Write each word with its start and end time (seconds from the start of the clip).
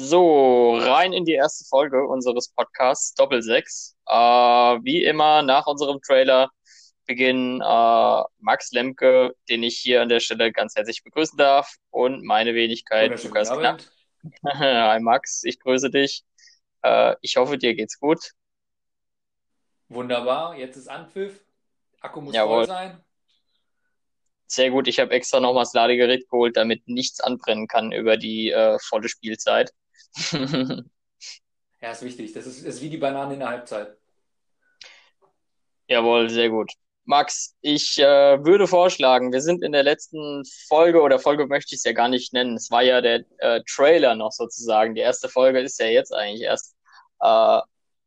So, 0.00 0.76
rein 0.76 1.12
in 1.12 1.24
die 1.24 1.32
erste 1.32 1.64
Folge 1.64 2.06
unseres 2.06 2.50
Podcasts 2.50 3.14
Doppelsechs. 3.14 3.96
Äh, 4.06 4.14
wie 4.14 5.02
immer 5.02 5.42
nach 5.42 5.66
unserem 5.66 6.00
Trailer 6.00 6.50
beginnen 7.04 7.60
äh, 7.60 8.22
Max 8.38 8.70
Lemke, 8.70 9.34
den 9.48 9.64
ich 9.64 9.76
hier 9.76 10.00
an 10.00 10.08
der 10.08 10.20
Stelle 10.20 10.52
ganz 10.52 10.76
herzlich 10.76 11.02
begrüßen 11.02 11.36
darf, 11.36 11.74
und 11.90 12.22
meine 12.22 12.54
Wenigkeit 12.54 13.20
Lukas 13.24 13.50
Knapp. 13.50 13.82
Hi 14.46 15.00
Max, 15.00 15.42
ich 15.42 15.58
grüße 15.58 15.90
dich. 15.90 16.22
Äh, 16.82 17.16
ich 17.20 17.36
hoffe, 17.36 17.58
dir 17.58 17.74
geht's 17.74 17.98
gut. 17.98 18.20
Wunderbar, 19.88 20.56
jetzt 20.56 20.76
ist 20.76 20.86
Anpfiff. 20.86 21.44
Akku 22.00 22.20
muss 22.20 22.36
voll 22.36 22.46
Jawohl, 22.46 22.66
sein. 22.66 23.04
sehr 24.46 24.70
gut. 24.70 24.86
Ich 24.86 25.00
habe 25.00 25.10
extra 25.10 25.40
noch 25.40 25.54
mal 25.54 25.62
das 25.62 25.74
Ladegerät 25.74 26.30
geholt, 26.30 26.56
damit 26.56 26.86
nichts 26.86 27.18
anbrennen 27.18 27.66
kann 27.66 27.90
über 27.90 28.16
die 28.16 28.52
äh, 28.52 28.78
volle 28.78 29.08
Spielzeit. 29.08 29.72
Ja, 31.80 31.92
ist 31.92 32.02
wichtig. 32.02 32.32
Das 32.32 32.46
ist, 32.46 32.64
ist 32.64 32.82
wie 32.82 32.90
die 32.90 32.96
Banane 32.96 33.34
in 33.34 33.40
der 33.40 33.50
Halbzeit. 33.50 33.96
Jawohl, 35.86 36.28
sehr 36.28 36.50
gut. 36.50 36.72
Max, 37.04 37.56
ich 37.62 37.98
äh, 37.98 38.44
würde 38.44 38.66
vorschlagen, 38.66 39.32
wir 39.32 39.40
sind 39.40 39.62
in 39.62 39.72
der 39.72 39.82
letzten 39.82 40.42
Folge 40.66 41.00
oder 41.00 41.18
Folge 41.18 41.46
möchte 41.46 41.74
ich 41.74 41.78
es 41.78 41.84
ja 41.84 41.92
gar 41.92 42.08
nicht 42.08 42.32
nennen. 42.34 42.56
Es 42.56 42.70
war 42.70 42.82
ja 42.82 43.00
der 43.00 43.24
äh, 43.38 43.62
Trailer 43.66 44.14
noch 44.14 44.32
sozusagen. 44.32 44.94
Die 44.94 45.00
erste 45.00 45.28
Folge 45.28 45.60
ist 45.60 45.78
ja 45.80 45.86
jetzt 45.86 46.12
eigentlich 46.12 46.42
erst. 46.42 46.76
Äh, 47.20 47.60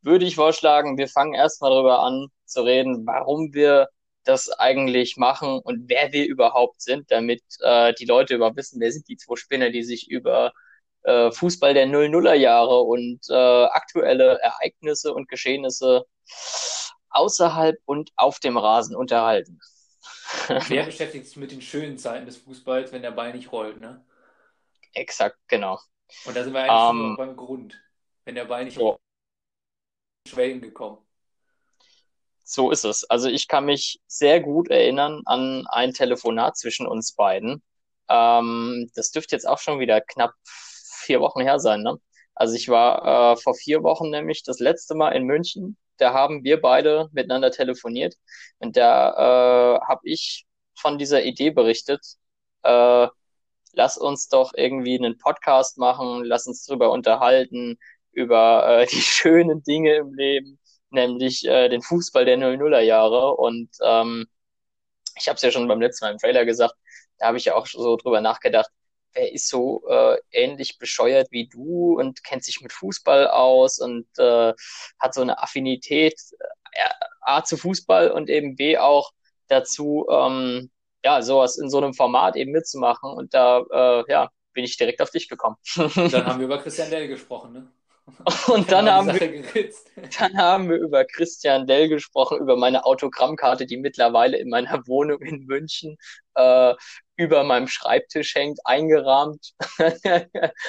würde 0.03 0.25
ich 0.25 0.35
vorschlagen, 0.35 0.97
wir 0.97 1.07
fangen 1.07 1.33
erstmal 1.33 1.71
darüber 1.71 1.99
an 1.99 2.27
zu 2.45 2.63
reden, 2.63 3.05
warum 3.05 3.53
wir 3.53 3.87
das 4.23 4.49
eigentlich 4.49 5.17
machen 5.17 5.59
und 5.63 5.89
wer 5.89 6.11
wir 6.11 6.27
überhaupt 6.27 6.81
sind, 6.81 7.09
damit 7.11 7.43
äh, 7.59 7.93
die 7.93 8.05
Leute 8.05 8.35
überhaupt 8.35 8.57
wissen, 8.57 8.79
wer 8.79 8.91
sind 8.91 9.07
die 9.07 9.17
zwei 9.17 9.35
Spinner, 9.35 9.69
die 9.69 9.83
sich 9.83 10.09
über 10.09 10.53
äh, 11.03 11.31
Fußball 11.31 11.73
der 11.73 11.87
00er 11.87 12.33
Jahre 12.33 12.81
und 12.81 13.19
äh, 13.29 13.33
aktuelle 13.33 14.39
Ereignisse 14.41 15.13
und 15.13 15.27
Geschehnisse 15.29 16.05
außerhalb 17.09 17.77
und 17.85 18.11
auf 18.15 18.39
dem 18.39 18.57
Rasen 18.57 18.95
unterhalten. 18.95 19.59
Wer 20.67 20.83
beschäftigt 20.85 21.25
sich 21.25 21.37
mit 21.37 21.51
den 21.51 21.61
schönen 21.61 21.97
Zeiten 21.97 22.25
des 22.25 22.37
Fußballs, 22.37 22.91
wenn 22.91 23.01
der 23.01 23.11
Ball 23.11 23.33
nicht 23.33 23.51
rollt, 23.51 23.79
ne? 23.81 24.05
Exakt, 24.93 25.37
genau. 25.47 25.79
Und 26.25 26.35
da 26.35 26.43
sind 26.43 26.53
wir 26.53 26.61
eigentlich 26.63 27.01
Ähm, 27.11 27.15
beim 27.17 27.35
Grund. 27.35 27.79
Wenn 28.25 28.35
der 28.35 28.45
Ball 28.45 28.65
nicht 28.65 28.77
rollt, 28.77 28.97
so, 28.97 28.99
ist 30.25 30.31
Schwellen 30.33 30.61
gekommen. 30.61 30.97
so 32.43 32.71
ist 32.71 32.83
es. 32.85 33.03
Also 33.09 33.29
ich 33.29 33.47
kann 33.47 33.65
mich 33.65 34.01
sehr 34.07 34.41
gut 34.41 34.69
erinnern 34.69 35.21
an 35.25 35.65
ein 35.67 35.93
Telefonat 35.93 36.57
zwischen 36.57 36.87
uns 36.87 37.13
beiden. 37.13 37.63
Ähm, 38.09 38.91
das 38.95 39.11
dürfte 39.11 39.35
jetzt 39.35 39.47
auch 39.47 39.59
schon 39.59 39.79
wieder 39.79 40.01
knapp 40.01 40.33
vier 41.01 41.21
Wochen 41.21 41.41
her 41.41 41.59
sein, 41.59 41.81
ne? 41.81 41.97
Also 42.35 42.55
ich 42.55 42.69
war 42.69 43.33
äh, 43.33 43.37
vor 43.37 43.55
vier 43.55 43.83
Wochen 43.83 44.09
nämlich 44.09 44.43
das 44.43 44.59
letzte 44.59 44.95
Mal 44.95 45.11
in 45.11 45.25
München. 45.25 45.77
Da 45.97 46.13
haben 46.13 46.43
wir 46.43 46.61
beide 46.61 47.09
miteinander 47.11 47.51
telefoniert 47.51 48.15
und 48.59 48.77
da 48.77 49.77
äh, 49.77 49.81
habe 49.81 50.01
ich 50.05 50.45
von 50.75 50.97
dieser 50.97 51.23
Idee 51.23 51.51
berichtet. 51.51 52.01
Äh, 52.63 53.07
lass 53.73 53.97
uns 53.97 54.27
doch 54.29 54.53
irgendwie 54.55 54.97
einen 54.97 55.17
Podcast 55.17 55.77
machen, 55.77 56.23
lass 56.25 56.47
uns 56.47 56.65
drüber 56.65 56.91
unterhalten, 56.91 57.77
über 58.11 58.81
äh, 58.81 58.85
die 58.91 59.01
schönen 59.01 59.63
Dinge 59.63 59.95
im 59.95 60.13
Leben, 60.13 60.59
nämlich 60.89 61.45
äh, 61.45 61.69
den 61.69 61.81
Fußball 61.81 62.25
der 62.25 62.37
00er 62.37 62.81
Jahre. 62.81 63.35
Und 63.35 63.69
ähm, 63.83 64.27
ich 65.17 65.27
habe 65.27 65.35
es 65.37 65.41
ja 65.43 65.51
schon 65.51 65.67
beim 65.67 65.81
letzten 65.81 66.05
Mal 66.05 66.11
im 66.11 66.17
Trailer 66.17 66.45
gesagt, 66.45 66.75
da 67.19 67.27
habe 67.27 67.37
ich 67.37 67.45
ja 67.45 67.55
auch 67.55 67.67
so 67.67 67.97
drüber 67.97 68.21
nachgedacht, 68.21 68.69
wer 69.13 69.31
ist 69.31 69.47
so 69.47 69.83
äh, 69.87 70.17
ähnlich 70.31 70.77
bescheuert 70.77 71.27
wie 71.31 71.47
du 71.47 71.99
und 71.99 72.23
kennt 72.23 72.43
sich 72.43 72.61
mit 72.61 72.73
Fußball 72.73 73.27
aus 73.27 73.79
und 73.79 74.07
äh, 74.17 74.53
hat 74.99 75.13
so 75.13 75.21
eine 75.21 75.41
Affinität 75.41 76.15
äh, 76.73 76.89
A 77.21 77.43
zu 77.43 77.57
Fußball 77.57 78.11
und 78.11 78.29
eben 78.29 78.55
B 78.55 78.77
auch 78.77 79.11
dazu, 79.47 80.07
ähm, 80.09 80.71
ja, 81.03 81.21
sowas 81.21 81.57
in 81.57 81.69
so 81.69 81.77
einem 81.77 81.93
Format 81.93 82.35
eben 82.35 82.51
mitzumachen. 82.51 83.11
Und 83.11 83.33
da, 83.33 83.63
äh, 83.71 84.11
ja, 84.11 84.29
bin 84.53 84.63
ich 84.63 84.77
direkt 84.77 85.01
auf 85.01 85.11
dich 85.11 85.29
gekommen. 85.29 85.57
Dann 85.75 86.25
haben 86.25 86.39
wir 86.39 86.45
über 86.45 86.57
Christian 86.59 86.89
Dell 86.89 87.07
gesprochen, 87.07 87.53
ne? 87.53 87.71
Und 88.47 88.71
Dann 88.71 88.89
haben 88.89 89.07
wir. 89.07 89.43
Dann 90.19 90.37
haben 90.37 90.69
wir 90.69 90.77
über 90.77 91.05
Christian 91.05 91.67
Dell 91.67 91.89
gesprochen, 91.89 92.39
über 92.39 92.55
meine 92.55 92.85
Autogrammkarte, 92.85 93.65
die 93.65 93.77
mittlerweile 93.77 94.37
in 94.37 94.49
meiner 94.49 94.81
Wohnung 94.87 95.21
in 95.21 95.45
München 95.45 95.97
äh, 96.35 96.73
über 97.15 97.43
meinem 97.43 97.67
Schreibtisch 97.67 98.35
hängt, 98.35 98.59
eingerahmt 98.65 99.53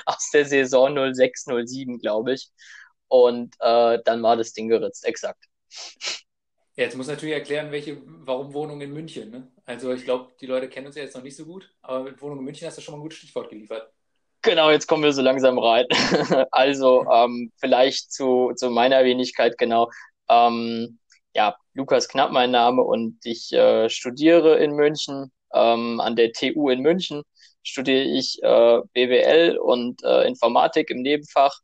aus 0.06 0.30
der 0.32 0.44
Saison 0.44 1.14
06, 1.14 1.44
07, 1.44 1.98
glaube 1.98 2.34
ich. 2.34 2.50
Und 3.08 3.54
äh, 3.60 3.98
dann 4.04 4.22
war 4.22 4.36
das 4.36 4.52
Ding 4.52 4.68
geritzt, 4.68 5.04
exakt. 5.04 5.44
Ja, 6.76 6.84
Jetzt 6.84 6.96
muss 6.96 7.06
natürlich 7.06 7.34
erklären, 7.34 7.70
welche, 7.70 8.02
warum 8.06 8.54
Wohnung 8.54 8.80
in 8.80 8.92
München, 8.92 9.30
ne? 9.30 9.52
Also 9.66 9.92
ich 9.92 10.04
glaube, 10.04 10.32
die 10.40 10.46
Leute 10.46 10.68
kennen 10.68 10.86
uns 10.86 10.96
ja 10.96 11.02
jetzt 11.02 11.14
noch 11.14 11.22
nicht 11.22 11.36
so 11.36 11.44
gut, 11.44 11.70
aber 11.82 12.04
mit 12.04 12.20
Wohnung 12.22 12.38
in 12.38 12.44
München 12.44 12.66
hast 12.66 12.78
du 12.78 12.82
schon 12.82 12.92
mal 12.92 12.98
ein 12.98 13.02
gutes 13.02 13.18
Stichwort 13.18 13.50
geliefert. 13.50 13.92
Genau, 14.42 14.70
jetzt 14.70 14.88
kommen 14.88 15.04
wir 15.04 15.12
so 15.12 15.22
langsam 15.22 15.58
rein. 15.58 15.86
Also 16.50 17.04
ähm, 17.10 17.52
vielleicht 17.58 18.12
zu, 18.12 18.52
zu 18.56 18.70
meiner 18.70 19.04
Wenigkeit 19.04 19.56
genau. 19.58 19.88
Ähm, 20.28 20.98
ja, 21.34 21.56
Lukas 21.74 22.08
Knapp 22.08 22.32
mein 22.32 22.50
Name 22.50 22.82
und 22.82 23.18
ich 23.24 23.52
äh, 23.52 23.88
studiere 23.88 24.58
in 24.58 24.72
München. 24.72 25.30
Ähm, 25.54 26.00
an 26.00 26.16
der 26.16 26.32
TU 26.32 26.70
in 26.70 26.80
München 26.80 27.22
studiere 27.62 28.02
ich 28.02 28.42
äh, 28.42 28.80
BWL 28.94 29.58
und 29.58 30.02
äh, 30.02 30.26
Informatik 30.26 30.90
im 30.90 31.02
Nebenfach. 31.02 31.60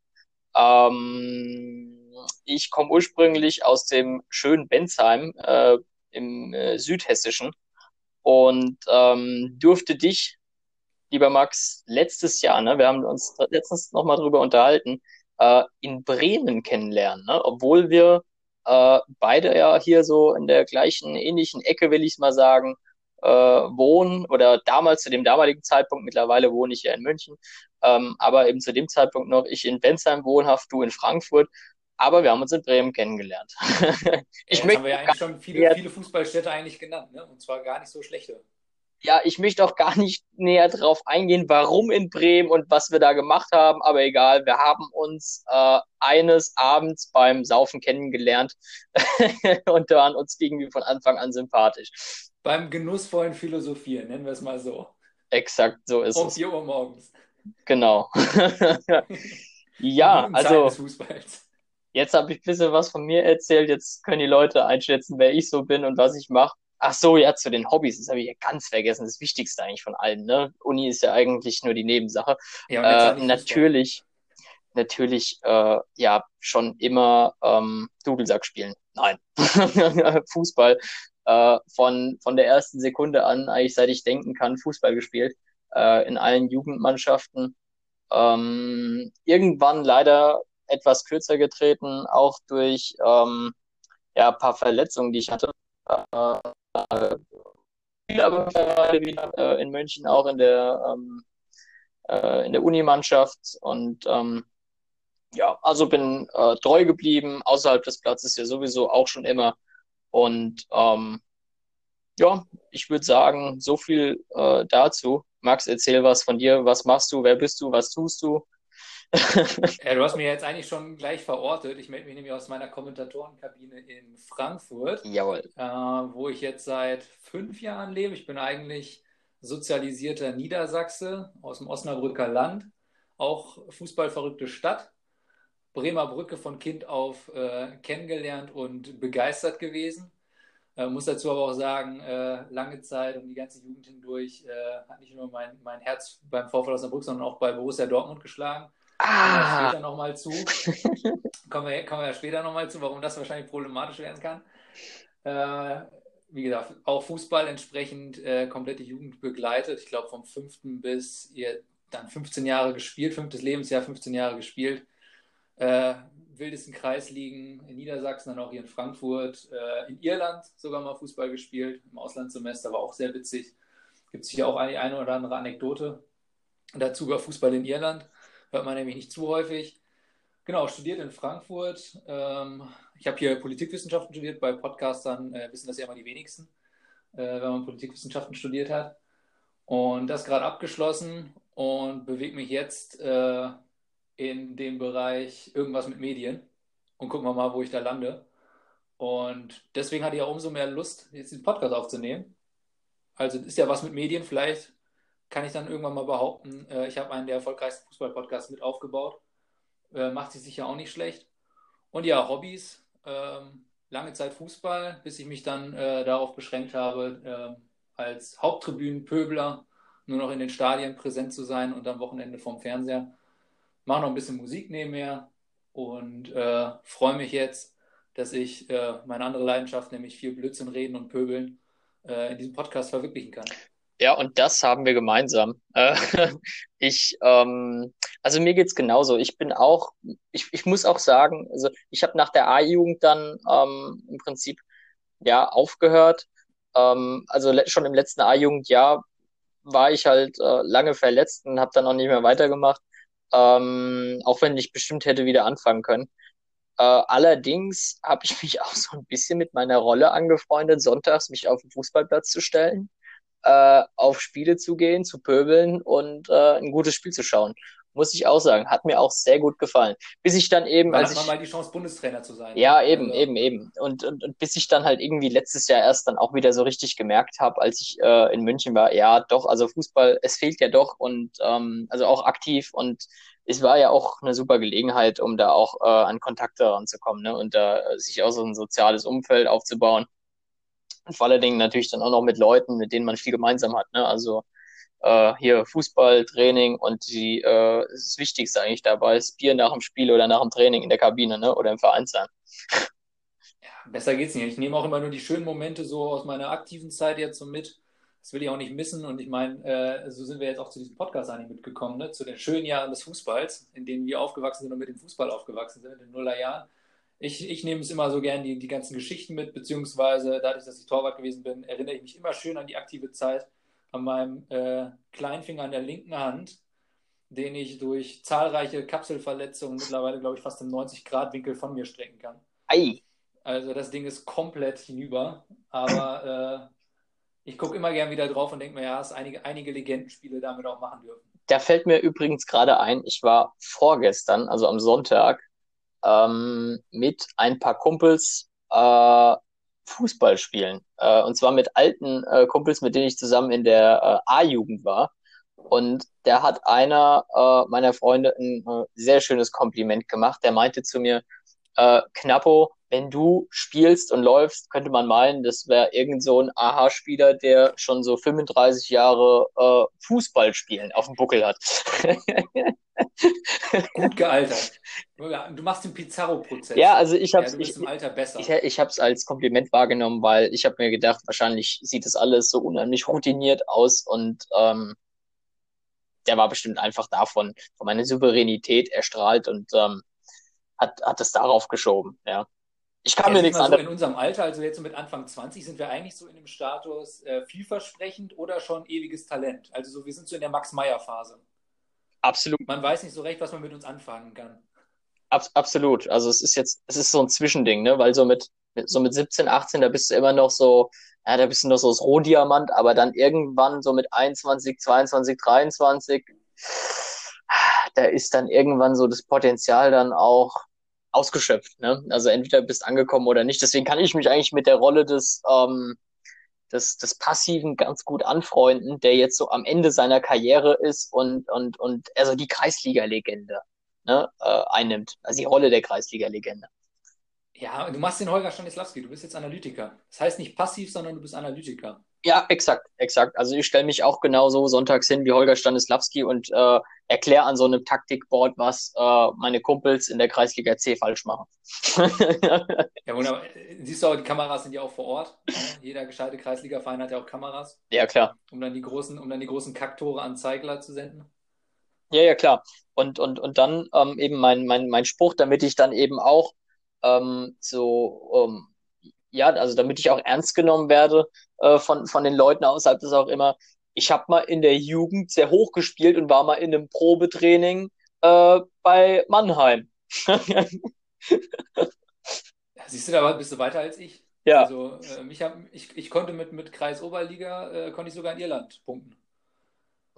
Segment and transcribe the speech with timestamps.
[0.56, 1.99] Ähm,
[2.44, 5.77] ich komme ursprünglich aus dem schönen Bensheim äh,
[6.12, 7.53] im äh, Südhessischen
[8.22, 10.38] und ähm, durfte dich
[11.11, 15.01] lieber Max, letztes Jahr, ne, wir haben uns letztens nochmal drüber unterhalten,
[15.39, 18.23] äh, in Bremen kennenlernen, ne, obwohl wir
[18.65, 22.77] äh, beide ja hier so in der gleichen, ähnlichen Ecke, will ich mal sagen,
[23.23, 27.37] äh, wohnen oder damals zu dem damaligen Zeitpunkt, mittlerweile wohne ich ja in München,
[27.83, 31.49] ähm, aber eben zu dem Zeitpunkt noch ich in Bensheim wohnhaft, du in Frankfurt,
[31.97, 33.53] aber wir haben uns in Bremen kennengelernt.
[34.05, 37.27] Ja, Ich haben möchte wir ja eigentlich schon viele, viele Fußballstädte eigentlich genannt, ne?
[37.27, 38.43] Und zwar gar nicht so schlechte.
[39.03, 42.99] Ja, ich möchte auch gar nicht näher drauf eingehen, warum in Bremen und was wir
[42.99, 48.55] da gemacht haben, aber egal, wir haben uns äh, eines Abends beim Saufen kennengelernt
[49.67, 51.91] und waren uns irgendwie von Anfang an sympathisch.
[52.43, 54.89] Beim genussvollen Philosophieren, nennen wir es mal so.
[55.31, 56.35] Exakt, so ist Um es.
[56.35, 57.13] 4 Uhr morgens.
[57.65, 58.11] Genau.
[59.81, 60.71] Ja, also
[61.93, 65.33] jetzt habe ich ein bisschen was von mir erzählt, jetzt können die Leute einschätzen, wer
[65.33, 66.57] ich so bin und was ich mache.
[66.78, 69.83] Ach so, ja, zu den Hobbys, das habe ich ja ganz vergessen, das Wichtigste eigentlich
[69.83, 70.53] von allen, ne?
[70.61, 72.37] Uni ist ja eigentlich nur die Nebensache.
[72.69, 74.05] Ja, Äh, natürlich
[74.75, 78.75] natürlich äh, ja schon immer ähm, Dudelsack spielen.
[78.94, 79.19] Nein.
[80.32, 80.79] Fußball.
[81.25, 85.35] Äh, von, von der ersten Sekunde an, eigentlich seit ich denken kann, Fußball gespielt.
[85.75, 87.56] Äh, in allen Jugendmannschaften.
[88.11, 93.53] Ähm, irgendwann leider etwas kürzer getreten, auch durch ähm,
[94.17, 95.50] ja, ein paar Verletzungen, die ich hatte.
[95.87, 96.38] Äh,
[98.05, 101.25] spiele aber mittlerweile wieder äh, in München auch in der ähm,
[102.09, 104.45] äh, in der Unimannschaft und ähm,
[105.35, 109.57] ja, also bin äh, treu geblieben, außerhalb des Platzes ja sowieso auch schon immer.
[110.11, 111.21] Und ähm,
[112.19, 115.25] ja, ich würde sagen, so viel äh, dazu.
[115.41, 116.65] Max, erzähl was von dir.
[116.65, 117.23] Was machst du?
[117.23, 117.71] Wer bist du?
[117.71, 118.45] Was tust du?
[119.84, 121.78] ja, du hast mir jetzt eigentlich schon gleich verortet.
[121.78, 125.49] Ich melde mich nämlich aus meiner Kommentatorenkabine in Frankfurt, Jawohl.
[125.56, 128.14] Äh, wo ich jetzt seit fünf Jahren lebe.
[128.14, 129.02] Ich bin eigentlich
[129.40, 132.66] sozialisierter Niedersachse aus dem Osnabrücker Land,
[133.16, 134.93] auch fußballverrückte Stadt.
[135.72, 140.10] Bremer Brücke von Kind auf äh, kennengelernt und begeistert gewesen.
[140.76, 144.88] Äh, muss dazu aber auch sagen, äh, lange Zeit und die ganze Jugend hindurch äh,
[144.88, 148.70] hat nicht nur mein, mein Herz beim VfL Osnabrück, sondern auch bei Borussia Dortmund geschlagen.
[148.99, 149.31] Ah.
[149.31, 150.31] Kommen wir später nochmal zu.
[151.50, 154.43] kommen, wir, kommen wir später nochmal zu, warum das wahrscheinlich problematisch werden kann.
[155.25, 155.87] Äh,
[156.31, 159.81] wie gesagt, auch Fußball entsprechend äh, komplette Jugend begleitet.
[159.81, 164.87] Ich glaube, vom fünften bis ihr dann 15 Jahre gespielt, fünftes Lebensjahr, 15 Jahre gespielt.
[165.56, 165.94] Äh,
[166.39, 171.31] wildesten Kreisligen in Niedersachsen, dann auch hier in Frankfurt, äh, in Irland sogar mal Fußball
[171.31, 173.55] gespielt, im Auslandssemester, war auch sehr witzig.
[174.12, 176.05] Gibt es hier auch eine, eine oder andere Anekdote
[176.75, 178.09] dazu über Fußball in Irland,
[178.50, 179.81] hört man nämlich nicht zu häufig.
[180.45, 182.00] Genau, studiert in Frankfurt.
[182.06, 182.69] Ähm,
[182.99, 184.41] ich habe hier Politikwissenschaften studiert.
[184.41, 186.49] Bei Podcastern äh, wissen das ja immer die wenigsten,
[187.12, 188.97] äh, wenn man Politikwissenschaften studiert hat.
[189.67, 193.50] Und das gerade abgeschlossen und bewege mich jetzt äh,
[194.17, 196.43] in dem Bereich irgendwas mit Medien
[196.97, 198.27] und gucken wir mal, wo ich da lande.
[198.97, 202.35] Und deswegen hatte ich auch umso mehr Lust, jetzt den Podcast aufzunehmen.
[203.15, 204.25] Also ist ja was mit Medien.
[204.25, 204.73] Vielleicht
[205.31, 209.21] kann ich dann irgendwann mal behaupten, äh, ich habe einen der erfolgreichsten Fußball-Podcasts mit aufgebaut.
[209.95, 211.27] Äh, macht sich sicher auch nicht schlecht.
[211.91, 212.85] Und ja, Hobbys.
[213.05, 219.67] Ähm, lange Zeit Fußball, bis ich mich dann äh, darauf beschränkt habe, äh, als Haupttribünenpöbler
[220.07, 223.15] nur noch in den Stadien präsent zu sein und am Wochenende vorm Fernseher
[223.85, 225.31] mache noch ein bisschen Musik nebenher
[225.73, 227.75] und äh, freue mich jetzt,
[228.15, 231.59] dass ich äh, meine andere Leidenschaft, nämlich viel Blödsinn reden und pöbeln,
[232.07, 233.47] äh, in diesem Podcast verwirklichen kann.
[234.00, 235.61] Ja, und das haben wir gemeinsam.
[235.75, 235.95] Äh,
[236.79, 239.17] ich, ähm, also mir geht's genauso.
[239.17, 239.91] Ich bin auch,
[240.33, 244.61] ich, ich muss auch sagen, also ich habe nach der A-Jugend dann ähm, im Prinzip
[245.21, 246.27] ja aufgehört.
[246.77, 249.03] Ähm, also schon im letzten A-Jugendjahr
[249.65, 252.81] war ich halt äh, lange verletzt und habe dann auch nicht mehr weitergemacht
[253.33, 256.11] ähm, auch wenn ich bestimmt hätte wieder anfangen können.
[256.79, 261.49] Äh, allerdings habe ich mich auch so ein bisschen mit meiner Rolle angefreundet, sonntags mich
[261.49, 262.91] auf den Fußballplatz zu stellen,
[263.43, 267.55] äh, auf Spiele zu gehen, zu pöbeln und äh, ein gutes Spiel zu schauen
[267.99, 268.69] muss ich auch sagen.
[268.69, 269.96] Hat mir auch sehr gut gefallen.
[270.23, 270.93] Bis ich dann eben.
[270.93, 272.56] Dann als ich, mal die Chance, Bundestrainer zu sein.
[272.56, 273.14] Ja, eben, also.
[273.14, 273.73] eben, eben.
[273.79, 276.62] Und, und, und bis ich dann halt irgendwie letztes Jahr erst dann auch wieder so
[276.62, 280.61] richtig gemerkt habe, als ich äh, in München war, ja, doch, also Fußball, es fehlt
[280.61, 283.05] ja doch und ähm, also auch aktiv und
[283.44, 287.34] es war ja auch eine super Gelegenheit, um da auch äh, an Kontakte ranzukommen, ne?
[287.34, 290.05] Und da äh, sich auch so ein soziales Umfeld aufzubauen.
[291.12, 293.87] Vor allen Dingen natürlich dann auch noch mit Leuten, mit denen man viel gemeinsam hat,
[293.93, 294.06] ne?
[294.06, 294.44] Also
[295.00, 299.81] äh, hier Fußball, Training und die, äh, das Wichtigste eigentlich dabei ist Bier nach dem
[299.81, 301.55] Spiel oder nach dem Training in der Kabine ne?
[301.55, 302.26] oder im Vereinsheim.
[303.62, 304.46] Ja, besser geht's nicht.
[304.46, 307.46] Ich nehme auch immer nur die schönen Momente so aus meiner aktiven Zeit jetzt so
[307.46, 307.81] mit.
[308.20, 309.05] Das will ich auch nicht missen.
[309.05, 312.10] Und ich meine, äh, so sind wir jetzt auch zu diesem Podcast eigentlich mitgekommen, ne?
[312.10, 315.31] zu den schönen Jahren des Fußballs, in denen wir aufgewachsen sind und mit dem Fußball
[315.31, 316.69] aufgewachsen sind, in den Nullerjahren.
[317.20, 320.81] Ich, ich nehme es immer so gern die, die ganzen Geschichten mit, beziehungsweise dadurch, dass
[320.81, 323.47] ich Torwart gewesen bin, erinnere ich mich immer schön an die aktive Zeit
[323.91, 326.59] an meinem äh, Kleinfinger an der linken Hand,
[327.31, 332.41] den ich durch zahlreiche Kapselverletzungen mittlerweile, glaube ich, fast im 90-Grad-Winkel von mir strecken kann.
[332.67, 333.03] Ei.
[333.44, 336.70] Also das Ding ist komplett hinüber, aber
[337.44, 340.41] äh, ich gucke immer gern wieder drauf und denke mir, ja, es einige, einige Legendenspiele
[340.41, 341.22] damit auch machen dürfen.
[341.46, 345.43] Da fällt mir übrigens gerade ein, ich war vorgestern, also am Sonntag,
[346.05, 349.34] ähm, mit ein paar Kumpels äh,
[349.86, 350.81] Fußball spielen.
[350.98, 354.84] Äh, und zwar mit alten äh, Kumpels, mit denen ich zusammen in der äh, A-Jugend
[354.84, 355.12] war.
[355.56, 360.40] Und der hat einer äh, meiner Freunde ein äh, sehr schönes Kompliment gemacht.
[360.44, 361.22] Der meinte zu mir,
[361.76, 366.51] äh, Knappo, wenn du spielst und läufst, könnte man meinen, das wäre irgend so ein
[366.55, 371.59] Aha-Spieler, der schon so 35 Jahre äh, Fußball spielen auf dem Buckel hat.
[373.95, 374.73] Gut gealtert.
[375.17, 376.77] Du machst den Pizarro-Prozess.
[376.77, 378.41] Ja, also ich habe ja, ich, im Alter besser.
[378.41, 382.17] Ich, ich habe es als Kompliment wahrgenommen, weil ich habe mir gedacht, wahrscheinlich sieht das
[382.17, 384.95] alles so unheimlich routiniert aus und ähm,
[386.27, 390.03] der war bestimmt einfach davon, von meiner Souveränität erstrahlt und ähm,
[390.79, 392.47] hat, hat es darauf geschoben, ja.
[393.02, 393.82] Ich kann mir nichts anderes.
[393.82, 396.34] So in unserem Alter, also jetzt so mit Anfang 20, sind wir eigentlich so in
[396.34, 399.70] dem Status äh, vielversprechend oder schon ewiges Talent.
[399.72, 401.40] Also so, wir sind so in der Max-Meyer-Phase.
[402.20, 402.67] Absolut.
[402.67, 404.62] Man weiß nicht so recht, was man mit uns anfangen kann.
[405.31, 406.08] Ab, absolut.
[406.08, 407.98] Also es ist jetzt, es ist so ein Zwischending, ne?
[407.98, 410.90] Weil so mit, mit, so mit 17, 18, da bist du immer noch so,
[411.26, 415.38] ja, da bist du noch so das Rohdiamant, aber dann irgendwann so mit 21, 22,
[415.38, 416.24] 23,
[417.94, 420.68] da ist dann irgendwann so das Potenzial dann auch
[421.12, 421.81] ausgeschöpft.
[421.81, 422.05] Ne?
[422.10, 423.62] Also entweder bist angekommen oder nicht.
[423.62, 425.96] Deswegen kann ich mich eigentlich mit der Rolle des, ähm,
[426.72, 431.48] des, des Passiven ganz gut anfreunden, der jetzt so am Ende seiner Karriere ist und,
[431.50, 433.60] und, und er so die Kreisliga-Legende
[434.05, 435.17] ne, äh, einnimmt.
[435.22, 436.69] Also die Rolle der Kreisliga-Legende.
[437.60, 439.98] Ja, du machst den Holger Stanislawski, du bist jetzt Analytiker.
[440.10, 442.05] Das heißt nicht passiv, sondern du bist Analytiker.
[442.24, 443.36] Ja, exakt, exakt.
[443.38, 447.56] Also ich stelle mich auch genauso sonntags hin wie Holger Stanislawski und äh, erkläre an
[447.56, 451.46] so einem Taktikboard, was äh, meine Kumpels in der Kreisliga C falsch machen.
[453.06, 453.43] ja, wunderbar.
[453.82, 455.38] Siehst du auch, die Kameras sind ja auch vor Ort.
[455.81, 457.81] Jeder gescheite Kreisliga-Verein hat ja auch Kameras.
[457.91, 458.36] Ja, klar.
[458.50, 461.24] Um dann die großen, um dann die großen Kacktore an Zeigler zu senden.
[462.10, 462.65] Ja, ja, klar.
[462.94, 466.53] Und, und, und dann ähm, eben mein, mein, mein Spruch, damit ich dann eben auch
[467.02, 468.67] ähm, so ähm,
[469.31, 471.26] ja, also damit ich auch ernst genommen werde
[471.58, 473.56] äh, von, von den Leuten außerhalb des auch immer.
[473.94, 477.90] Ich habe mal in der Jugend sehr hoch gespielt und war mal in einem Probetraining
[478.22, 479.90] äh, bei Mannheim.
[482.86, 484.24] Siehst du, da bist du weiter als ich.
[484.44, 484.62] Ja.
[484.62, 488.32] Also äh, mich hab, ich, ich konnte mit, mit Kreis Oberliga, äh, konnte ich sogar
[488.32, 489.17] in Irland punkten.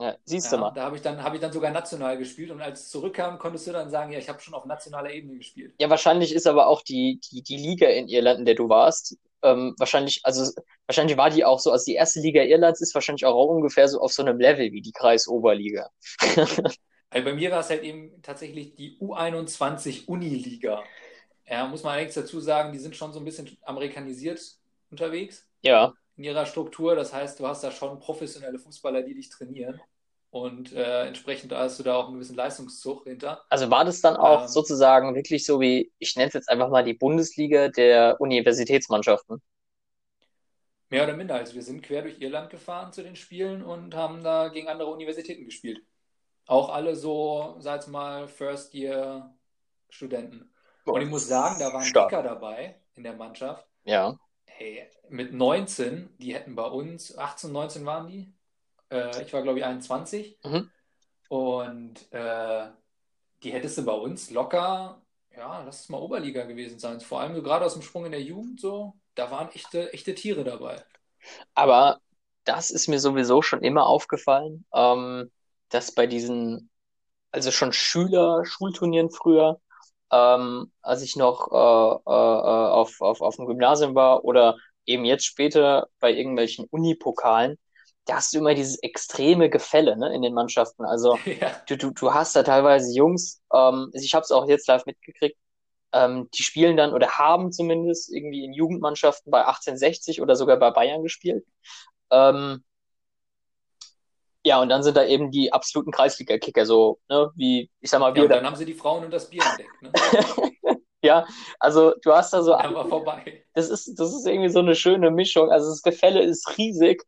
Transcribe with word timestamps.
Ja, 0.01 0.17
siehst 0.25 0.51
du 0.51 0.57
ja, 0.57 0.63
mal. 0.63 0.71
Da 0.71 0.85
habe 0.85 0.97
ich, 0.97 1.03
dann, 1.03 1.23
hab 1.23 1.35
ich 1.35 1.41
dann 1.41 1.53
sogar 1.53 1.71
national 1.71 2.17
gespielt 2.17 2.51
und 2.51 2.63
als 2.63 2.81
es 2.81 2.89
zurückkam, 2.89 3.39
konntest 3.39 3.67
du 3.67 3.73
dann 3.73 3.91
sagen, 3.91 4.11
ja, 4.13 4.19
ich 4.19 4.29
habe 4.31 4.41
schon 4.41 4.55
auf 4.55 4.65
nationaler 4.65 5.11
Ebene 5.11 5.37
gespielt. 5.37 5.75
Ja, 5.79 5.91
wahrscheinlich 5.91 6.35
ist 6.35 6.47
aber 6.47 6.69
auch 6.69 6.83
die, 6.83 7.21
die, 7.31 7.43
die 7.43 7.59
Liga 7.59 7.87
in 7.89 8.09
Irland, 8.09 8.41
in 8.41 8.45
der 8.47 8.55
du 8.55 8.71
warst, 8.71 9.19
ähm, 9.43 9.75
wahrscheinlich, 9.79 10.21
also 10.25 10.51
wahrscheinlich 10.87 11.17
war 11.17 11.31
die 11.31 11.45
auch 11.45 11.61
so, 11.61 11.71
also 11.71 11.85
die 11.85 11.95
erste 11.95 12.21
Liga 12.21 12.43
Irlands 12.43 12.81
ist 12.81 12.95
wahrscheinlich 12.95 13.25
auch 13.25 13.47
ungefähr 13.47 13.89
so 13.89 14.01
auf 14.01 14.13
so 14.13 14.23
einem 14.23 14.39
Level 14.39 14.73
wie 14.73 14.83
die 14.83 14.93
Kreisoberliga. 14.93 15.91
also 17.11 17.25
bei 17.25 17.33
mir 17.35 17.51
war 17.51 17.61
es 17.61 17.71
halt 17.71 17.83
eben 17.83 18.23
tatsächlich 18.23 18.75
die 18.77 18.99
U21 19.01 20.07
Uniliga. 20.07 20.83
Ja, 21.47 21.67
muss 21.67 21.83
man 21.83 21.95
allerdings 21.95 22.15
dazu 22.15 22.39
sagen, 22.41 22.73
die 22.73 22.79
sind 22.79 22.97
schon 22.97 23.13
so 23.13 23.19
ein 23.19 23.25
bisschen 23.25 23.57
amerikanisiert 23.63 24.41
unterwegs. 24.91 25.47
Ja. 25.63 25.95
In 26.17 26.25
ihrer 26.25 26.47
Struktur. 26.47 26.95
Das 26.95 27.13
heißt, 27.13 27.41
du 27.41 27.47
hast 27.47 27.65
da 27.65 27.71
schon 27.71 27.99
professionelle 27.99 28.59
Fußballer, 28.59 29.03
die 29.03 29.15
dich 29.15 29.31
trainieren. 29.31 29.81
Und 30.31 30.73
äh, 30.73 31.07
entsprechend 31.07 31.53
hast 31.53 31.79
du 31.81 31.83
da 31.83 31.97
auch 31.97 32.07
einen 32.07 32.15
gewissen 32.15 32.37
Leistungszug 32.37 33.05
hinter. 33.05 33.45
Also 33.49 33.69
war 33.69 33.85
das 33.85 34.01
dann 34.01 34.15
auch 34.17 34.43
ähm, 34.43 34.49
sozusagen 34.49 35.17
wirklich 35.17 35.45
so 35.45 35.61
wie, 35.61 35.93
ich 35.99 36.15
nenne 36.15 36.29
es 36.29 36.35
jetzt 36.35 36.49
einfach 36.49 36.71
mal 36.71 36.85
die 36.85 36.95
Bundesliga 36.95 37.67
der 37.69 38.21
Universitätsmannschaften? 38.21 39.43
Mehr 40.89 41.03
oder 41.05 41.17
minder. 41.17 41.35
Also 41.35 41.55
wir 41.55 41.63
sind 41.63 41.83
quer 41.83 42.03
durch 42.03 42.21
Irland 42.21 42.51
gefahren 42.51 42.93
zu 42.93 43.03
den 43.03 43.17
Spielen 43.17 43.63
und 43.63 43.97
haben 43.97 44.23
da 44.23 44.49
gegen 44.49 44.69
andere 44.69 44.91
Universitäten 44.91 45.45
gespielt. 45.45 45.83
Auch 46.47 46.69
alle 46.69 46.95
so, 46.95 47.57
sag 47.59 47.89
mal, 47.89 48.29
First-Year-Studenten. 48.29 50.53
Und 50.85 51.01
ich 51.01 51.09
muss 51.09 51.27
sagen, 51.27 51.59
da 51.59 51.73
waren 51.73 51.83
Stark. 51.83 52.11
Kicker 52.11 52.23
dabei 52.23 52.77
in 52.95 53.03
der 53.03 53.15
Mannschaft. 53.15 53.67
Ja. 53.85 54.17
Hey, 54.47 54.89
mit 55.09 55.33
19, 55.33 56.11
die 56.19 56.35
hätten 56.35 56.55
bei 56.55 56.67
uns, 56.67 57.17
18, 57.17 57.51
19 57.53 57.87
waren 57.87 58.07
die, 58.07 58.35
äh, 58.91 59.23
ich 59.23 59.33
war, 59.33 59.43
glaube 59.43 59.59
ich, 59.59 59.65
21. 59.65 60.39
Mhm. 60.45 60.71
Und 61.29 62.13
äh, 62.13 62.67
die 63.43 63.53
hättest 63.53 63.79
du 63.79 63.85
bei 63.85 63.93
uns 63.93 64.31
locker, 64.31 65.01
ja, 65.37 65.63
lass 65.65 65.83
es 65.83 65.89
mal 65.89 65.99
Oberliga 65.99 66.45
gewesen 66.45 66.79
sein. 66.79 67.01
Vor 67.01 67.21
allem 67.21 67.35
so 67.35 67.43
gerade 67.43 67.65
aus 67.65 67.75
dem 67.75 67.83
Sprung 67.83 68.05
in 68.07 68.13
der 68.13 68.23
Jugend 68.23 68.61
so, 68.61 68.95
da 69.15 69.31
waren 69.31 69.51
echte, 69.53 69.93
echte 69.93 70.15
Tiere 70.15 70.45
dabei. 70.45 70.83
Aber 71.55 72.01
das 72.45 72.71
ist 72.71 72.89
mir 72.89 72.99
sowieso 72.99 73.43
schon 73.43 73.63
immer 73.63 73.87
aufgefallen, 73.87 74.65
ähm, 74.75 75.31
dass 75.69 75.93
bei 75.93 76.07
diesen, 76.07 76.71
also 77.31 77.51
schon 77.51 77.73
Schüler, 77.73 78.45
Schulturnieren 78.45 79.11
früher, 79.11 79.61
ähm, 80.11 80.73
als 80.83 81.03
ich 81.03 81.17
noch 81.17 81.49
äh, 81.53 82.11
äh, 82.11 82.11
auf, 82.11 83.01
auf, 83.01 83.21
auf 83.21 83.37
dem 83.37 83.47
Gymnasium 83.47 83.95
war 83.95 84.25
oder 84.25 84.57
eben 84.87 85.05
jetzt 85.05 85.25
später 85.25 85.89
bei 86.01 86.13
irgendwelchen 86.13 86.67
Unipokalen, 86.67 87.59
da 88.11 88.17
hast 88.17 88.35
du 88.35 88.39
immer 88.39 88.55
dieses 88.55 88.79
extreme 88.83 89.49
Gefälle 89.49 89.97
ne, 89.97 90.13
in 90.13 90.23
den 90.23 90.35
Mannschaften. 90.35 90.85
Also 90.85 91.17
ja. 91.25 91.53
du, 91.69 91.77
du, 91.77 91.91
du 91.91 92.13
hast 92.13 92.35
da 92.35 92.43
teilweise 92.43 92.93
Jungs, 92.93 93.41
ähm, 93.55 93.91
ich 93.95 94.15
habe 94.15 94.25
es 94.25 94.33
auch 94.33 94.49
jetzt 94.49 94.67
live 94.67 94.85
mitgekriegt, 94.85 95.39
ähm, 95.93 96.29
die 96.35 96.43
spielen 96.43 96.77
dann 96.77 96.93
oder 96.93 97.19
haben 97.19 97.53
zumindest 97.53 98.13
irgendwie 98.13 98.45
in 98.45 98.53
Jugendmannschaften 98.53 99.31
bei 99.31 99.41
1860 99.41 100.21
oder 100.21 100.35
sogar 100.37 100.57
bei 100.57 100.71
Bayern 100.71 101.03
gespielt. 101.03 101.45
Ähm, 102.11 102.65
ja, 104.45 104.61
und 104.61 104.71
dann 104.71 104.83
sind 104.83 104.97
da 104.97 105.05
eben 105.05 105.31
die 105.31 105.53
absoluten 105.53 105.93
Kreisliga-Kicker, 105.93 106.65
so, 106.65 106.99
ne, 107.09 107.31
wie, 107.35 107.71
ich 107.81 107.91
sag 107.91 108.01
mal, 108.01 108.15
wir. 108.15 108.23
Ja, 108.23 108.29
dann 108.29 108.47
haben 108.47 108.57
sie 108.57 108.65
die 108.65 108.75
Frauen 108.75 109.05
und 109.05 109.13
das 109.13 109.29
Bier 109.29 109.43
entdeckt, 109.45 109.83
ne? 109.83 109.93
ja, 111.03 111.27
also 111.59 111.95
du 112.03 112.13
hast 112.13 112.33
da 112.33 112.43
so. 112.43 112.53
War 112.53 112.89
vorbei. 112.89 113.45
Das 113.55 113.69
ist, 113.69 113.99
das 113.99 114.15
ist 114.15 114.27
irgendwie 114.27 114.49
so 114.49 114.61
eine 114.61 114.75
schöne 114.75 115.11
Mischung. 115.11 115.51
Also 115.51 115.69
das 115.69 115.83
Gefälle 115.83 116.23
ist 116.23 116.57
riesig. 116.57 117.05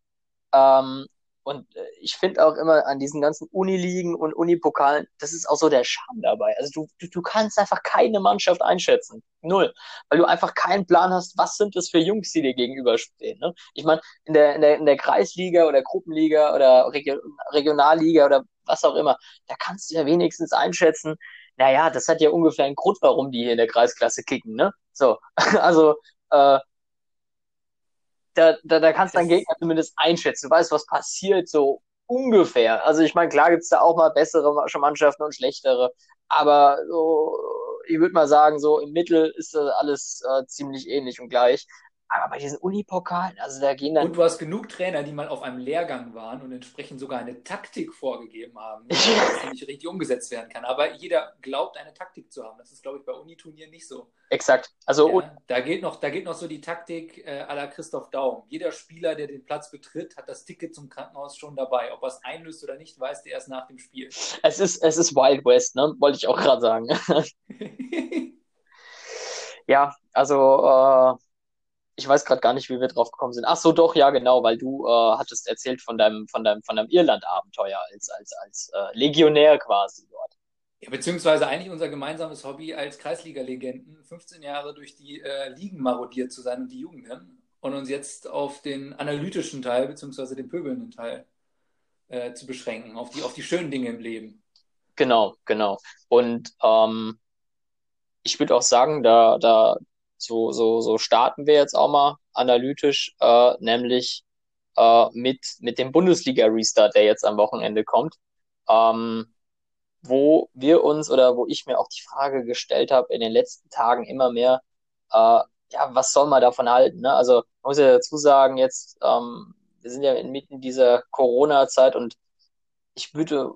Ähm, 0.53 1.07
und 1.45 1.67
äh, 1.77 1.85
ich 2.01 2.17
finde 2.17 2.47
auch 2.47 2.55
immer 2.57 2.87
an 2.87 2.99
diesen 2.99 3.21
ganzen 3.21 3.49
Uniligen 3.51 4.15
und 4.15 4.33
Unipokalen, 4.33 5.07
das 5.19 5.33
ist 5.33 5.49
auch 5.49 5.57
so 5.57 5.69
der 5.69 5.85
Charme 5.85 6.23
dabei. 6.23 6.55
Also 6.59 6.71
du, 6.73 6.89
du, 7.01 7.09
du 7.09 7.23
kannst 7.23 7.59
einfach 7.59 7.83
keine 7.83 8.21
Mannschaft 8.21 8.63
einschätzen. 8.63 9.23
Null. 9.41 9.73
Weil 10.09 10.19
du 10.19 10.25
einfach 10.25 10.55
keinen 10.55 10.87
Plan 10.87 11.13
hast, 11.13 11.37
was 11.37 11.57
sind 11.57 11.75
das 11.75 11.91
für 11.91 11.99
Jungs, 11.99 12.31
die 12.33 12.43
dir 12.43 12.55
gegenüberstehen. 12.55 13.39
Ne? 13.41 13.55
Ich 13.75 13.85
meine, 13.85 14.01
in 14.25 14.35
der, 14.35 14.55
in, 14.55 14.61
der, 14.61 14.77
in 14.77 14.87
der 14.87 14.97
Kreisliga 14.97 15.67
oder 15.67 15.83
Gruppenliga 15.83 16.55
oder 16.55 16.93
Region, 16.93 17.19
Regionalliga 17.53 18.27
oder 18.27 18.45
was 18.65 18.85
auch 18.85 18.95
immer, 18.95 19.19
da 19.49 19.57
kannst 19.59 19.91
du 19.91 19.97
ja 19.97 20.07
wenigstens 20.07 20.53
einschätzen, 20.53 21.17
naja, 21.57 21.91
das 21.91 22.09
hat 22.09 22.21
ja 22.21 22.31
ungefähr 22.31 22.65
einen 22.65 22.77
Grund, 22.77 22.99
warum 23.03 23.31
die 23.31 23.43
hier 23.43 23.53
in 23.53 23.59
der 23.59 23.67
Kreisklasse 23.67 24.23
kicken, 24.23 24.55
ne? 24.55 24.73
So. 24.93 25.19
Also, 25.61 25.97
äh, 26.31 26.59
da, 28.35 28.57
da, 28.65 28.81
da 28.81 28.93
kannst 28.93 29.15
du 29.15 29.19
deinen 29.19 29.29
Gegner 29.29 29.55
zumindest 29.59 29.95
einschätzen. 29.97 30.49
Du 30.49 30.55
weißt, 30.55 30.73
was 30.73 30.87
passiert, 30.87 31.49
so 31.49 31.83
ungefähr. 32.07 32.85
Also 32.87 33.03
ich 33.03 33.15
meine, 33.15 33.29
klar 33.31 33.51
gibt's 33.51 33.69
da 33.69 33.81
auch 33.81 33.97
mal 33.97 34.11
bessere 34.11 34.53
Mannschaften 34.79 35.23
und 35.23 35.35
schlechtere, 35.35 35.93
aber 36.29 36.79
so, 36.89 37.37
ich 37.89 37.99
würde 37.99 38.15
mal 38.15 38.29
sagen, 38.29 38.59
so 38.59 38.79
im 38.81 38.93
Mittel 38.93 39.33
ist 39.37 39.55
das 39.55 39.71
alles 39.79 40.23
äh, 40.29 40.47
ziemlich 40.47 40.89
ähnlich 40.89 41.21
und 41.21 41.29
gleich. 41.29 41.67
Aber 42.15 42.29
bei 42.31 42.39
diesen 42.39 42.59
Unipokalen, 42.59 43.39
also 43.39 43.61
da 43.61 43.75
gehen 43.75 43.95
dann. 43.95 44.09
Und 44.09 44.17
du 44.17 44.23
hast 44.23 44.37
genug 44.37 44.69
Trainer, 44.69 45.03
die 45.03 45.13
mal 45.13 45.29
auf 45.29 45.43
einem 45.43 45.59
Lehrgang 45.59 46.15
waren 46.15 46.43
und 46.43 46.53
entsprechend 46.53 47.01
sogar 47.01 47.21
eine 47.21 47.43
Taktik 47.43 47.95
vorgegeben 47.95 48.59
haben, 48.59 48.87
die 48.91 49.51
nicht 49.51 49.67
richtig 49.67 49.89
umgesetzt 49.89 50.31
werden 50.31 50.51
kann. 50.51 50.65
Aber 50.67 50.93
jeder 50.93 51.33
glaubt, 51.41 51.79
eine 51.79 51.95
Taktik 51.95 52.31
zu 52.31 52.45
haben. 52.45 52.59
Das 52.59 52.71
ist, 52.71 52.83
glaube 52.83 52.99
ich, 52.99 53.05
bei 53.07 53.13
Uniturnieren 53.13 53.71
nicht 53.71 53.89
so. 53.89 54.13
Exakt. 54.29 54.71
Also 54.85 55.21
ja, 55.21 55.37
da 55.47 55.61
geht 55.61 55.81
noch, 55.83 55.97
da 55.97 56.11
geht 56.11 56.27
noch 56.27 56.35
so 56.35 56.47
die 56.47 56.61
Taktik 56.61 57.27
äh, 57.27 57.47
à 57.49 57.55
la 57.55 57.67
Christoph 57.67 58.11
Daum. 58.11 58.45
Jeder 58.49 58.73
Spieler, 58.73 59.15
der 59.15 59.27
den 59.27 59.45
Platz 59.45 59.71
betritt, 59.71 60.17
hat 60.17 60.29
das 60.29 60.45
Ticket 60.45 60.75
zum 60.75 60.91
Krankenhaus 60.91 61.39
schon 61.39 61.57
dabei. 61.57 61.93
Ob 61.95 62.03
er 62.03 62.09
es 62.09 62.23
einlöst 62.25 62.63
oder 62.63 62.77
nicht, 62.77 63.01
weiß 63.01 63.23
der 63.23 63.33
erst 63.33 63.49
nach 63.49 63.67
dem 63.67 63.79
Spiel. 63.79 64.09
Es 64.43 64.61
ist, 64.61 64.83
es 64.83 64.99
ist 64.99 65.15
Wild 65.15 65.45
West, 65.47 65.77
ne? 65.77 65.95
Wollte 65.99 66.19
ich 66.19 66.27
auch 66.29 66.37
gerade 66.37 66.61
sagen. 66.61 66.89
ja, 69.67 69.95
also 70.13 71.17
äh, 71.19 71.32
ich 71.97 72.09
weiß 72.09 72.25
gerade 72.25 72.41
gar 72.41 72.55
nicht, 72.55 72.71
wie 72.71 72.81
wir 72.81 72.89
drauf 72.89 73.11
gekommen 73.11 73.33
sind. 73.33 73.45
Ach 73.45 73.57
so, 73.57 73.73
doch, 73.73 73.95
ja, 73.95 74.11
genau, 74.11 74.43
weil 74.43 74.57
du 74.57 74.87
äh, 74.87 74.91
hattest 74.91 75.47
erzählt 75.49 75.81
von 75.83 75.99
deinem, 75.99 76.27
von 76.29 76.43
deinem, 76.45 76.63
von 76.63 76.77
deinem 76.77 76.89
Irland-Abenteuer 76.89 77.79
als, 77.93 78.09
als, 78.11 78.33
als 78.33 78.71
äh, 78.75 78.99
Legionär 78.99 79.59
quasi 79.59 80.07
dort. 80.11 80.33
Ja, 80.81 80.91
beziehungsweise 80.91 81.47
eigentlich 81.47 81.71
unser 81.71 81.89
gemeinsames 81.89 82.45
Hobby 82.45 82.75
als 82.75 82.99
Kreisliga-Legenden, 82.99 84.03
15 84.05 84.43
Jahre 84.43 84.75
durch 84.75 84.97
die 84.97 85.21
äh, 85.21 85.51
Ligen 85.51 85.81
marodiert 85.81 86.33
zu 86.33 86.41
sein 86.41 86.63
und 86.63 86.73
die 86.73 86.81
Jugenden 86.81 87.43
und 87.61 87.75
uns 87.75 87.89
jetzt 87.89 88.29
auf 88.29 88.63
den 88.63 88.93
analytischen 88.93 89.63
Teil, 89.63 89.87
beziehungsweise 89.87 90.35
den 90.35 90.49
pöbelnden 90.49 90.91
Teil 90.91 91.25
äh, 92.09 92.33
zu 92.35 92.47
beschränken, 92.47 92.97
auf 92.97 93.11
die, 93.11 93.23
auf 93.23 93.35
die 93.35 93.43
schönen 93.43 93.71
Dinge 93.71 93.91
im 93.91 94.01
Leben. 94.01 94.43
Genau, 94.97 95.37
genau. 95.45 95.79
Und 96.09 96.53
ähm, 96.63 97.19
ich 98.25 98.39
würde 98.41 98.57
auch 98.57 98.63
sagen, 98.63 99.03
da, 99.03 99.39
da, 99.39 99.79
so, 100.23 100.53
so, 100.53 100.81
so 100.81 100.99
starten 100.99 101.47
wir 101.47 101.55
jetzt 101.55 101.75
auch 101.75 101.89
mal 101.89 102.17
analytisch, 102.33 103.15
äh, 103.21 103.55
nämlich 103.61 104.25
äh, 104.77 105.07
mit, 105.13 105.41
mit 105.61 105.79
dem 105.79 105.93
Bundesliga-Restart, 105.93 106.95
der 106.95 107.05
jetzt 107.05 107.25
am 107.25 107.37
Wochenende 107.37 107.85
kommt. 107.85 108.17
Ähm, 108.69 109.27
wo 110.03 110.51
wir 110.55 110.85
uns 110.85 111.11
oder 111.11 111.37
wo 111.37 111.47
ich 111.47 111.67
mir 111.67 111.79
auch 111.79 111.89
die 111.89 112.03
Frage 112.03 112.45
gestellt 112.45 112.91
habe 112.91 113.13
in 113.15 113.21
den 113.21 113.33
letzten 113.33 113.69
Tagen 113.71 114.05
immer 114.05 114.33
mehr, 114.33 114.63
äh, 115.13 115.41
ja, 115.73 115.95
was 115.95 116.13
soll 116.13 116.27
man 116.29 116.43
davon 116.43 116.69
halten? 116.69 117.01
Ne? 117.01 117.13
Also 117.13 117.35
man 117.63 117.71
muss 117.71 117.79
ja 117.79 117.93
dazu 117.93 118.17
sagen, 118.17 118.59
jetzt, 118.59 118.99
ähm, 119.03 119.55
wir 119.81 119.91
sind 119.91 120.03
ja 120.03 120.15
inmitten 120.15 120.61
dieser 120.61 121.03
Corona-Zeit 121.11 121.97
und 121.97 122.17
ich 122.95 123.15
würde 123.15 123.55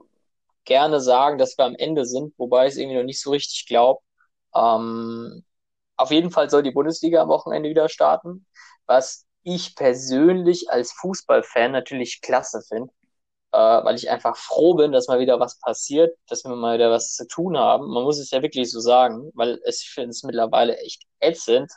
gerne 0.65 1.01
sagen, 1.01 1.39
dass 1.39 1.59
wir 1.59 1.65
am 1.65 1.77
Ende 1.77 2.07
sind, 2.07 2.35
wobei 2.39 2.67
ich 2.67 2.73
es 2.75 2.79
irgendwie 2.79 2.99
noch 2.99 3.05
nicht 3.05 3.21
so 3.21 3.31
richtig 3.31 3.67
glaube. 3.67 4.01
Ähm, 4.55 5.45
auf 5.97 6.11
jeden 6.11 6.31
Fall 6.31 6.51
soll 6.51 6.63
die 6.63 6.71
Bundesliga 6.71 7.23
am 7.23 7.29
Wochenende 7.29 7.71
wieder 7.71 7.89
starten, 7.89 8.47
was 8.87 9.27
ich 9.43 9.77
persönlich 9.77 10.71
als 10.71 10.93
Fußballfan 10.93 11.73
natürlich 11.73 12.21
klasse 12.21 12.63
finde, 12.69 12.93
äh, 13.53 13.59
weil 13.59 13.95
ich 13.97 14.11
einfach 14.11 14.37
froh 14.37 14.75
bin, 14.75 14.93
dass 14.93 15.09
mal 15.09 15.21
wieder 15.21 15.41
was 15.41 15.59
passiert, 15.61 16.17
dass 16.29 16.45
wir 16.45 16.55
mal 16.55 16.77
wieder 16.79 16.91
was 16.91 17.15
zu 17.15 17.27
tun 17.27 17.57
haben. 17.57 17.89
Man 17.89 18.03
muss 18.03 18.19
es 18.19 18.31
ja 18.31 18.43
wirklich 18.43 18.71
so 18.71 18.81
sagen, 18.81 19.31
weil 19.35 19.61
es, 19.65 19.83
ich 19.83 19.91
finde 19.91 20.11
es 20.11 20.23
mittlerweile 20.25 20.77
echt 20.79 21.03
ätzend, 21.21 21.71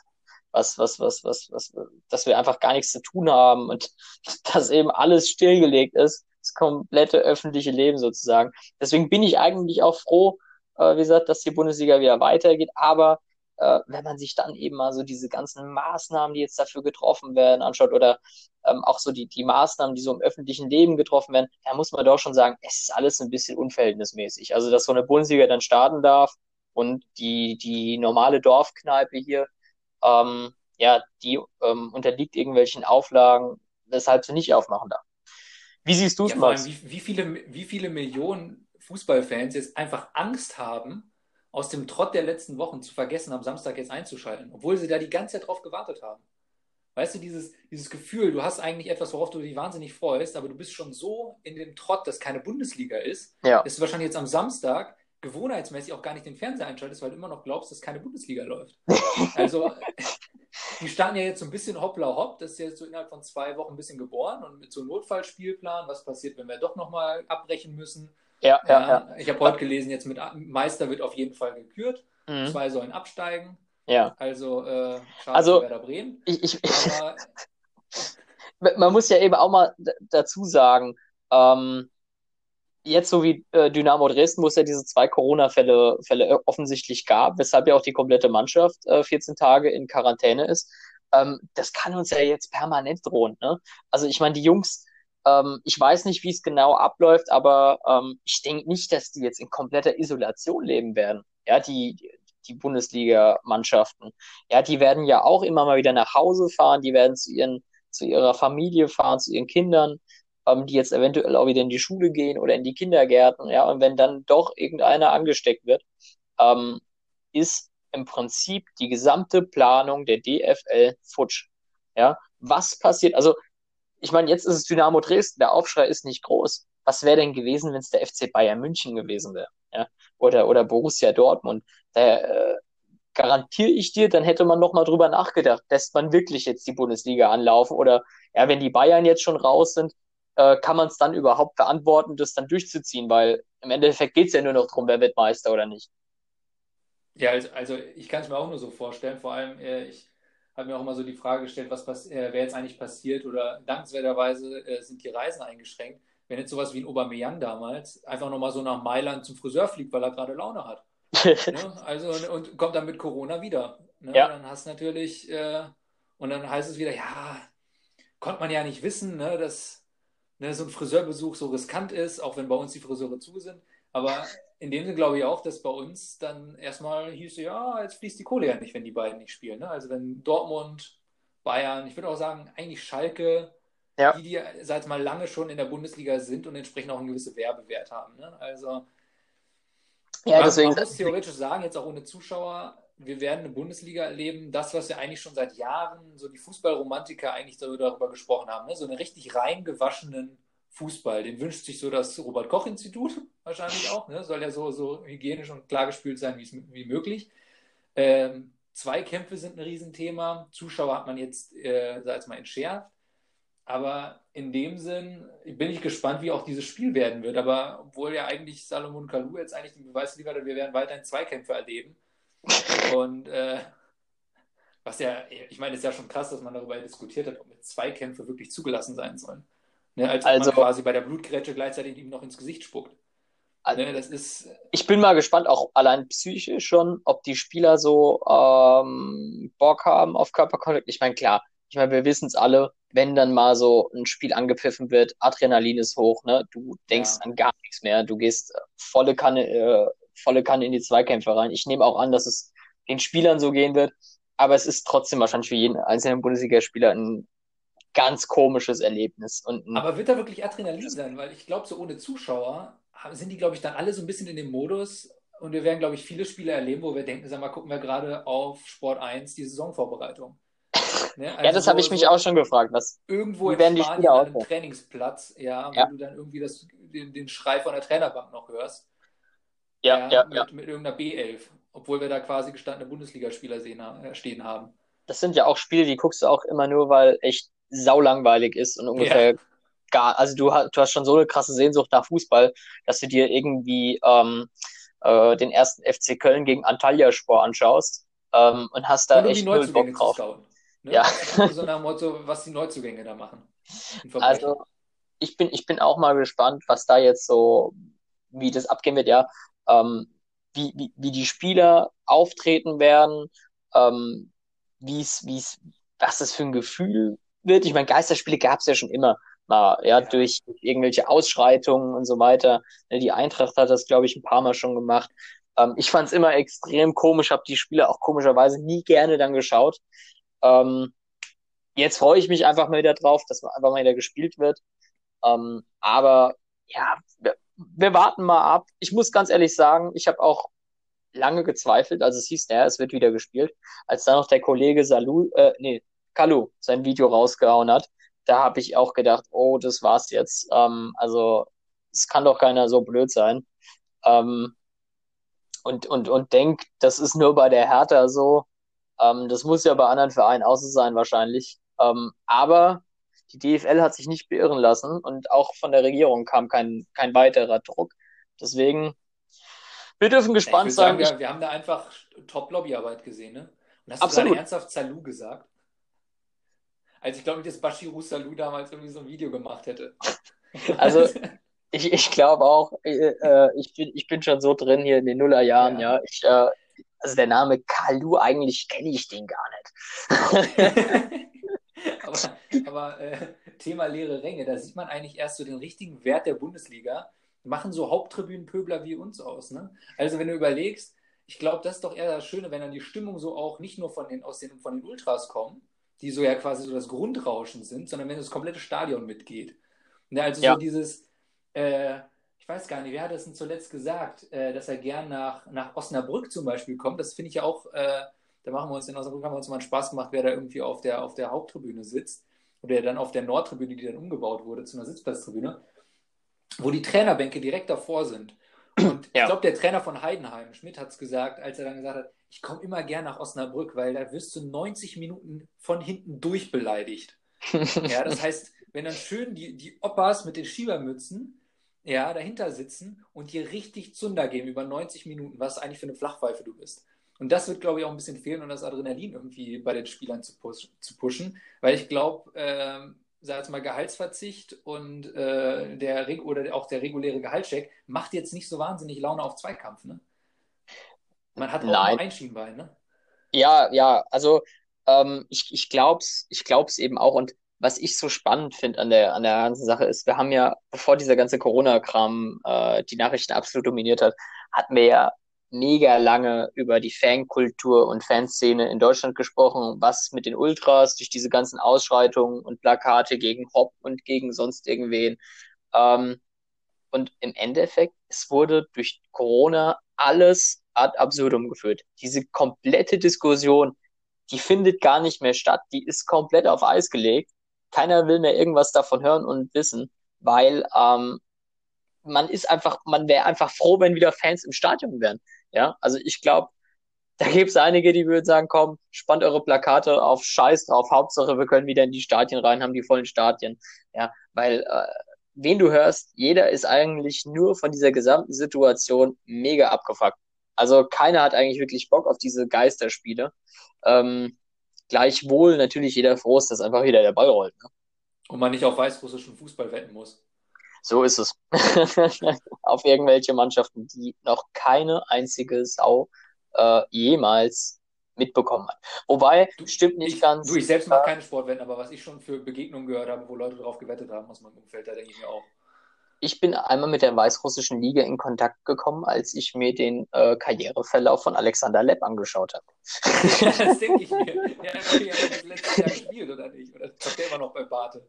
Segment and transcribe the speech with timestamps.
[0.52, 1.72] was, was, was, was, was,
[2.08, 3.90] dass wir einfach gar nichts zu tun haben und
[4.52, 8.52] dass eben alles stillgelegt ist, das komplette öffentliche Leben sozusagen.
[8.80, 10.38] Deswegen bin ich eigentlich auch froh,
[10.76, 13.20] äh, wie gesagt, dass die Bundesliga wieder weitergeht, aber
[13.60, 17.34] äh, wenn man sich dann eben mal so diese ganzen Maßnahmen, die jetzt dafür getroffen
[17.34, 18.18] werden, anschaut oder
[18.64, 21.92] ähm, auch so die, die Maßnahmen, die so im öffentlichen Leben getroffen werden, da muss
[21.92, 24.54] man doch schon sagen, es ist alles ein bisschen unverhältnismäßig.
[24.54, 26.34] Also, dass so eine Bundesliga dann starten darf
[26.72, 29.46] und die, die normale Dorfkneipe hier
[30.02, 35.02] ähm, ja, die ähm, unterliegt irgendwelchen Auflagen, weshalb sie nicht aufmachen darf.
[35.84, 36.64] Wie siehst du es, ja, Max?
[36.66, 41.09] Wie, wie, viele, wie viele Millionen Fußballfans jetzt einfach Angst haben,
[41.52, 44.98] aus dem Trott der letzten Wochen zu vergessen, am Samstag jetzt einzuschalten, obwohl sie da
[44.98, 46.22] die ganze Zeit drauf gewartet haben.
[46.94, 50.48] Weißt du, dieses, dieses Gefühl, du hast eigentlich etwas, worauf du dich wahnsinnig freust, aber
[50.48, 53.62] du bist schon so in dem Trott, dass keine Bundesliga ist, ja.
[53.62, 57.16] dass du wahrscheinlich jetzt am Samstag gewohnheitsmäßig auch gar nicht den Fernseher einschaltest, weil du
[57.16, 58.78] immer noch glaubst, dass keine Bundesliga läuft.
[59.34, 59.72] Also,
[60.80, 62.38] die starten ja jetzt so ein bisschen hoppla hopp.
[62.38, 64.88] Das ist jetzt so innerhalb von zwei Wochen ein bisschen geboren und mit so einem
[64.88, 65.88] Notfallspielplan.
[65.88, 68.10] Was passiert, wenn wir doch nochmal abbrechen müssen?
[68.40, 69.14] Ja, ja, ja.
[69.18, 72.04] Ich habe heute gelesen, jetzt mit Meister wird auf jeden Fall gekürt.
[72.28, 72.46] Mhm.
[72.48, 73.58] Zwei sollen absteigen.
[73.86, 74.14] Ja.
[74.18, 76.22] Also, äh, schade also, Werder Bremen.
[76.24, 77.16] Ich, ich, Aber,
[78.78, 80.96] man muss ja eben auch mal dazu sagen,
[81.30, 81.90] ähm,
[82.82, 87.04] jetzt so wie äh, Dynamo Dresden, wo es ja diese zwei Corona-Fälle Fälle äh, offensichtlich
[87.06, 90.70] gab, weshalb ja auch die komplette Mannschaft äh, 14 Tage in Quarantäne ist,
[91.12, 93.36] ähm, das kann uns ja jetzt permanent drohen.
[93.40, 93.58] Ne?
[93.90, 94.86] Also ich meine, die Jungs,
[95.26, 99.20] ähm, ich weiß nicht, wie es genau abläuft, aber ähm, ich denke nicht, dass die
[99.22, 101.22] jetzt in kompletter Isolation leben werden.
[101.46, 101.96] Ja, die,
[102.46, 104.10] die Bundesliga-Mannschaften.
[104.50, 107.64] Ja, die werden ja auch immer mal wieder nach Hause fahren, die werden zu ihren,
[107.90, 110.00] zu ihrer Familie fahren, zu ihren Kindern
[110.46, 113.64] ähm, die jetzt eventuell auch wieder in die Schule gehen oder in die Kindergärten, ja,
[113.68, 115.82] und wenn dann doch irgendeiner angesteckt wird,
[116.38, 116.80] ähm,
[117.32, 121.48] ist im Prinzip die gesamte Planung der DFL futsch.
[121.96, 123.14] Ja, was passiert?
[123.14, 123.34] Also,
[124.00, 126.66] ich meine, jetzt ist es Dynamo Dresden, der Aufschrei ist nicht groß.
[126.84, 129.48] Was wäre denn gewesen, wenn es der FC Bayern München gewesen wäre?
[129.72, 129.86] Ja,
[130.18, 131.64] oder, oder Borussia Dortmund?
[131.92, 132.56] Da äh,
[133.14, 136.72] garantiere ich dir, dann hätte man noch mal drüber nachgedacht, lässt man wirklich jetzt die
[136.72, 138.02] Bundesliga anlaufen oder
[138.34, 139.92] ja, wenn die Bayern jetzt schon raus sind,
[140.36, 143.10] äh, kann man es dann überhaupt verantworten, das dann durchzuziehen?
[143.10, 145.90] Weil im Endeffekt geht es ja nur noch darum, wer wird Meister oder nicht.
[147.14, 149.18] Ja, also, also ich kann es mir auch nur so vorstellen.
[149.18, 150.09] Vor allem, äh, ich
[150.60, 153.60] habe mir auch immer so die Frage gestellt, was äh, wer jetzt eigentlich passiert oder
[153.66, 156.00] dankenswerterweise äh, sind die Reisen eingeschränkt.
[156.28, 159.92] Wenn jetzt sowas wie ein Aubameyang damals einfach nochmal so nach Mailand zum Friseur fliegt,
[159.92, 160.84] weil er gerade Laune hat.
[161.24, 161.82] ne?
[161.84, 163.80] Also und kommt dann mit Corona wieder.
[163.98, 164.14] Ne?
[164.14, 164.28] Ja.
[164.28, 165.64] Dann hast natürlich äh,
[166.18, 167.40] und dann heißt es wieder, ja,
[168.20, 169.84] konnte man ja nicht wissen, ne, dass
[170.38, 173.60] ne, so ein Friseurbesuch so riskant ist, auch wenn bei uns die Friseure zu sind.
[173.92, 174.26] Aber
[174.60, 178.18] in dem Sinne glaube ich auch, dass bei uns dann erstmal hieß, ja, jetzt fließt
[178.18, 179.58] die Kohle ja nicht, wenn die beiden nicht spielen.
[179.58, 179.68] Ne?
[179.68, 180.98] Also wenn Dortmund,
[181.42, 183.54] Bayern, ich würde auch sagen, eigentlich Schalke,
[183.98, 184.12] ja.
[184.12, 187.34] die, die, sag mal, lange schon in der Bundesliga sind und entsprechend auch einen gewissen
[187.36, 188.16] Werbewert haben.
[188.18, 188.38] Ne?
[188.38, 188.86] Also
[190.26, 194.52] ja, deswegen, man muss theoretisch sagen, jetzt auch ohne Zuschauer, wir werden eine Bundesliga erleben,
[194.52, 198.76] das, was wir eigentlich schon seit Jahren, so die Fußballromantiker eigentlich darüber gesprochen haben, ne?
[198.76, 200.36] so einen richtig reingewaschenen
[200.70, 201.22] Fußball.
[201.22, 204.08] Den wünscht sich so das Robert-Koch-Institut wahrscheinlich auch.
[204.08, 204.22] Ne?
[204.24, 207.30] Soll ja so, so hygienisch und klargespült sein wie möglich.
[207.96, 210.48] Ähm, Zweikämpfe sind ein Riesenthema.
[210.52, 212.90] Zuschauer hat man jetzt, äh, sag jetzt mal, entschärft.
[213.64, 217.36] Aber in dem Sinn bin ich gespannt, wie auch dieses Spiel werden wird.
[217.36, 221.52] Aber obwohl ja eigentlich Salomon Kalou jetzt eigentlich den Beweis liefert, wir werden weiterhin Zweikämpfe
[221.52, 221.96] erleben.
[222.94, 223.60] Und äh,
[224.82, 227.62] was ja, ich meine, es ist ja schon krass, dass man darüber diskutiert hat, ob
[227.62, 229.44] Zweikämpfe wirklich zugelassen sein sollen.
[229.96, 232.94] Ne, als also, man quasi bei der Blutgrätsche gleichzeitig ihm noch ins Gesicht spuckt.
[233.62, 237.76] Also, ne, das ist, ich bin mal gespannt, auch allein psychisch schon, ob die Spieler
[237.76, 240.88] so ähm, Bock haben auf Körperkontakt.
[240.88, 244.32] Ich meine, klar, ich meine, wir wissen es alle, wenn dann mal so ein Spiel
[244.32, 246.44] angepfiffen wird, Adrenalin ist hoch, ne?
[246.50, 247.24] Du denkst ja.
[247.24, 248.02] an gar nichts mehr.
[248.02, 251.50] Du gehst volle Kanne, äh, volle Kanne in die Zweikämpfe rein.
[251.50, 252.52] Ich nehme auch an, dass es
[252.88, 253.92] den Spielern so gehen wird,
[254.36, 257.28] aber es ist trotzdem wahrscheinlich für jeden einzelnen Bundesligaspieler ein
[257.94, 259.42] ganz komisches Erlebnis.
[259.44, 261.16] Und aber wird da wirklich Adrenalin sein?
[261.16, 262.78] Weil ich glaube, so ohne Zuschauer
[263.12, 265.78] sind die, glaube ich, dann alle so ein bisschen in dem Modus und wir werden,
[265.78, 269.00] glaube ich, viele Spiele erleben, wo wir denken, sag mal, gucken wir gerade auf Sport
[269.00, 270.38] 1 die Saisonvorbereitung.
[271.16, 271.32] Ne?
[271.32, 272.72] Also ja, das habe ich mich auch schon gefragt.
[272.72, 276.38] Was, irgendwo in werden die Spanien an einem Trainingsplatz, ja, ja, wo du dann irgendwie
[276.38, 278.88] das, den, den Schrei von der Trainerbank noch hörst.
[279.82, 280.46] Ja, ja, ja, mit, ja.
[280.52, 281.40] mit irgendeiner B11,
[281.72, 284.72] obwohl wir da quasi gestandene Bundesligaspieler sehen, stehen haben.
[285.06, 288.78] Das sind ja auch Spiele, die guckst du auch immer nur, weil echt saulangweilig ist
[288.78, 289.38] und ungefähr ja.
[289.90, 292.52] gar, also du, hast, du hast schon so eine krasse Sehnsucht nach Fußball,
[292.86, 294.48] dass du dir irgendwie ähm,
[295.00, 299.44] äh, den ersten FC Köln gegen Antalya Sport anschaust ähm, und hast da und echt
[299.44, 300.18] null Bock drauf.
[300.82, 300.92] Ne?
[300.92, 301.04] Ja.
[301.04, 303.42] So nach dem Motto, was die Neuzugänge da machen.
[304.14, 304.64] Also
[305.18, 307.74] ich bin, ich bin auch mal gespannt, was da jetzt so,
[308.30, 309.28] wie das abgehen wird, ja.
[309.68, 310.12] Ähm,
[310.54, 313.30] wie, wie, wie die Spieler auftreten werden,
[313.74, 314.32] ähm,
[314.78, 315.60] wie es, wie es,
[315.98, 317.64] was das für ein Gefühl wird.
[317.64, 320.06] Ich meine, Geisterspiele gab es ja schon immer mal, ja, ja.
[320.06, 322.62] Durch, irgendwelche Ausschreitungen und so weiter.
[322.90, 325.10] Die Eintracht hat das, glaube ich, ein paar Mal schon gemacht.
[325.58, 329.34] Ähm, ich fand es immer extrem komisch, habe die Spiele auch komischerweise nie gerne dann
[329.34, 329.78] geschaut.
[330.42, 330.94] Ähm,
[331.76, 334.60] jetzt freue ich mich einfach mal wieder drauf, dass man einfach mal wieder gespielt wird.
[335.24, 336.34] Ähm, aber
[336.68, 338.66] ja, wir, wir, warten mal ab.
[338.78, 340.46] Ich muss ganz ehrlich sagen, ich habe auch
[341.12, 343.52] lange gezweifelt, als es hieß, ja, es wird wieder gespielt,
[343.86, 345.82] als dann noch der Kollege Salou, äh, nee,
[346.14, 347.88] Kalu sein Video rausgehauen hat,
[348.24, 350.48] da habe ich auch gedacht, oh, das war's jetzt.
[350.52, 351.46] Ähm, also
[351.92, 353.46] es kann doch keiner so blöd sein.
[354.04, 354.54] Ähm,
[355.62, 358.44] und, und, und denkt, das ist nur bei der Hertha so.
[359.00, 361.58] Ähm, das muss ja bei anderen Vereinen auch so sein wahrscheinlich.
[361.80, 362.84] Ähm, aber
[363.32, 367.14] die DFL hat sich nicht beirren lassen und auch von der Regierung kam kein, kein
[367.14, 367.92] weiterer Druck.
[368.40, 368.94] Deswegen,
[369.98, 370.98] wir dürfen gespannt sein.
[370.98, 371.90] Sagen, wir, wir, haben da einfach
[372.26, 373.52] Top-Lobbyarbeit gesehen, ne?
[373.86, 374.30] Und hast Absolut.
[374.30, 375.49] du gerade ernsthaft Salou gesagt?
[377.00, 379.96] Also ich glaube nicht, dass Bashiru Salou damals irgendwie so ein Video gemacht hätte.
[380.76, 381.08] Also
[381.70, 385.06] ich, ich glaube auch, äh, äh, ich, bin, ich bin schon so drin hier in
[385.06, 385.94] den Nullerjahren, ja.
[385.94, 386.02] ja.
[386.04, 386.46] Ich, äh,
[386.98, 391.30] also der Name Kalu, eigentlich kenne ich den gar nicht.
[392.02, 392.18] aber
[392.66, 396.34] aber äh, Thema leere Ränge, da sieht man eigentlich erst so den richtigen Wert der
[396.34, 397.10] Bundesliga.
[397.42, 399.50] Machen so Haupttribünenpöbler wie uns aus.
[399.50, 399.74] Ne?
[399.96, 400.94] Also wenn du überlegst,
[401.26, 403.78] ich glaube, das ist doch eher das Schöne, wenn dann die Stimmung so auch nicht
[403.78, 405.62] nur von den, aus den, von den Ultras kommt,
[406.00, 409.56] die so ja quasi so das Grundrauschen sind, sondern wenn das komplette Stadion mitgeht.
[410.10, 410.54] Ne, also ja.
[410.54, 411.04] so dieses,
[411.54, 411.98] äh,
[412.38, 415.46] ich weiß gar nicht, wer hat das denn zuletzt gesagt, äh, dass er gern nach,
[415.46, 416.98] nach Osnabrück zum Beispiel kommt.
[416.98, 418.02] Das finde ich ja auch, äh,
[418.42, 420.30] da machen wir uns in Osnabrück, haben wir uns mal einen Spaß gemacht, wer da
[420.30, 422.26] irgendwie auf der, auf der Haupttribüne sitzt
[422.62, 425.62] oder dann auf der Nordtribüne, die dann umgebaut wurde zu einer Sitzplatztribüne,
[426.58, 428.36] wo die Trainerbänke direkt davor sind.
[428.78, 429.22] Und ja.
[429.22, 432.12] ich glaube, der Trainer von Heidenheim, Schmidt, hat es gesagt, als er dann gesagt hat,
[432.30, 437.18] ich komme immer gern nach Osnabrück, weil da wirst du 90 Minuten von hinten durchbeleidigt.
[437.52, 441.40] ja, das heißt, wenn dann schön die, die Oppas mit den Schiebermützen
[441.82, 445.96] ja, dahinter sitzen und dir richtig Zunder geben über 90 Minuten, was eigentlich für eine
[445.96, 446.84] Flachpfeife du bist.
[447.18, 449.86] Und das wird, glaube ich, auch ein bisschen fehlen und das Adrenalin irgendwie bei den
[449.86, 452.80] Spielern zu, push, zu pushen, weil ich glaube, äh,
[453.20, 458.48] sag jetzt mal Gehaltsverzicht und äh, der oder auch der reguläre Gehaltscheck macht jetzt nicht
[458.48, 460.00] so wahnsinnig Laune auf Zweikampf, ne?
[461.40, 461.98] Man hat auch Nein.
[461.98, 462.76] ein Schienbein, ne?
[463.32, 464.42] Ja, ja, also
[464.86, 467.14] ähm, ich, ich glaube es ich glaub's eben auch.
[467.14, 470.32] Und was ich so spannend finde an der, an der ganzen Sache ist, wir haben
[470.32, 474.14] ja, bevor dieser ganze Corona-Kram äh, die Nachrichten absolut dominiert hat,
[474.52, 475.12] hatten wir ja
[475.50, 481.08] mega lange über die Fankultur und Fanszene in Deutschland gesprochen, was mit den Ultras durch
[481.08, 485.16] diese ganzen Ausschreitungen und Plakate gegen Hop und gegen sonst irgendwen.
[485.74, 486.20] Ähm,
[486.90, 491.82] und im Endeffekt, es wurde durch Corona alles ad absurdum geführt.
[492.00, 493.76] Diese komplette Diskussion,
[494.30, 497.30] die findet gar nicht mehr statt, die ist komplett auf Eis gelegt.
[497.70, 501.20] Keiner will mehr irgendwas davon hören und wissen, weil ähm,
[502.02, 505.20] man ist einfach, man wäre einfach froh, wenn wieder Fans im Stadion wären.
[505.52, 506.48] Ja, also ich glaube,
[507.18, 511.38] da gibt es einige, die würden sagen, komm, spannt eure Plakate auf Scheiß drauf, Hauptsache
[511.38, 513.60] wir können wieder in die Stadien rein, haben die vollen Stadien.
[513.92, 514.86] Ja, weil äh,
[515.34, 520.16] wen du hörst, jeder ist eigentlich nur von dieser gesamten Situation mega abgefuckt.
[520.60, 523.32] Also keiner hat eigentlich wirklich Bock auf diese Geisterspiele.
[523.86, 524.36] Ähm,
[524.90, 527.54] gleichwohl natürlich jeder froh ist, dass einfach wieder der Ball rollt.
[527.62, 527.70] Ne?
[528.28, 530.22] Und man nicht auf weißrussischen Fußball wetten muss.
[530.82, 531.34] So ist es.
[532.62, 536.10] auf irgendwelche Mannschaften, die noch keine einzige Sau
[536.52, 537.80] äh, jemals
[538.16, 538.76] mitbekommen hat.
[539.08, 540.46] Wobei, du, stimmt nicht ich, ganz.
[540.46, 543.26] Du, ich selbst mache äh, keine Sportwetten, aber was ich schon für Begegnungen gehört habe,
[543.26, 545.42] wo Leute darauf gewettet haben aus meinem Umfeld, da denke ich mir auch.
[546.20, 550.36] Ich bin einmal mit der weißrussischen Liga in Kontakt gekommen, als ich mir den äh,
[550.36, 552.64] Karriereverlauf von Alexander Lepp angeschaut habe.
[553.58, 554.26] das denke ich mir.
[554.26, 556.74] Ja, okay, aber das Jahr gespielt, oder nicht?
[556.74, 558.06] Oder zockt der immer noch bei Barte?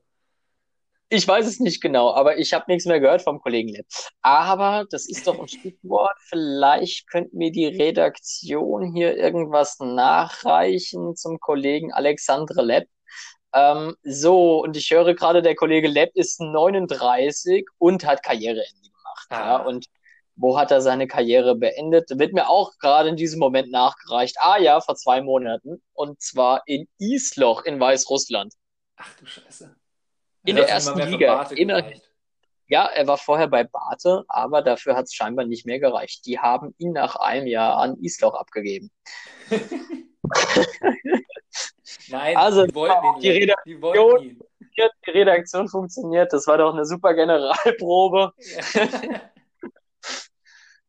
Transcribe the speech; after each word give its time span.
Ich 1.13 1.27
weiß 1.27 1.45
es 1.45 1.59
nicht 1.59 1.81
genau, 1.81 2.13
aber 2.13 2.37
ich 2.37 2.53
habe 2.53 2.65
nichts 2.69 2.85
mehr 2.85 3.01
gehört 3.01 3.21
vom 3.21 3.41
Kollegen 3.41 3.67
Lepp. 3.67 3.85
Aber 4.21 4.85
das 4.89 5.09
ist 5.09 5.27
doch 5.27 5.39
ein 5.39 5.47
Stichwort. 5.49 6.15
Vielleicht 6.29 7.09
könnte 7.09 7.35
mir 7.35 7.51
die 7.51 7.65
Redaktion 7.65 8.93
hier 8.93 9.17
irgendwas 9.17 9.77
nachreichen 9.79 11.17
zum 11.17 11.39
Kollegen 11.39 11.91
Alexandre 11.91 12.61
Lepp. 12.61 12.87
Ähm, 13.53 13.95
so, 14.03 14.63
und 14.63 14.77
ich 14.77 14.91
höre 14.91 15.13
gerade, 15.13 15.41
der 15.41 15.55
Kollege 15.55 15.87
Lepp 15.87 16.11
ist 16.15 16.39
39 16.39 17.65
und 17.77 18.05
hat 18.05 18.23
Karriereende 18.23 18.81
gemacht. 18.81 19.27
Ah. 19.29 19.35
Ja, 19.35 19.55
und 19.57 19.87
wo 20.35 20.57
hat 20.57 20.71
er 20.71 20.81
seine 20.81 21.07
Karriere 21.07 21.55
beendet? 21.55 22.09
Wird 22.17 22.33
mir 22.33 22.47
auch 22.47 22.77
gerade 22.79 23.09
in 23.09 23.17
diesem 23.17 23.39
Moment 23.39 23.71
nachgereicht. 23.71 24.37
Ah 24.39 24.57
ja, 24.57 24.79
vor 24.79 24.95
zwei 24.95 25.21
Monaten. 25.21 25.81
Und 25.93 26.21
zwar 26.21 26.63
in 26.65 26.87
Isloch 26.97 27.63
in 27.63 27.79
Weißrussland. 27.79 28.53
Ach 28.97 29.13
du 29.17 29.25
Scheiße. 29.25 29.75
In 30.45 30.55
der 30.55 30.69
ersten 30.69 30.99
Liga. 30.99 31.43
Der, 31.43 31.93
ja, 32.67 32.85
er 32.85 33.05
war 33.05 33.17
vorher 33.17 33.47
bei 33.47 33.65
Bate, 33.65 34.23
aber 34.29 34.61
dafür 34.61 34.95
hat 34.95 35.05
es 35.05 35.13
scheinbar 35.13 35.45
nicht 35.45 35.65
mehr 35.65 35.79
gereicht. 35.79 36.25
Die 36.25 36.39
haben 36.39 36.73
ihn 36.77 36.93
nach 36.93 37.17
einem 37.17 37.45
Jahr 37.45 37.77
an 37.77 37.97
Isloch 38.01 38.33
abgegeben. 38.33 38.89
Nein, 42.09 42.37
also, 42.37 42.65
die 42.65 42.75
wollten 42.75 43.05
ihn. 43.05 43.19
Die 43.21 43.29
Redaktion, 43.29 43.75
die, 43.75 43.81
wollten 43.81 44.23
ihn. 44.23 44.39
die 45.05 45.11
Redaktion 45.11 45.67
funktioniert. 45.67 46.31
Das 46.33 46.47
war 46.47 46.57
doch 46.57 46.73
eine 46.73 46.85
super 46.85 47.13
Generalprobe. 47.13 48.33
Ja. 48.73 49.21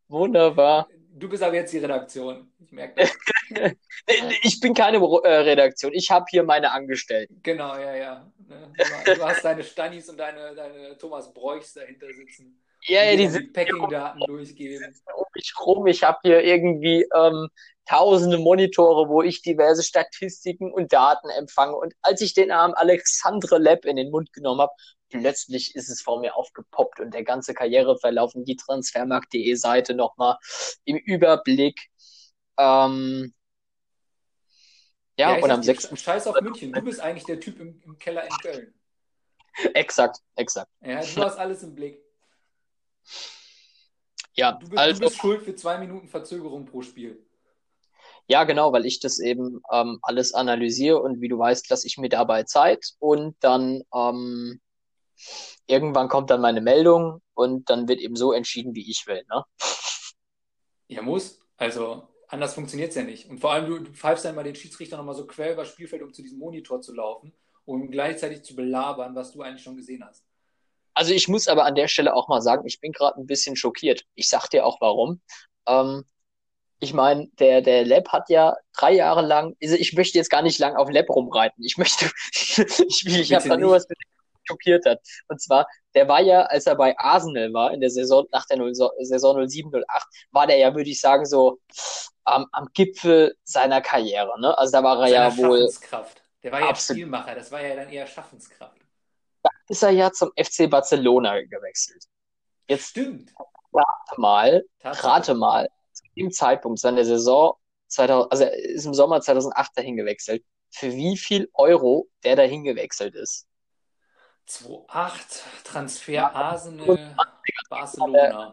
Wunderbar. 0.09 0.89
Du 1.15 1.29
bist 1.29 1.43
aber 1.43 1.55
jetzt 1.55 1.73
die 1.73 1.79
Redaktion. 1.79 2.51
Ich 2.59 2.73
merke 2.73 2.95
das. 2.97 3.73
ich 4.43 4.61
bin 4.61 4.75
keine 4.75 4.97
äh, 4.97 5.29
Redaktion. 5.29 5.93
Ich 5.95 6.11
habe 6.11 6.25
hier 6.29 6.43
meine 6.43 6.73
Angestellten. 6.73 7.41
Genau, 7.43 7.77
ja, 7.77 7.95
ja. 7.95 8.33
Ne? 8.49 8.73
Du 9.05 9.25
hast 9.25 9.45
deine 9.45 9.63
Stannis 9.63 10.09
und 10.09 10.19
deine, 10.19 10.55
deine 10.55 10.97
Thomas 10.99 11.33
Bräuchs 11.33 11.75
dahinter 11.75 12.07
sitzen. 12.13 12.62
Ja, 12.85 13.05
ja, 13.05 13.17
die, 13.17 13.29
die 13.29 13.47
Packing-Daten 13.49 14.21
durchgeben. 14.27 14.95
Um 15.17 15.25
mich 15.35 15.55
rum. 15.61 15.87
Ich 15.87 16.03
habe 16.03 16.19
hier 16.23 16.43
irgendwie 16.43 17.07
ähm, 17.15 17.49
tausende 17.87 18.39
Monitore, 18.39 19.09
wo 19.09 19.23
ich 19.23 19.43
diverse 19.43 19.83
Statistiken 19.83 20.73
und 20.73 20.93
Daten 20.93 21.29
empfange. 21.31 21.77
Und 21.77 21.95
als 22.03 22.21
ich 22.21 22.35
den 22.35 22.49
Namen 22.49 22.75
Alexandre 22.75 23.59
Lab 23.59 23.85
in 23.85 23.97
den 23.97 24.11
Mund 24.11 24.33
genommen 24.33 24.63
habe, 24.63 24.73
plötzlich 25.11 25.75
ist 25.77 25.91
es 25.91 26.01
vor 26.01 26.21
mir 26.21 26.35
aufgepoppt 26.35 27.01
und 27.01 27.15
der 27.15 27.23
ganze 27.23 27.55
Karriereverlauf 27.55 28.35
in 28.35 28.45
die 28.45 28.57
Transfermarkt.de 28.57 29.55
Seite 29.55 29.95
nochmal 29.95 30.39
im 30.85 30.97
Überblick. 30.97 31.89
Ähm, 32.59 33.33
ja, 35.17 35.37
ja 35.37 35.43
und 35.43 35.51
am 35.51 35.63
6. 35.63 36.01
Scheiß 36.01 36.27
auf 36.27 36.41
München, 36.41 36.73
du 36.73 36.83
bist 36.83 37.01
eigentlich 37.01 37.25
der 37.25 37.39
Typ 37.39 37.61
im, 37.61 37.81
im 37.85 37.99
Keller 37.99 38.25
in 38.25 38.31
Köln. 38.43 38.75
Exakt, 39.75 40.19
exakt. 40.35 40.71
Ja, 40.81 41.03
du 41.03 41.23
hast 41.23 41.39
alles 41.39 41.63
im 41.63 41.75
Blick. 41.75 42.03
Ja, 44.35 44.53
du 44.53 44.69
bist, 44.69 44.79
also, 44.79 45.01
du 45.01 45.07
bist 45.07 45.21
schuld 45.21 45.43
für 45.43 45.55
zwei 45.55 45.79
Minuten 45.79 46.09
Verzögerung 46.09 46.65
pro 46.65 46.83
Spiel. 46.83 47.27
Ja, 48.29 48.45
genau, 48.45 48.73
weil 48.73 48.87
ich 48.87 49.01
das 49.01 49.19
eben 49.19 49.61
ähm, 49.71 49.99
alles 50.03 50.33
analysiere 50.33 51.01
und 51.01 51.21
wie 51.21 51.29
du 51.29 51.39
weißt, 51.39 51.69
lasse 51.71 51.87
ich 51.87 51.99
mir 51.99 52.09
dabei 52.09 52.45
Zeit 52.45 52.95
und 52.99 53.37
dann 53.41 53.83
ähm, 53.95 54.61
irgendwann 55.67 56.09
kommt 56.09 56.31
dann 56.31 56.41
meine 56.41 56.61
Meldung 56.61 57.21
und 57.35 57.69
dann 57.69 57.89
wird 57.89 58.01
eben 58.01 58.17
so 58.17 58.33
entschieden, 58.33 58.75
wie 58.75 58.91
ich 58.91 59.07
will. 59.07 59.25
Ne? 59.29 59.45
Ja, 60.89 61.03
muss. 61.03 61.41
Also 61.57 62.09
anders 62.29 62.55
funktioniert 62.55 62.91
es 62.91 62.97
ja 62.97 63.03
nicht. 63.03 63.29
Und 63.29 63.39
vor 63.39 63.53
allem, 63.53 63.67
du, 63.67 63.79
du 63.81 63.93
pfeifst 63.93 64.25
dann 64.25 64.35
mal 64.35 64.45
den 64.45 64.55
Schiedsrichter 64.55 64.97
nochmal 64.97 65.15
so 65.15 65.27
quer 65.27 65.53
über 65.53 65.63
das 65.63 65.73
Spielfeld, 65.73 66.03
um 66.03 66.13
zu 66.13 66.23
diesem 66.23 66.39
Monitor 66.39 66.81
zu 66.81 66.95
laufen, 66.95 67.33
um 67.65 67.91
gleichzeitig 67.91 68.43
zu 68.43 68.57
belabern, 68.57 69.15
was 69.15 69.33
du 69.33 69.43
eigentlich 69.43 69.63
schon 69.63 69.77
gesehen 69.77 70.05
hast. 70.05 70.25
Also 70.95 71.13
ich 71.13 71.29
muss 71.29 71.49
aber 71.49 71.65
an 71.65 71.75
der 71.75 71.89
Stelle 71.89 72.15
auch 72.15 72.29
mal 72.29 72.43
sagen, 72.43 72.67
ich 72.67 72.81
bin 72.81 72.93
gerade 72.93 73.21
ein 73.21 73.27
bisschen 73.27 73.57
schockiert. 73.57 74.05
Ich 74.15 74.29
sag 74.29 74.49
dir 74.49 74.67
auch 74.67 74.81
warum. 74.81 75.21
Ähm, 75.67 76.05
ich 76.81 76.93
meine, 76.93 77.29
der, 77.39 77.63
der 77.63 77.85
Lab 77.85 78.09
hat 78.09 78.29
ja 78.29 78.57
drei 78.77 78.93
Jahre 78.93 79.23
lang, 79.23 79.57
also 79.63 79.77
ich 79.77 79.93
möchte 79.93 80.19
jetzt 80.19 80.31
gar 80.31 80.43
nicht 80.43 80.59
lang 80.59 80.75
auf 80.75 80.91
Lab 80.91 81.09
rumreiten. 81.09 81.65
Ich 81.65 81.79
möchte, 81.79 82.11
ich, 82.33 83.07
ich, 83.07 83.33
habe 83.33 83.49
da 83.49 83.57
nur 83.57 83.73
was 83.73 83.87
schockiert 84.45 84.85
hat. 84.85 85.01
Und 85.29 85.41
zwar, 85.41 85.67
der 85.95 86.09
war 86.09 86.21
ja, 86.21 86.43
als 86.43 86.67
er 86.67 86.75
bei 86.75 86.99
Arsenal 86.99 87.53
war, 87.53 87.73
in 87.73 87.81
der 87.81 87.91
Saison, 87.91 88.27
nach 88.33 88.47
der 88.47 88.59
0, 88.59 88.75
Saison 88.75 89.49
07, 89.49 89.71
08, 89.73 90.07
war 90.33 90.47
der 90.49 90.59
ja, 90.59 90.75
würde 90.75 90.91
ich 90.91 91.01
sagen, 91.01 91.25
so 91.25 91.61
am, 92.25 92.47
am 92.51 92.69
Gipfel 92.75 93.37
seiner 93.45 93.81
Karriere. 93.81 94.41
Ne? 94.41 94.57
Also 94.59 94.73
da 94.73 94.83
war 94.83 95.01
er 95.03 95.09
ja 95.09 95.37
wohl. 95.37 95.71
Der 96.43 96.51
war 96.51 96.61
ja 96.61 96.69
absolut. 96.69 96.99
Spielmacher, 96.99 97.35
das 97.37 97.53
war 97.53 97.63
ja 97.63 97.77
dann 97.77 97.89
eher 97.89 98.07
Schaffenskraft. 98.07 98.82
Ist 99.73 99.83
er 99.83 99.89
ja 99.89 100.13
zum 100.13 100.31
FC 100.37 100.69
Barcelona 100.69 101.41
gewechselt. 101.41 102.05
Jetzt 102.69 102.91
Stimmt. 102.91 103.33
Rate 103.73 104.21
mal, 104.21 104.63
rate 104.85 105.35
mal, 105.35 105.67
zu 105.95 106.03
dem 106.15 106.31
Zeitpunkt 106.31 106.79
seiner 106.79 107.07
Saison 107.07 107.55
2000, 107.89 108.31
also 108.31 108.45
er 108.45 108.53
ist 108.53 108.85
im 108.85 108.93
Sommer 108.93 109.23
2008 109.23 109.71
dahin 109.75 109.97
gewechselt, 109.97 110.45
für 110.69 110.93
wie 110.93 111.17
viel 111.17 111.49
Euro 111.55 112.07
der 112.23 112.37
dahin 112.37 112.65
gewechselt 112.65 113.15
ist. 113.15 113.49
2,8 114.47 115.41
Transfer 115.65 116.37
Arsenal, 116.37 117.17
Barcelona. 117.71 118.53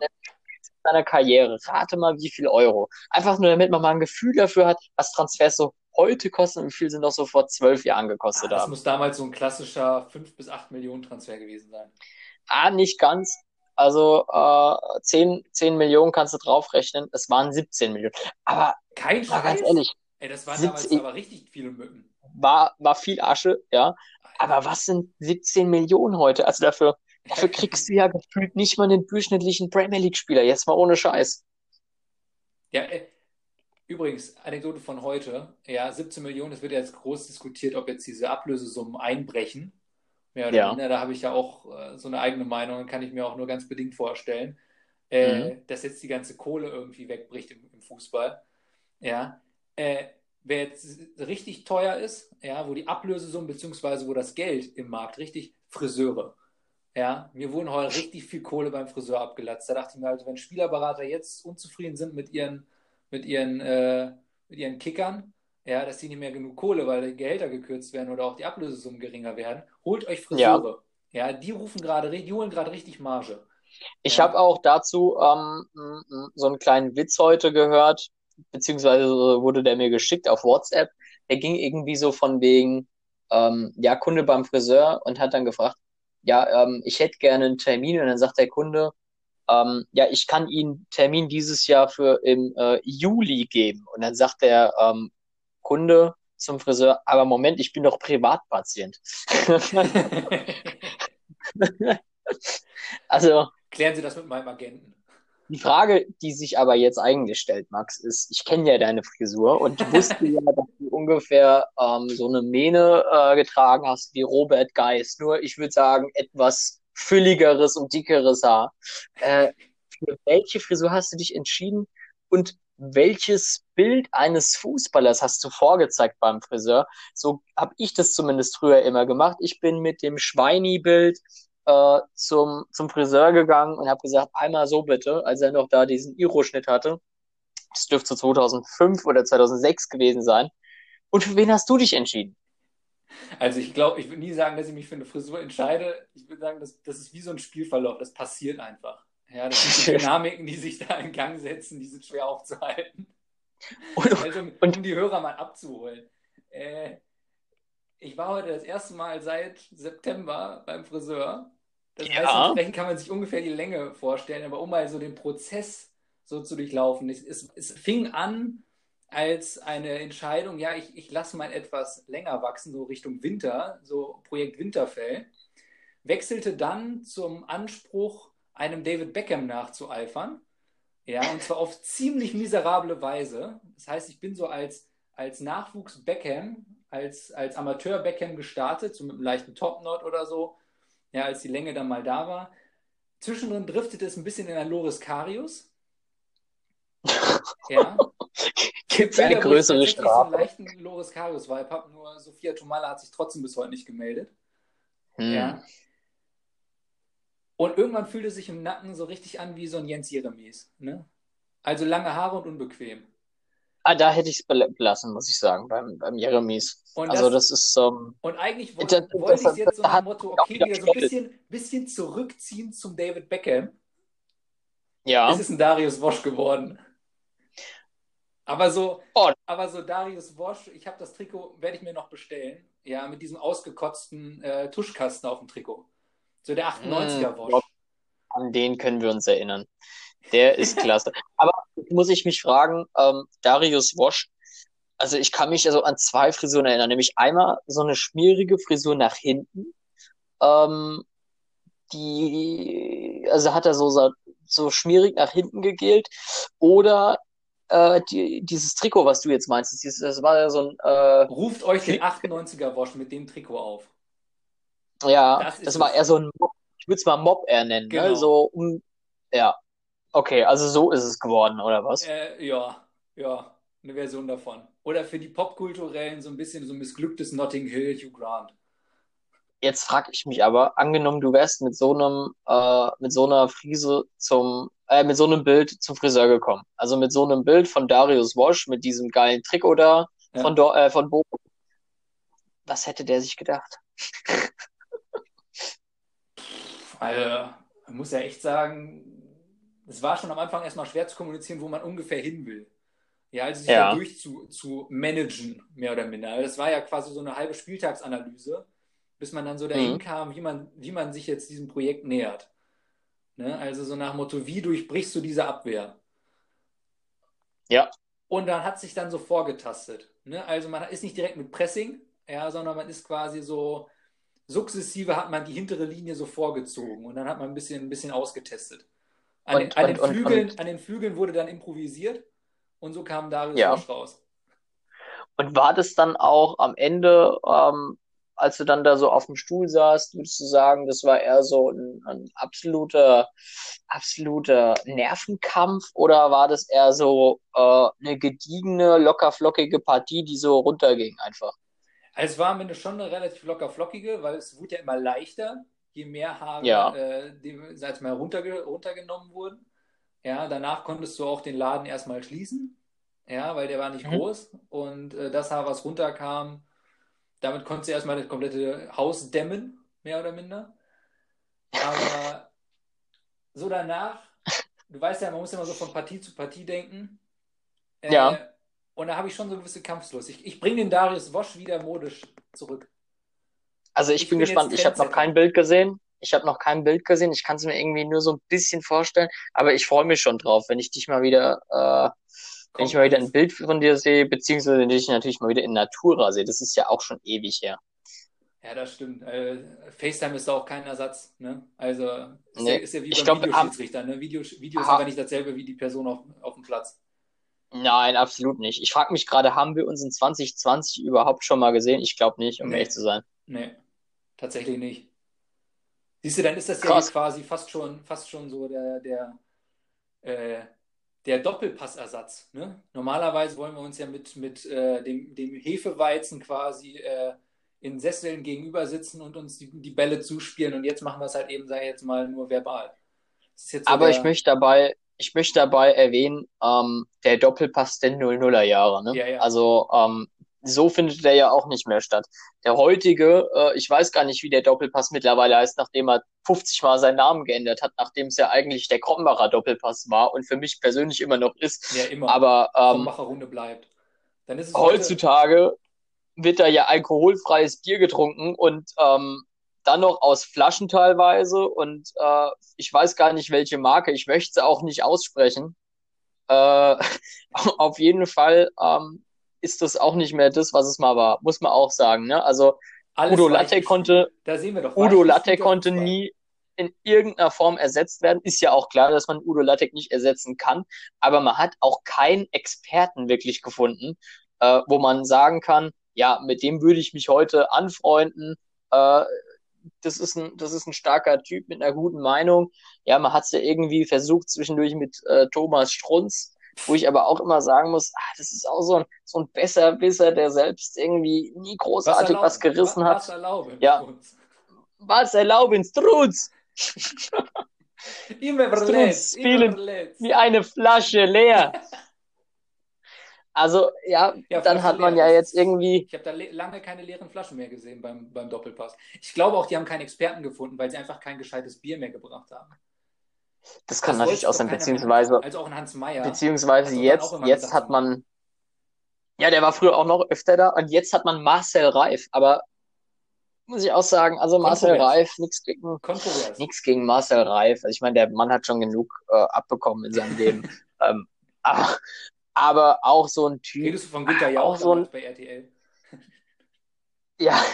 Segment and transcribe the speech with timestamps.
[0.86, 1.58] Seiner Karriere.
[1.66, 2.88] Rate mal, wie viel Euro.
[3.10, 6.68] Einfach nur, damit man mal ein Gefühl dafür hat, was Transfers so heute kosten und
[6.68, 8.72] wie viel sie noch so vor zwölf Jahren gekostet ah, das haben.
[8.72, 11.92] Das muss damals so ein klassischer 5 bis 8 Millionen Transfer gewesen sein.
[12.48, 13.38] Ah, nicht ganz.
[13.76, 17.08] Also äh, 10, 10 Millionen kannst du draufrechnen.
[17.12, 18.14] Es waren 17 Millionen.
[18.46, 19.44] Aber kein Scheiß.
[19.44, 19.94] ganz ehrlich.
[20.20, 22.10] Ey, das waren damals aber richtig viele Mücken.
[22.34, 23.96] War, war viel Asche, ja.
[24.38, 26.48] Aber was sind 17 Millionen heute?
[26.48, 30.44] Also dafür, dafür kriegst du ja gefühlt nicht mal einen durchschnittlichen Premier League-Spieler.
[30.44, 31.46] Jetzt mal ohne Scheiß.
[32.72, 33.08] Ja, äh,
[33.90, 35.54] übrigens, Anekdote von heute.
[35.68, 39.74] Ja, 17 Millionen, es wird jetzt groß diskutiert, ob jetzt diese Ablösesummen einbrechen.
[40.34, 40.88] Mehr oder ja.
[40.88, 43.48] Da habe ich ja auch äh, so eine eigene Meinung, kann ich mir auch nur
[43.48, 44.58] ganz bedingt vorstellen.
[45.10, 45.68] Äh, mhm.
[45.68, 48.42] Dass jetzt die ganze Kohle irgendwie wegbricht im, im Fußball.
[49.00, 49.42] Ja.
[49.76, 50.06] Äh,
[50.44, 55.18] wer jetzt richtig teuer ist, ja, wo die Ablösesumme beziehungsweise wo das Geld im Markt
[55.18, 56.36] richtig Friseure.
[56.96, 59.70] Ja, mir wurden heute richtig viel Kohle beim Friseur abgelatzt.
[59.70, 62.68] Da dachte ich mir also, wenn Spielerberater jetzt unzufrieden sind mit ihren,
[63.12, 64.14] mit ihren, äh,
[64.48, 65.34] mit ihren Kickern,
[65.66, 68.46] ja, dass die nicht mehr genug Kohle, weil die Gehälter gekürzt werden oder auch die
[68.46, 70.84] Ablösesummen geringer werden, holt euch Friseure.
[71.12, 73.46] Ja, ja die rufen gerade, die holen gerade richtig Marge.
[74.02, 74.24] Ich ja.
[74.24, 75.66] habe auch dazu ähm,
[76.36, 78.10] so einen kleinen Witz heute gehört
[78.52, 80.90] beziehungsweise wurde der mir geschickt auf WhatsApp.
[81.30, 82.88] Der ging irgendwie so von wegen,
[83.32, 85.78] ähm, ja, Kunde beim Friseur und hat dann gefragt,
[86.24, 88.92] ja, ähm, ich hätte gerne einen Termin und dann sagt der Kunde,
[89.50, 93.86] ähm, ja, ich kann Ihnen Termin dieses Jahr für im äh, Juli geben.
[93.94, 95.12] Und dann sagt der ähm,
[95.62, 98.98] Kunde zum Friseur, aber Moment, ich bin doch Privatpatient.
[103.08, 103.48] also.
[103.72, 104.96] Klären Sie das mit meinem Agenten.
[105.50, 109.60] Die Frage, die sich aber jetzt eigentlich stellt, Max, ist, ich kenne ja deine Frisur
[109.60, 114.22] und ich wusste ja, dass du ungefähr ähm, so eine Mähne äh, getragen hast wie
[114.22, 115.20] Robert Geist.
[115.20, 118.74] Nur, ich würde sagen, etwas fülligeres und dickeres Haar.
[119.16, 119.54] Äh,
[119.90, 121.88] für welche Frisur hast du dich entschieden
[122.30, 126.88] und welches Bild eines Fußballers hast du vorgezeigt beim Friseur?
[127.14, 129.38] So habe ich das zumindest früher immer gemacht.
[129.42, 131.20] Ich bin mit dem Schweini-Bild
[131.66, 135.86] äh, zum, zum Friseur gegangen und habe gesagt, einmal so bitte, als er noch da
[135.86, 137.00] diesen Iro-Schnitt hatte.
[137.74, 140.50] Das dürfte 2005 oder 2006 gewesen sein.
[141.10, 142.36] Und für wen hast du dich entschieden?
[143.40, 146.08] Also ich glaube, ich würde nie sagen, dass ich mich für eine Frisur entscheide.
[146.14, 147.98] Ich würde sagen, das, das ist wie so ein Spielverlauf.
[147.98, 149.06] Das passiert einfach.
[149.30, 153.08] Ja, das sind die Dynamiken, die sich da in Gang setzen, die sind schwer aufzuhalten.
[153.96, 156.10] Und, also, um und, die Hörer mal abzuholen.
[156.50, 156.98] Äh,
[158.00, 161.52] ich war heute das erste Mal seit September beim Friseur.
[161.96, 162.16] Das ja.
[162.16, 165.92] heißt, entsprechend kann man sich ungefähr die Länge vorstellen, aber um mal so den Prozess
[166.24, 167.10] so zu durchlaufen.
[167.10, 168.64] Es, es, es fing an
[169.12, 174.22] als eine Entscheidung, ja, ich, ich lasse mal etwas länger wachsen, so Richtung Winter, so
[174.26, 175.26] Projekt Winterfell.
[176.04, 180.42] Wechselte dann zum Anspruch, einem David Beckham nachzueifern.
[181.06, 183.60] Ja, und zwar auf ziemlich miserable Weise.
[183.76, 189.04] Das heißt, ich bin so als, als Nachwuchs Beckham, als, als Amateur Beckham gestartet, so
[189.06, 190.58] mit einem leichten Topknot oder so,
[191.12, 192.52] ja, als die Länge dann mal da war.
[193.20, 195.72] Zwischendrin driftete es ein bisschen in ein Loris Karius.
[197.70, 197.98] Ja.
[198.90, 200.36] Gibt es eine größere Strafe?
[200.44, 203.70] Ich so einen leichten Loris Karius-Vibe habe, nur Sophia Tomala hat sich trotzdem bis heute
[203.70, 204.30] nicht gemeldet.
[205.14, 205.34] Hm.
[205.34, 205.64] Ja.
[207.56, 210.72] Und irgendwann fühlt es sich im Nacken so richtig an wie so ein Jens Jeremies.
[210.80, 211.06] Ne?
[211.62, 213.04] Also lange Haare und unbequem.
[213.84, 216.84] Ah, da hätte ich es belassen, muss ich sagen, beim, beim Jeremies.
[216.96, 217.78] Und also das, das ist.
[217.78, 220.92] Um, und eigentlich wollte, das, wollte ich jetzt so nach dem Motto, okay, wieder so
[220.92, 223.70] ein bisschen, bisschen zurückziehen zum David Beckham.
[225.06, 225.32] Ja.
[225.32, 226.78] Es ist ein Darius Wosch geworden.
[228.50, 229.32] Aber so, oh.
[229.46, 232.68] aber so Darius Wosch, ich habe das Trikot, werde ich mir noch bestellen.
[232.84, 235.86] Ja, mit diesem ausgekotzten äh, Tuschkasten auf dem Trikot.
[236.42, 237.54] So der 98er Wosch.
[237.54, 237.62] Hm,
[238.30, 239.66] an den können wir uns erinnern.
[240.32, 241.12] Der ist klasse.
[241.38, 241.52] Aber
[241.92, 244.30] muss ich mich fragen, ähm, Darius Wosch,
[244.98, 248.96] also ich kann mich also an zwei Frisuren erinnern, nämlich einmal so eine schmierige Frisur
[248.96, 249.76] nach hinten.
[250.42, 251.04] Ähm,
[251.94, 254.12] die, also hat er so,
[254.48, 256.08] so schmierig nach hinten gegelt.
[256.58, 257.20] Oder
[257.70, 260.78] äh, die, dieses Trikot, was du jetzt meinst, dieses, das war ja so ein.
[260.80, 263.90] Äh, Ruft euch den 98er Wosch mit dem Trikot auf.
[265.06, 266.30] Ja, das, das war eher so ein,
[266.78, 267.90] ich würde es mal Mob eher nennen, ne?
[267.90, 268.10] genau.
[268.10, 268.16] ne?
[268.16, 268.82] So um,
[269.32, 269.56] ja.
[270.12, 272.06] Okay, also so ist es geworden, oder was?
[272.08, 274.68] Äh, ja, ja, eine Version davon.
[274.84, 278.52] Oder für die Popkulturellen so ein bisschen so ein missglücktes Notting Hill Hugh Grant.
[279.62, 283.50] Jetzt frage ich mich aber, angenommen, du wärst mit so einem, äh, mit so einer
[283.50, 286.64] Frise zum, äh, mit so einem Bild zum Friseur gekommen.
[286.78, 290.42] Also mit so einem Bild von Darius Wosch, mit diesem geilen Trikot da, ja.
[290.42, 291.24] von, Do äh, von Bo.
[292.66, 293.78] Was hätte der sich gedacht?
[297.00, 297.54] Also,
[297.88, 299.10] man muss ja echt sagen,
[299.88, 302.70] es war schon am Anfang erstmal schwer zu kommunizieren, wo man ungefähr hin will.
[303.32, 303.90] Ja, also sich ja.
[303.90, 306.30] da durch zu, zu managen, mehr oder minder.
[306.30, 308.68] Also das war ja quasi so eine halbe Spieltagsanalyse,
[309.20, 310.00] bis man dann so dahin mhm.
[310.00, 312.50] kam, wie man, wie man sich jetzt diesem Projekt nähert.
[313.36, 313.58] Ne?
[313.58, 316.00] Also so nach Motto, wie durchbrichst du diese Abwehr?
[317.70, 317.92] Ja.
[318.28, 320.10] Und dann hat sich dann so vorgetastet.
[320.24, 320.44] Ne?
[320.46, 323.90] Also man ist nicht direkt mit Pressing, ja, sondern man ist quasi so,
[324.50, 327.90] sukzessive hat man die hintere Linie so vorgezogen und dann hat man ein bisschen, ein
[327.90, 328.88] bisschen ausgetestet.
[329.46, 332.24] An, und, an, den, und, Flügeln, und, an den Flügeln wurde dann improvisiert
[332.80, 333.74] und so kam Darius ja.
[333.74, 334.24] raus.
[335.38, 337.98] Und war das dann auch am Ende, ähm,
[338.40, 341.44] als du dann da so auf dem Stuhl saßt, würdest du sagen, das war eher
[341.44, 343.30] so ein, ein absoluter,
[343.88, 351.18] absoluter Nervenkampf oder war das eher so äh, eine gediegene, lockerflockige Partie, die so runterging
[351.20, 351.54] einfach?
[352.14, 354.98] Also es war am Ende schon eine relativ locker flockige, weil es wurde ja immer
[354.98, 355.58] leichter,
[355.94, 356.96] je mehr Haare ja.
[356.96, 359.66] äh, die, sag mal, runterge runtergenommen wurden.
[360.24, 362.78] Ja, danach konntest du auch den Laden erstmal schließen,
[363.28, 364.12] ja, weil der war nicht mhm.
[364.12, 366.64] groß und äh, das Haar, was runterkam,
[367.40, 370.74] damit konntest du erstmal das komplette Haus dämmen, mehr oder minder.
[371.72, 372.52] Aber
[373.54, 374.22] so danach,
[374.90, 377.20] du weißt ja, man muss immer so von Partie zu Partie denken.
[378.02, 378.50] Äh, ja.
[378.94, 380.30] Und da habe ich schon so gewisse Kampfslust.
[380.30, 382.22] Ich, ich bringe den Darius Wosch wieder modisch
[382.54, 382.90] zurück.
[383.94, 384.74] Also ich, ich bin, bin gespannt.
[384.74, 386.00] Ich habe noch kein Bild gesehen.
[386.20, 387.32] Ich habe noch kein Bild gesehen.
[387.32, 389.30] Ich kann es mir irgendwie nur so ein bisschen vorstellen.
[389.54, 392.10] Aber ich freue mich schon drauf, wenn ich dich mal wieder, äh,
[392.74, 395.74] wenn ich mal wieder ein Bild von dir sehe, beziehungsweise dich natürlich mal wieder in
[395.74, 396.46] Natura sehe.
[396.46, 397.80] Das ist ja auch schon ewig her.
[398.64, 399.24] Ja, das stimmt.
[399.24, 401.34] Äh, FaceTime ist da auch kein Ersatz.
[401.40, 401.66] Ne?
[401.78, 402.08] Also
[402.54, 404.04] ist, nee, ja, ist ja wie beim Videoschiedsrichter.
[404.04, 404.20] Ne?
[404.20, 407.00] Video, Video ist aber nicht dasselbe wie die Person auf, auf dem Platz.
[407.72, 408.82] Nein, absolut nicht.
[408.82, 412.02] Ich frage mich gerade, haben wir uns in 2020 überhaupt schon mal gesehen?
[412.02, 412.78] Ich glaube nicht, um nee.
[412.78, 413.22] ehrlich zu sein.
[413.46, 413.76] Nee,
[414.38, 415.10] tatsächlich nicht.
[416.22, 417.08] Siehst du, dann ist das Krass.
[417.08, 419.40] ja quasi fast schon, fast schon so der, der,
[420.22, 420.66] äh,
[421.30, 422.50] der Doppelpassersatz.
[422.54, 422.82] Ne?
[422.92, 427.34] Normalerweise wollen wir uns ja mit, mit äh, dem, dem Hefeweizen quasi äh,
[427.82, 431.36] in Sesseln gegenüber sitzen und uns die, die Bälle zuspielen und jetzt machen wir es
[431.36, 432.92] halt eben, sage ich jetzt mal, nur verbal.
[433.54, 434.18] So Aber der...
[434.18, 439.04] ich möchte dabei, ich möchte dabei erwähnen, ähm, der Doppelpass der 00er Jahre.
[439.04, 439.16] Ne?
[439.16, 439.40] Ja, ja.
[439.40, 440.30] Also ähm,
[440.70, 442.26] so findet der ja auch nicht mehr statt.
[442.64, 446.82] Der heutige, äh, ich weiß gar nicht, wie der Doppelpass mittlerweile heißt, nachdem er 50
[446.84, 450.58] Mal seinen Namen geändert hat, nachdem es ja eigentlich der Krombacher Doppelpass war und für
[450.58, 451.96] mich persönlich immer noch ist.
[451.96, 452.30] Ja, immer.
[452.30, 453.88] Aber ähm, Krombacher Runde bleibt.
[454.48, 455.78] Dann ist es heutzutage
[456.44, 459.44] wird da ja alkoholfreies Bier getrunken und ähm,
[459.84, 464.12] dann noch aus Flaschen teilweise und äh, ich weiß gar nicht, welche Marke.
[464.12, 465.76] Ich möchte sie auch nicht aussprechen.
[466.48, 466.96] Äh,
[467.78, 469.26] auf jeden Fall ähm,
[469.62, 472.28] ist das auch nicht mehr das, was es mal war, muss man auch sagen.
[472.28, 472.44] Ne?
[472.44, 472.80] Also
[473.16, 474.32] Alles Udo Latte konnte,
[474.96, 476.34] Udo Latte konnte nie
[476.80, 478.40] in irgendeiner Form ersetzt werden.
[478.44, 480.86] Ist ja auch klar, dass man Udo Lattek nicht ersetzen kann,
[481.20, 484.18] aber man hat auch keinen Experten wirklich gefunden,
[484.62, 488.56] äh, wo man sagen kann, ja, mit dem würde ich mich heute anfreunden.
[488.92, 489.26] Äh,
[490.02, 492.72] das ist ein, das ist ein starker Typ mit einer guten Meinung.
[493.04, 496.56] Ja, man hat es ja irgendwie versucht zwischendurch mit äh, Thomas Strunz,
[496.86, 499.50] wo ich aber auch immer sagen muss, ach, das ist auch so ein, so ein
[499.50, 503.18] Besserwisser, der selbst irgendwie nie großartig was, was gerissen was, hat.
[503.18, 504.08] Was erlauben, ja.
[505.00, 506.52] Was erlauben, Strunz?
[508.40, 509.76] immer Strunz spielen
[510.20, 511.74] wie eine Flasche leer.
[513.54, 515.28] Also ja, ja dann hat man leer.
[515.28, 516.06] ja jetzt irgendwie.
[516.06, 518.96] Ich habe da lange keine leeren Flaschen mehr gesehen beim, beim Doppelpass.
[519.22, 522.10] Ich glaube auch, die haben keinen Experten gefunden, weil sie einfach kein gescheites Bier mehr
[522.10, 522.74] gebracht haben.
[523.88, 525.42] Das kann das natürlich auch sein, beziehungsweise.
[525.44, 526.24] Also auch ein Hans Meyer.
[526.24, 528.26] Beziehungsweise jetzt, jetzt hat man.
[529.40, 532.64] Ja, der war früher auch noch öfter da und jetzt hat man Marcel Reif, aber
[533.70, 536.00] muss ich auch sagen, also Marcel Reif, nichts gegen,
[536.58, 537.84] nix gegen Marcel Reif.
[537.84, 540.70] Also ich meine, der Mann hat schon genug äh, abbekommen in seinem Leben.
[541.02, 541.28] ähm,
[541.62, 541.98] aber,
[542.54, 543.86] aber auch so ein Typ.
[543.86, 545.72] Redest du von Günther Jauch auch so ein, bei RTL?
[547.40, 547.64] Ja.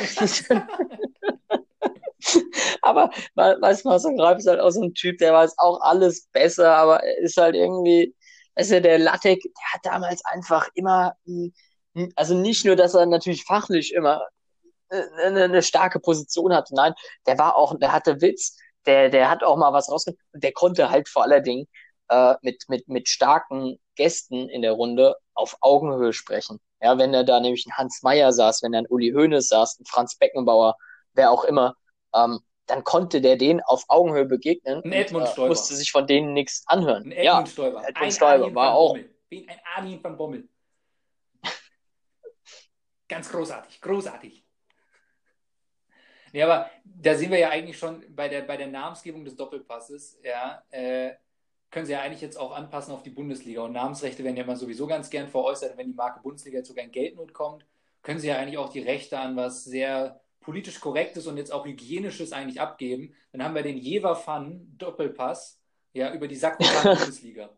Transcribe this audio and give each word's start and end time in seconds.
aber 2.82 3.09
weißt 3.36 3.86
du, 3.86 3.89
Marcel 3.89 4.15
Greif 4.15 4.39
ist 4.39 4.47
halt 4.47 4.59
auch 4.59 4.71
so 4.71 4.82
ein 4.82 4.93
Typ, 4.93 5.17
der 5.17 5.34
weiß 5.34 5.55
auch 5.57 5.80
alles 5.82 6.28
besser, 6.32 6.76
aber 6.76 7.03
ist 7.19 7.38
halt 7.38 7.55
irgendwie, 7.55 8.15
ist 8.55 8.71
ja 8.71 8.80
der 8.80 8.99
Lattek, 8.99 9.41
der 9.41 9.73
hat 9.73 9.82
damals 9.84 10.23
einfach 10.26 10.67
immer, 10.73 11.15
also 12.15 12.36
nicht 12.36 12.65
nur, 12.65 12.76
dass 12.76 12.93
er 12.93 13.05
natürlich 13.05 13.43
fachlich 13.45 13.93
immer 13.93 14.21
eine, 14.89 15.43
eine 15.45 15.61
starke 15.63 15.99
Position 15.99 16.53
hatte, 16.53 16.76
nein, 16.76 16.93
der 17.28 17.38
war 17.38 17.55
auch, 17.55 17.78
der 17.78 17.91
hatte 17.91 18.21
Witz, 18.21 18.57
der, 18.86 19.09
der 19.09 19.30
hat 19.30 19.43
auch 19.43 19.57
mal 19.57 19.73
was 19.73 19.89
rausgenommen 19.89 20.21
und 20.34 20.43
der 20.43 20.51
konnte 20.53 20.89
halt 20.89 21.09
vor 21.09 21.23
allen 21.23 21.43
Dingen 21.43 21.67
äh, 22.09 22.36
mit, 22.41 22.63
mit, 22.67 22.88
mit 22.88 23.09
starken 23.09 23.80
Gästen 23.95 24.49
in 24.49 24.61
der 24.61 24.73
Runde 24.73 25.15
auf 25.34 25.57
Augenhöhe 25.61 26.13
sprechen. 26.13 26.59
Ja, 26.82 26.97
wenn 26.97 27.13
er 27.13 27.23
da 27.23 27.39
nämlich 27.39 27.65
ein 27.65 27.78
Hans 27.78 28.03
Meyer 28.03 28.32
saß, 28.32 28.61
wenn 28.61 28.73
er 28.73 28.82
ein 28.82 28.88
Uli 28.88 29.11
Hoeneß 29.11 29.47
saß, 29.47 29.80
ein 29.80 29.86
Franz 29.86 30.15
Beckenbauer, 30.17 30.76
wer 31.13 31.32
auch 31.32 31.43
immer, 31.45 31.76
ähm, 32.16 32.39
dann 32.66 32.84
konnte 32.84 33.22
der 33.22 33.36
denen 33.36 33.61
auf 33.61 33.86
Augenhöhe 33.88 34.26
begegnen 34.26 34.82
ein 34.84 34.91
Edmund 34.91 35.38
und 35.38 35.45
äh, 35.45 35.47
musste 35.47 35.76
sich 35.76 35.91
von 35.91 36.07
denen 36.07 36.34
nichts 36.34 36.63
anhören. 36.68 37.03
Ein 37.03 37.11
Edmund 37.11 37.26
ja, 37.26 37.45
Stoiber. 37.45 37.80
Edmund 37.82 37.97
ein 37.97 38.11
Stoiber 38.11 38.55
war 38.55 38.74
auch. 38.74 38.97
Wie 39.30 39.47
ein 39.47 39.59
Armin 39.76 39.99
von 39.99 40.18
Bommel. 40.18 40.49
Ganz 43.07 43.30
großartig, 43.30 43.82
großartig. 43.82 44.43
Ja, 46.32 46.45
aber 46.45 46.70
da 46.84 47.16
sind 47.16 47.32
wir 47.32 47.39
ja 47.39 47.49
eigentlich 47.49 47.78
schon 47.78 48.03
bei 48.13 48.28
der, 48.28 48.41
bei 48.41 48.57
der 48.57 48.68
Namensgebung 48.68 49.24
des 49.24 49.36
Doppelpasses. 49.36 50.20
Ja, 50.22 50.63
äh, 50.70 51.13
können 51.72 51.86
sie 51.86 51.93
ja 51.93 52.01
eigentlich 52.01 52.22
jetzt 52.22 52.38
auch 52.38 52.51
anpassen 52.51 52.93
auf 52.93 53.03
die 53.03 53.09
Bundesliga. 53.09 53.61
Und 53.61 53.74
Namensrechte 53.74 54.24
werden 54.24 54.36
ja 54.36 54.43
immer 54.43 54.55
sowieso 54.57 54.86
ganz 54.86 55.09
gern 55.09 55.28
veräußert. 55.28 55.78
Wenn 55.78 55.88
die 55.88 55.93
Marke 55.93 56.20
Bundesliga 56.22 56.57
jetzt 56.57 56.68
sogar 56.68 56.84
in 56.84 56.91
Geldnot 56.91 57.34
kommt, 57.34 57.66
können 58.01 58.20
sie 58.20 58.28
ja 58.28 58.38
eigentlich 58.38 58.57
auch 58.57 58.70
die 58.70 58.82
Rechte 58.82 59.18
an 59.18 59.36
was 59.36 59.63
sehr 59.63 60.22
politisch 60.45 60.79
korrektes 60.79 61.27
und 61.27 61.37
jetzt 61.37 61.51
auch 61.51 61.65
hygienisches 61.65 62.31
eigentlich 62.31 62.61
abgeben, 62.61 63.15
dann 63.31 63.43
haben 63.43 63.55
wir 63.55 63.63
den 63.63 63.77
Jever 63.77 64.15
Fun 64.15 64.73
Doppelpass 64.77 65.59
ja 65.93 66.13
über 66.13 66.27
die 66.27 66.35
Sakrotan 66.35 66.83
Bundesliga. 66.97 67.49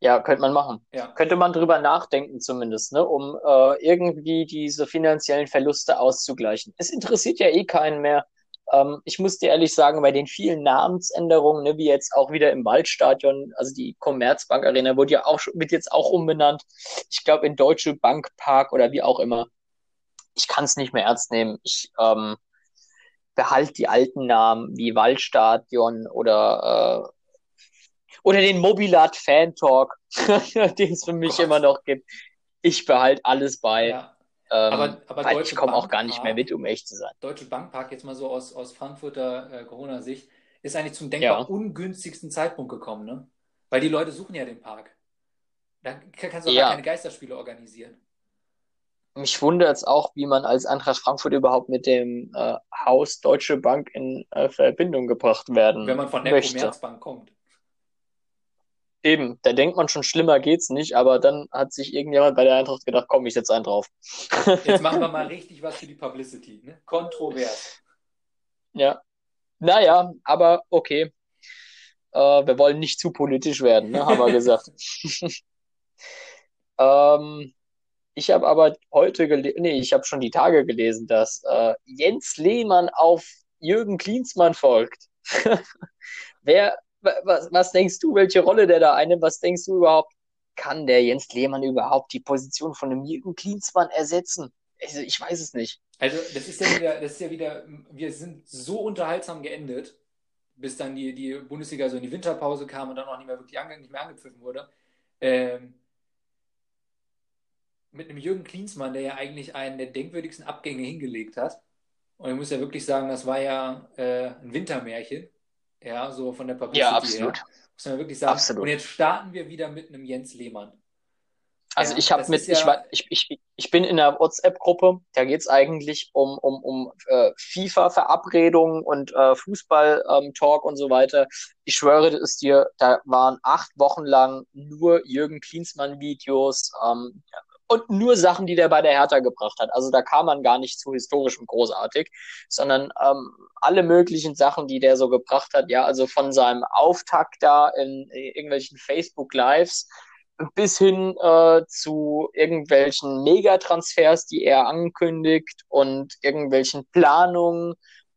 Ja, 0.00 0.20
könnte 0.20 0.40
man 0.40 0.52
machen. 0.52 0.86
Ja. 0.92 1.08
Könnte 1.08 1.36
man 1.36 1.52
drüber 1.52 1.80
nachdenken 1.80 2.40
zumindest, 2.40 2.92
ne, 2.92 3.06
um 3.06 3.36
äh, 3.44 3.84
irgendwie 3.84 4.46
diese 4.46 4.86
finanziellen 4.86 5.46
Verluste 5.46 5.98
auszugleichen. 5.98 6.72
Es 6.78 6.90
interessiert 6.90 7.38
ja 7.38 7.48
eh 7.48 7.64
keinen 7.64 8.00
mehr. 8.00 8.26
Ähm, 8.72 9.02
ich 9.04 9.18
muss 9.18 9.38
dir 9.38 9.50
ehrlich 9.50 9.74
sagen, 9.74 10.00
bei 10.00 10.12
den 10.12 10.26
vielen 10.26 10.62
Namensänderungen, 10.62 11.64
ne, 11.64 11.76
wie 11.76 11.86
jetzt 11.86 12.14
auch 12.14 12.30
wieder 12.30 12.50
im 12.52 12.64
Waldstadion, 12.64 13.52
also 13.56 13.74
die 13.74 13.96
Commerzbank 13.98 14.64
Arena 14.64 14.96
wurde 14.96 15.14
ja 15.14 15.26
auch 15.26 15.40
wird 15.52 15.72
jetzt 15.72 15.92
auch 15.92 16.10
umbenannt. 16.10 16.62
Ich 17.10 17.24
glaube 17.24 17.46
in 17.46 17.56
Deutsche 17.56 17.94
Bank 17.96 18.28
Park 18.36 18.72
oder 18.72 18.92
wie 18.92 19.02
auch 19.02 19.18
immer 19.18 19.46
ich 20.34 20.48
kann 20.48 20.64
es 20.64 20.76
nicht 20.76 20.92
mehr 20.92 21.04
ernst 21.04 21.30
nehmen. 21.30 21.58
Ich 21.62 21.90
ähm, 21.98 22.36
behalte 23.34 23.72
die 23.72 23.88
alten 23.88 24.26
Namen 24.26 24.76
wie 24.76 24.94
Waldstadion 24.94 26.06
oder 26.06 27.08
äh, 27.08 27.14
oder 28.22 28.40
den 28.40 28.58
Mobilat 28.58 29.16
Fan 29.16 29.54
Talk, 29.54 29.98
den 30.78 30.92
es 30.92 31.04
für 31.04 31.12
mich 31.12 31.36
Gott. 31.36 31.40
immer 31.40 31.58
noch 31.58 31.84
gibt. 31.84 32.10
Ich 32.62 32.86
behalte 32.86 33.24
alles 33.24 33.60
bei. 33.60 33.88
Ja. 33.88 34.16
Ähm, 34.50 34.72
aber, 34.72 35.02
aber 35.08 35.24
weil 35.24 35.40
ich 35.42 35.54
komme 35.54 35.74
auch 35.74 35.88
gar 35.88 36.02
nicht 36.02 36.22
mehr 36.22 36.34
mit, 36.34 36.52
um 36.52 36.64
echt 36.64 36.88
zu 36.88 36.96
sein. 36.96 37.12
Deutsche 37.20 37.44
Bankpark, 37.46 37.92
jetzt 37.92 38.04
mal 38.04 38.14
so 38.14 38.30
aus, 38.30 38.54
aus 38.54 38.72
Frankfurter 38.72 39.50
äh, 39.52 39.64
Corona-Sicht, 39.64 40.28
ist 40.62 40.76
eigentlich 40.76 40.94
zum 40.94 41.10
denkbar 41.10 41.40
ja. 41.40 41.46
ungünstigsten 41.46 42.30
Zeitpunkt 42.30 42.70
gekommen, 42.70 43.04
ne? 43.04 43.28
Weil 43.68 43.80
die 43.80 43.88
Leute 43.88 44.12
suchen 44.12 44.34
ja 44.34 44.44
den 44.44 44.60
Park. 44.60 44.94
Da 45.82 45.94
kannst 45.94 46.46
du 46.46 46.50
auch 46.50 46.54
ja. 46.54 46.70
keine 46.70 46.82
Geisterspiele 46.82 47.36
organisieren 47.36 48.00
mich 49.14 49.40
wundert 49.40 49.76
es 49.76 49.84
auch, 49.84 50.12
wie 50.14 50.26
man 50.26 50.44
als 50.44 50.66
Eintracht 50.66 50.98
Frankfurt 50.98 51.32
überhaupt 51.32 51.68
mit 51.68 51.86
dem 51.86 52.32
äh, 52.34 52.56
Haus 52.84 53.20
Deutsche 53.20 53.56
Bank 53.56 53.90
in 53.94 54.26
äh, 54.30 54.48
Verbindung 54.48 55.06
gebracht 55.06 55.54
werden 55.54 55.86
Wenn 55.86 55.96
man 55.96 56.08
von 56.08 56.24
der 56.24 56.32
möchte. 56.32 56.58
Commerzbank 56.58 57.00
kommt. 57.00 57.32
Eben, 59.02 59.38
da 59.42 59.52
denkt 59.52 59.76
man 59.76 59.88
schon, 59.88 60.02
schlimmer 60.02 60.40
geht's 60.40 60.70
nicht, 60.70 60.96
aber 60.96 61.18
dann 61.18 61.46
hat 61.52 61.74
sich 61.74 61.92
irgendjemand 61.92 62.36
bei 62.36 62.44
der 62.44 62.56
Eintracht 62.56 62.86
gedacht, 62.86 63.04
komm, 63.06 63.26
ich 63.26 63.34
setze 63.34 63.54
einen 63.54 63.64
drauf. 63.64 63.86
Jetzt 64.64 64.80
machen 64.82 65.00
wir 65.00 65.08
mal 65.08 65.26
richtig 65.26 65.62
was 65.62 65.76
für 65.76 65.86
die 65.86 65.94
Publicity. 65.94 66.62
Ne? 66.64 66.80
Kontrovers. 66.86 67.82
Ja. 68.72 69.02
Naja, 69.58 70.10
aber 70.24 70.62
okay. 70.70 71.12
Äh, 72.12 72.46
wir 72.46 72.58
wollen 72.58 72.78
nicht 72.78 72.98
zu 72.98 73.12
politisch 73.12 73.60
werden, 73.60 73.90
ne, 73.90 74.06
haben 74.06 74.18
wir 74.18 74.32
gesagt. 74.32 74.70
ähm, 76.78 77.54
ich 78.14 78.30
habe 78.30 78.46
aber 78.46 78.76
heute 78.92 79.28
gelesen, 79.28 79.62
nee, 79.62 79.78
ich 79.78 79.92
habe 79.92 80.04
schon 80.04 80.20
die 80.20 80.30
Tage 80.30 80.64
gelesen, 80.64 81.06
dass 81.06 81.42
äh, 81.44 81.74
Jens 81.84 82.36
Lehmann 82.36 82.88
auf 82.90 83.26
Jürgen 83.58 83.98
Klinsmann 83.98 84.54
folgt. 84.54 85.08
Wer, 86.42 86.78
was, 87.00 87.48
was 87.50 87.72
denkst 87.72 87.98
du, 87.98 88.14
welche 88.14 88.40
Rolle 88.40 88.66
der 88.66 88.80
da 88.80 88.94
einnimmt? 88.94 89.22
Was 89.22 89.40
denkst 89.40 89.64
du 89.64 89.76
überhaupt? 89.76 90.12
Kann 90.56 90.86
der 90.86 91.02
Jens 91.02 91.32
Lehmann 91.32 91.64
überhaupt 91.64 92.12
die 92.12 92.20
Position 92.20 92.74
von 92.74 92.92
einem 92.92 93.04
Jürgen 93.04 93.34
Klinsmann 93.34 93.90
ersetzen? 93.90 94.52
Also, 94.80 95.00
ich 95.00 95.20
weiß 95.20 95.40
es 95.40 95.52
nicht. 95.52 95.80
Also, 95.98 96.18
das 96.32 96.46
ist 96.48 96.60
ja 96.60 96.76
wieder, 96.76 97.00
das 97.00 97.12
ist 97.12 97.20
ja 97.20 97.30
wieder, 97.30 97.64
wir 97.90 98.12
sind 98.12 98.48
so 98.48 98.80
unterhaltsam 98.80 99.42
geendet, 99.42 99.96
bis 100.54 100.76
dann 100.76 100.94
die, 100.94 101.12
die 101.14 101.34
Bundesliga 101.34 101.88
so 101.88 101.96
in 101.96 102.04
die 102.04 102.12
Winterpause 102.12 102.66
kam 102.66 102.90
und 102.90 102.96
dann 102.96 103.08
auch 103.08 103.18
nicht 103.18 103.26
mehr 103.26 103.38
wirklich 103.38 103.58
ange, 103.58 103.78
nicht 103.78 103.90
mehr 103.90 104.02
angepfiffen 104.02 104.40
wurde. 104.40 104.68
Ähm, 105.20 105.74
mit 107.94 108.10
einem 108.10 108.18
Jürgen 108.18 108.44
Klinsmann, 108.44 108.92
der 108.92 109.02
ja 109.02 109.14
eigentlich 109.14 109.54
einen 109.54 109.78
der 109.78 109.86
denkwürdigsten 109.86 110.44
Abgänge 110.46 110.82
hingelegt 110.82 111.36
hat. 111.36 111.60
Und 112.16 112.30
ich 112.30 112.36
muss 112.36 112.50
ja 112.50 112.60
wirklich 112.60 112.84
sagen, 112.84 113.08
das 113.08 113.26
war 113.26 113.40
ja 113.40 113.88
äh, 113.96 114.28
ein 114.28 114.52
Wintermärchen. 114.52 115.28
Ja, 115.82 116.10
so 116.10 116.32
von 116.32 116.46
der 116.46 116.54
Publicity 116.54 116.80
Ja, 116.80 116.96
absolut. 116.96 117.36
her. 117.36 117.44
Muss 117.76 117.84
man 117.86 117.98
wirklich 117.98 118.18
sagen. 118.18 118.32
Absolut. 118.32 118.62
Und 118.62 118.68
jetzt 118.68 118.86
starten 118.86 119.32
wir 119.32 119.48
wieder 119.48 119.68
mit 119.68 119.88
einem 119.88 120.04
Jens 120.04 120.34
Lehmann. 120.34 120.72
Also 121.76 121.92
Ja, 121.92 121.98
ich 121.98 122.12
habe 122.12 122.24
mit, 122.28 122.42
ich, 122.42 122.60
ja- 122.60 122.66
war, 122.66 122.84
ich, 122.90 123.06
ich, 123.10 123.40
ich 123.56 123.70
bin 123.70 123.84
in 123.84 123.98
einer 123.98 124.18
WhatsApp-Gruppe, 124.18 125.00
da 125.12 125.24
geht's 125.24 125.48
eigentlich 125.48 126.10
um, 126.12 126.38
um, 126.38 126.62
um 126.62 126.92
äh, 127.06 127.32
FIFA-Verabredungen 127.36 128.82
und 128.84 129.12
äh, 129.12 129.34
Fußball-Talk 129.34 130.64
und 130.64 130.76
so 130.76 130.88
weiter. 130.88 131.26
Ich 131.64 131.74
schwöre 131.74 132.08
es 132.08 132.36
dir, 132.36 132.70
da 132.78 133.00
waren 133.04 133.38
acht 133.42 133.72
Wochen 133.76 134.04
lang 134.04 134.46
nur 134.52 135.04
Jürgen 135.04 135.40
Klinsmann-Videos 135.40 136.72
ähm, 136.86 137.22
und 137.66 137.88
nur 137.90 138.16
Sachen, 138.16 138.46
die 138.46 138.54
der 138.54 138.68
bei 138.68 138.82
der 138.82 138.92
Hertha 138.92 139.20
gebracht 139.20 139.58
hat. 139.58 139.70
Also 139.72 139.90
da 139.90 140.02
kam 140.02 140.26
man 140.26 140.42
gar 140.42 140.58
nicht 140.58 140.78
zu 140.78 140.92
historisch 140.92 141.38
und 141.38 141.46
großartig, 141.46 142.10
sondern 142.48 142.90
ähm, 143.02 143.30
alle 143.56 143.82
möglichen 143.82 144.34
Sachen, 144.34 144.66
die 144.66 144.80
der 144.80 144.96
so 144.96 145.08
gebracht 145.08 145.54
hat. 145.54 145.70
Ja, 145.70 145.84
also 145.84 146.06
von 146.06 146.32
seinem 146.32 146.64
Auftakt 146.64 147.36
da 147.40 147.68
in 147.68 148.08
irgendwelchen 148.12 148.78
Facebook-Lives 148.78 149.88
bis 150.54 150.78
hin 150.78 151.16
äh, 151.20 151.62
zu 151.68 152.28
irgendwelchen 152.32 153.22
Megatransfers, 153.22 154.26
die 154.26 154.44
er 154.44 154.66
ankündigt 154.66 155.62
und 155.68 156.14
irgendwelchen 156.22 156.86
Planungen 156.92 157.74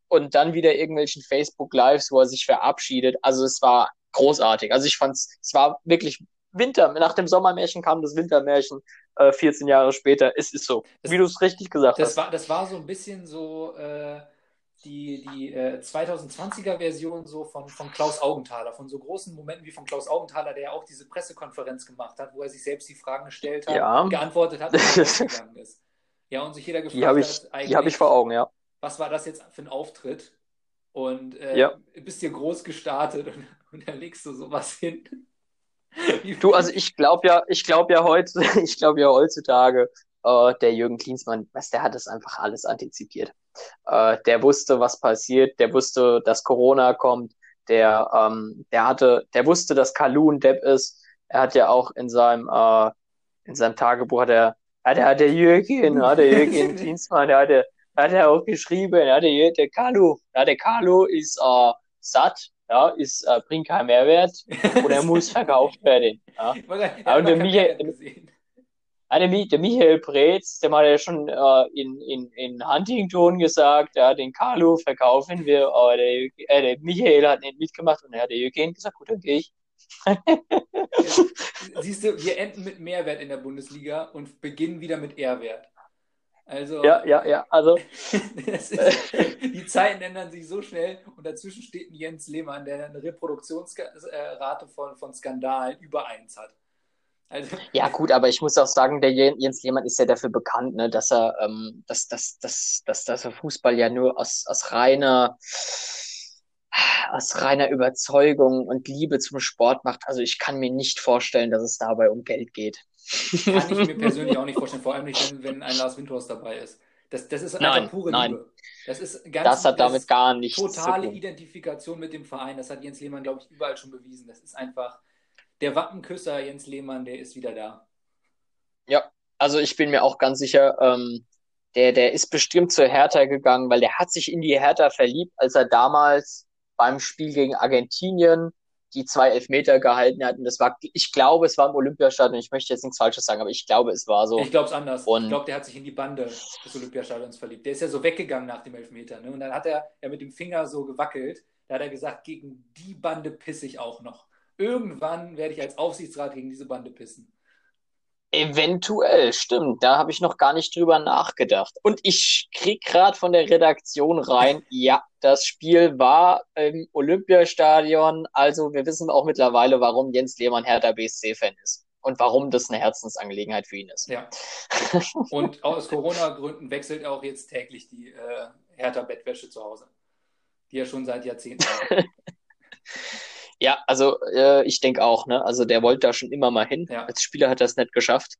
und 0.08 0.34
dann 0.34 0.52
wieder 0.52 0.74
irgendwelchen 0.74 1.22
Facebook 1.22 1.72
Lives, 1.72 2.10
wo 2.10 2.20
er 2.20 2.26
sich 2.26 2.44
verabschiedet. 2.44 3.16
Also 3.22 3.44
es 3.44 3.62
war 3.62 3.90
großartig. 4.12 4.72
Also 4.72 4.86
ich 4.86 4.96
fand's, 4.96 5.38
es 5.40 5.54
war 5.54 5.80
wirklich 5.84 6.18
Winter. 6.52 6.92
Nach 6.94 7.12
dem 7.12 7.28
Sommermärchen 7.28 7.82
kam 7.82 8.02
das 8.02 8.16
Wintermärchen 8.16 8.80
äh, 9.18 9.32
14 9.32 9.66
Jahre 9.68 9.92
später. 9.92 10.32
Es 10.36 10.52
ist 10.54 10.64
so, 10.66 10.84
Das- 11.02 11.10
wie 11.12 11.18
du 11.18 11.24
es 11.24 11.40
richtig 11.40 11.70
gesagt 11.70 11.98
Das 11.98 12.10
hast. 12.10 12.16
war, 12.16 12.30
das 12.30 12.48
war 12.48 12.66
so 12.66 12.76
ein 12.76 12.86
bisschen 12.86 13.26
so 13.26 13.76
äh, 13.76 14.20
die, 14.84 15.26
die 15.34 15.52
äh, 15.52 15.80
2020er 15.80 16.78
Version 16.78 17.26
so 17.26 17.44
von, 17.44 17.68
von 17.68 17.90
Klaus 17.90 18.20
Augenthaler, 18.22 18.72
von 18.72 18.88
so 18.88 18.98
großen 18.98 19.34
Momenten 19.34 19.64
wie 19.66 19.72
von 19.72 19.84
Klaus 19.84 20.06
Augenthaler, 20.08 20.54
der 20.54 20.62
ja 20.64 20.70
auch 20.70 20.84
diese 20.84 21.08
Pressekonferenz 21.08 21.84
gemacht 21.84 22.18
hat, 22.18 22.32
wo 22.34 22.42
er 22.42 22.48
sich 22.48 22.62
selbst 22.62 22.88
die 22.88 22.94
Fragen 22.94 23.24
gestellt 23.24 23.66
hat, 23.66 23.74
Ja. 23.74 24.06
geantwortet 24.06 24.60
hat 24.60 24.72
und 24.72 24.80
ist. 25.56 25.80
Ja, 26.30 26.42
und 26.42 26.54
sich 26.54 26.66
jeder 26.66 26.82
gefragt 26.82 26.94
Die 27.02 27.06
hat, 27.06 27.16
ich, 27.16 27.68
die 27.68 27.76
habe 27.76 27.88
ich 27.88 27.96
vor 27.96 28.10
Augen, 28.12 28.30
ja. 28.30 28.48
was 28.80 28.98
war 29.00 29.08
das 29.08 29.26
jetzt 29.26 29.42
für 29.50 29.62
ein 29.62 29.68
Auftritt? 29.68 30.32
Und 30.92 31.36
äh, 31.40 31.56
Ja. 31.56 31.72
bist 31.94 32.22
dir 32.22 32.30
groß 32.30 32.62
gestartet 32.64 33.26
und, 33.28 33.46
und 33.72 33.88
dann 33.88 33.98
legst 33.98 34.24
du 34.26 34.32
sowas 34.32 34.72
hin. 34.74 35.26
Du, 36.40 36.52
also 36.52 36.70
ich 36.72 36.96
glaube 36.96 37.28
ja, 37.28 37.42
ich 37.48 37.64
glaube 37.64 37.92
ja 37.92 38.04
heute, 38.04 38.32
ich 38.62 38.78
glaube 38.78 39.00
ja 39.00 39.08
heutzutage, 39.08 39.90
äh, 40.24 40.54
der 40.60 40.74
Jürgen 40.74 40.98
Klinsmann, 40.98 41.48
was, 41.52 41.70
der 41.70 41.82
hat 41.82 41.94
das 41.94 42.06
einfach 42.06 42.38
alles 42.38 42.64
antizipiert. 42.64 43.32
Äh, 43.86 44.18
der 44.26 44.42
wusste, 44.42 44.80
was 44.80 45.00
passiert, 45.00 45.58
der 45.58 45.72
wusste, 45.72 46.20
dass 46.24 46.44
Corona 46.44 46.94
kommt, 46.94 47.32
der, 47.68 48.10
ähm, 48.14 48.66
der 48.72 48.86
hatte, 48.86 49.26
der 49.34 49.46
wusste, 49.46 49.74
dass 49.74 49.94
Kalu 49.94 50.32
ein 50.32 50.40
Depp 50.40 50.62
ist. 50.64 51.02
Er 51.28 51.42
hat 51.42 51.54
ja 51.54 51.68
auch 51.68 51.90
in 51.92 52.08
seinem, 52.08 52.48
äh, 52.48 52.90
in 53.44 53.54
seinem 53.54 53.76
Tagebuch 53.76 54.22
hat 54.22 54.30
er, 54.30 54.56
hat 54.84 54.98
er, 54.98 55.06
hat 55.06 55.20
der 55.20 55.32
Jürgen, 55.32 56.02
hat 56.02 56.18
der 56.18 56.46
Jürgen 56.46 56.76
Klinsmann, 56.76 57.28
der 57.28 57.38
hat 57.38 57.50
er, 57.50 57.66
hat 57.96 58.12
er 58.12 58.30
auch 58.30 58.44
geschrieben, 58.44 59.06
ja, 59.06 59.20
der, 59.20 59.52
der 59.52 59.68
Kalu, 59.70 60.18
ja, 60.34 60.44
der 60.44 60.56
Kalu 60.56 61.04
ist 61.04 61.38
äh, 61.42 61.72
satt, 62.00 62.50
ja, 62.68 62.88
ist, 62.90 63.24
äh, 63.24 63.40
bringt 63.46 63.68
keinen 63.68 63.86
Mehrwert 63.86 64.44
und 64.84 64.90
er 64.90 65.02
muss 65.02 65.30
verkauft 65.32 65.82
werden. 65.82 66.20
Ja. 66.36 66.54
Ja, 67.04 67.16
und 67.16 67.26
er 67.26 67.34
der 67.34 67.36
Michael-. 67.36 68.26
Ja, 69.10 69.18
der, 69.20 69.28
Mi- 69.30 69.48
der 69.48 69.58
Michael 69.58 70.00
Preetz, 70.00 70.58
der 70.58 70.70
hat 70.70 70.84
ja 70.84 70.98
schon 70.98 71.28
äh, 71.30 71.64
in, 71.74 71.98
in, 72.02 72.30
in 72.32 72.62
Huntington 72.70 73.38
gesagt, 73.38 73.96
ja, 73.96 74.12
den 74.12 74.32
Carlo 74.34 74.76
verkaufen 74.76 75.46
wir, 75.46 75.66
aber 75.68 75.96
der, 75.96 76.28
äh, 76.36 76.62
der 76.62 76.76
Michael 76.80 77.26
hat 77.26 77.40
nicht 77.40 77.58
mitgemacht 77.58 78.04
und 78.04 78.12
er 78.12 78.22
hat 78.24 78.30
der 78.30 78.36
Jürgen 78.36 78.74
gesagt, 78.74 78.96
gut, 78.96 79.08
dann 79.10 79.20
gehe 79.20 79.38
ich. 79.38 79.52
Siehst 81.80 82.04
du, 82.04 82.22
wir 82.22 82.36
enden 82.38 82.64
mit 82.64 82.80
Mehrwert 82.80 83.22
in 83.22 83.30
der 83.30 83.38
Bundesliga 83.38 84.04
und 84.12 84.40
beginnen 84.42 84.80
wieder 84.80 84.98
mit 84.98 85.18
Ehrwert. 85.18 85.66
Also, 86.48 86.82
Ja, 86.82 87.04
ja, 87.06 87.24
ja, 87.26 87.46
also, 87.50 87.76
ist, 88.46 88.72
die 89.42 89.66
Zeiten 89.66 90.00
ändern 90.02 90.30
sich 90.30 90.48
so 90.48 90.62
schnell 90.62 90.98
und 91.16 91.26
dazwischen 91.26 91.62
steht 91.62 91.90
ein 91.90 91.94
Jens 91.94 92.26
Lehmann, 92.26 92.64
der 92.64 92.86
eine 92.86 93.02
Reproduktionsrate 93.02 94.66
von, 94.68 94.96
von 94.96 95.12
Skandalen 95.12 95.78
über 95.80 96.06
eins 96.06 96.38
hat. 96.38 96.54
Also, 97.28 97.56
ja 97.72 97.88
gut, 97.88 98.10
aber 98.12 98.28
ich 98.28 98.40
muss 98.40 98.56
auch 98.58 98.66
sagen, 98.66 99.00
der 99.00 99.12
Jen- 99.12 99.38
Jens 99.38 99.62
Lehmann 99.62 99.84
ist 99.84 99.98
ja 99.98 100.04
dafür 100.06 100.30
bekannt, 100.30 100.74
ne, 100.76 100.90
dass 100.90 101.10
er, 101.12 101.34
ähm, 101.40 101.84
dass, 101.86 102.08
dass, 102.08 102.38
dass, 102.38 102.82
dass, 102.86 103.04
dass 103.04 103.24
er 103.24 103.32
Fußball 103.32 103.78
ja 103.78 103.90
nur 103.90 104.18
aus, 104.18 104.44
aus 104.46 104.72
reiner, 104.72 105.38
aus 107.12 107.40
reiner 107.42 107.70
Überzeugung 107.70 108.66
und 108.66 108.88
Liebe 108.88 109.18
zum 109.18 109.40
Sport 109.40 109.84
macht. 109.84 110.02
Also 110.06 110.20
ich 110.20 110.38
kann 110.38 110.58
mir 110.58 110.70
nicht 110.70 111.00
vorstellen, 111.00 111.50
dass 111.50 111.62
es 111.62 111.78
dabei 111.78 112.10
um 112.10 112.24
Geld 112.24 112.54
geht. 112.54 112.84
kann 113.44 113.80
ich 113.80 113.86
mir 113.86 113.98
persönlich 113.98 114.36
auch 114.36 114.44
nicht 114.44 114.58
vorstellen, 114.58 114.82
vor 114.82 114.94
allem 114.94 115.06
nicht, 115.06 115.30
wenn, 115.30 115.42
wenn 115.42 115.62
ein 115.62 115.76
Lars 115.76 115.96
Windhorst 115.96 116.30
dabei 116.30 116.58
ist. 116.58 116.80
Das, 117.10 117.26
das 117.28 117.42
ist 117.42 117.54
einfach 117.54 117.80
Nein, 117.80 117.88
pure 117.88 118.10
nein. 118.10 118.32
Liebe. 118.32 118.52
Das 118.86 119.00
ist 119.00 119.24
ganz, 119.32 119.44
Das 119.44 119.64
hat 119.64 119.80
damit 119.80 120.00
ist 120.00 120.08
gar 120.08 120.34
nichts 120.34 120.58
zu 120.58 120.66
totale 120.66 121.06
tun. 121.06 121.16
Identifikation 121.16 121.98
mit 121.98 122.12
dem 122.12 122.24
Verein. 122.24 122.56
Das 122.56 122.68
hat 122.68 122.84
Jens 122.84 123.00
Lehmann, 123.00 123.22
glaube 123.22 123.40
ich, 123.42 123.50
überall 123.50 123.76
schon 123.76 123.90
bewiesen. 123.90 124.26
Das 124.26 124.40
ist 124.40 124.54
einfach 124.54 124.98
der 125.60 125.74
Wappenküsser 125.74 126.38
Jens 126.40 126.66
Lehmann, 126.66 127.04
der 127.04 127.18
ist 127.18 127.34
wieder 127.34 127.52
da. 127.52 127.86
Ja, 128.86 129.10
also 129.38 129.58
ich 129.58 129.76
bin 129.76 129.90
mir 129.90 130.02
auch 130.02 130.18
ganz 130.18 130.38
sicher, 130.38 130.76
ähm, 130.80 131.24
der, 131.74 131.92
der 131.92 132.12
ist 132.12 132.28
bestimmt 132.28 132.72
zur 132.72 132.86
Hertha 132.86 133.24
gegangen, 133.24 133.70
weil 133.70 133.80
der 133.80 133.98
hat 133.98 134.10
sich 134.10 134.30
in 134.32 134.40
die 134.40 134.58
Hertha 134.58 134.90
verliebt, 134.90 135.32
als 135.36 135.54
er 135.54 135.64
damals 135.64 136.46
beim 136.76 137.00
Spiel 137.00 137.32
gegen 137.32 137.54
Argentinien 137.54 138.52
die 138.94 139.04
zwei 139.04 139.30
Elfmeter 139.30 139.80
gehalten 139.80 140.24
hat. 140.24 140.38
Und 140.38 140.44
das 140.44 140.58
war, 140.60 140.76
ich 140.80 141.12
glaube, 141.12 141.46
es 141.46 141.58
war 141.58 141.68
im 141.68 141.74
Olympiastadion. 141.74 142.38
Ich 142.38 142.50
möchte 142.50 142.72
jetzt 142.72 142.84
nichts 142.84 142.98
Falsches 142.98 143.24
sagen, 143.24 143.40
aber 143.40 143.50
ich 143.50 143.66
glaube, 143.66 143.90
es 143.92 144.06
war 144.06 144.26
so. 144.26 144.38
Ich 144.38 144.50
glaube 144.50 144.66
es 144.66 144.72
anders. 144.72 145.04
Und- 145.06 145.24
ich 145.24 145.28
glaube, 145.28 145.44
der 145.44 145.56
hat 145.56 145.64
sich 145.64 145.76
in 145.76 145.84
die 145.84 145.90
Bande 145.90 146.24
des 146.24 146.74
Olympiastadions 146.74 147.36
verliebt. 147.38 147.66
Der 147.66 147.72
ist 147.72 147.80
ja 147.80 147.88
so 147.88 148.02
weggegangen 148.02 148.46
nach 148.46 148.62
dem 148.62 148.74
Elfmeter. 148.74 149.20
Ne? 149.20 149.30
Und 149.30 149.40
dann 149.40 149.52
hat 149.52 149.66
er 149.66 149.84
ja 150.02 150.08
mit 150.08 150.20
dem 150.20 150.30
Finger 150.32 150.66
so 150.66 150.84
gewackelt. 150.84 151.44
Da 151.66 151.74
hat 151.74 151.82
er 151.82 151.88
gesagt, 151.90 152.24
gegen 152.24 152.64
die 152.76 152.94
Bande 152.94 153.30
pisse 153.30 153.66
ich 153.66 153.78
auch 153.78 154.00
noch. 154.02 154.26
Irgendwann 154.56 155.36
werde 155.36 155.54
ich 155.54 155.60
als 155.60 155.78
Aufsichtsrat 155.78 156.34
gegen 156.34 156.48
diese 156.50 156.66
Bande 156.66 156.90
pissen. 156.90 157.30
Eventuell, 158.30 159.32
stimmt. 159.32 159.82
Da 159.82 159.96
habe 159.96 160.10
ich 160.10 160.20
noch 160.20 160.36
gar 160.36 160.52
nicht 160.52 160.76
drüber 160.76 160.98
nachgedacht. 160.98 161.74
Und 161.82 162.00
ich 162.02 162.50
krieg 162.54 162.84
gerade 162.84 163.16
von 163.16 163.32
der 163.32 163.48
Redaktion 163.48 164.18
rein, 164.18 164.62
ja, 164.70 165.02
das 165.20 165.44
Spiel 165.44 165.98
war 165.98 166.44
im 166.54 166.88
Olympiastadion. 166.92 168.26
Also 168.32 168.72
wir 168.74 168.84
wissen 168.84 169.08
auch 169.08 169.24
mittlerweile, 169.24 169.80
warum 169.80 170.12
Jens 170.12 170.38
Lehmann 170.38 170.64
Hertha 170.64 170.92
BSC-Fan 170.92 171.54
ist. 171.62 171.86
Und 172.00 172.20
warum 172.20 172.50
das 172.50 172.70
eine 172.70 172.78
Herzensangelegenheit 172.78 173.66
für 173.66 173.76
ihn 173.76 173.90
ist. 173.90 174.08
Ja. 174.08 174.28
Und 175.30 175.64
aus 175.64 175.88
Corona-Gründen 175.88 176.70
wechselt 176.70 177.02
er 177.02 177.12
auch 177.12 177.22
jetzt 177.22 177.48
täglich 177.48 177.88
die 177.88 178.10
äh, 178.12 178.46
Hertha-Bettwäsche 178.76 179.50
zu 179.50 179.62
Hause. 179.62 179.88
Die 180.70 180.78
er 180.78 180.86
schon 180.86 181.04
seit 181.04 181.24
Jahrzehnten 181.24 181.66
hat. 181.90 182.04
Ja, 183.60 183.82
also 183.86 184.20
äh, 184.32 184.64
ich 184.66 184.80
denke 184.80 185.02
auch, 185.02 185.26
ne? 185.26 185.44
Also 185.44 185.64
der 185.64 185.82
wollte 185.82 186.06
da 186.06 186.12
schon 186.12 186.30
immer 186.30 186.50
mal 186.50 186.66
hin. 186.66 186.86
Ja. 186.88 187.06
Als 187.06 187.22
Spieler 187.22 187.50
hat 187.50 187.60
er 187.60 187.64
es 187.64 187.76
nicht 187.76 187.92
geschafft. 187.92 188.34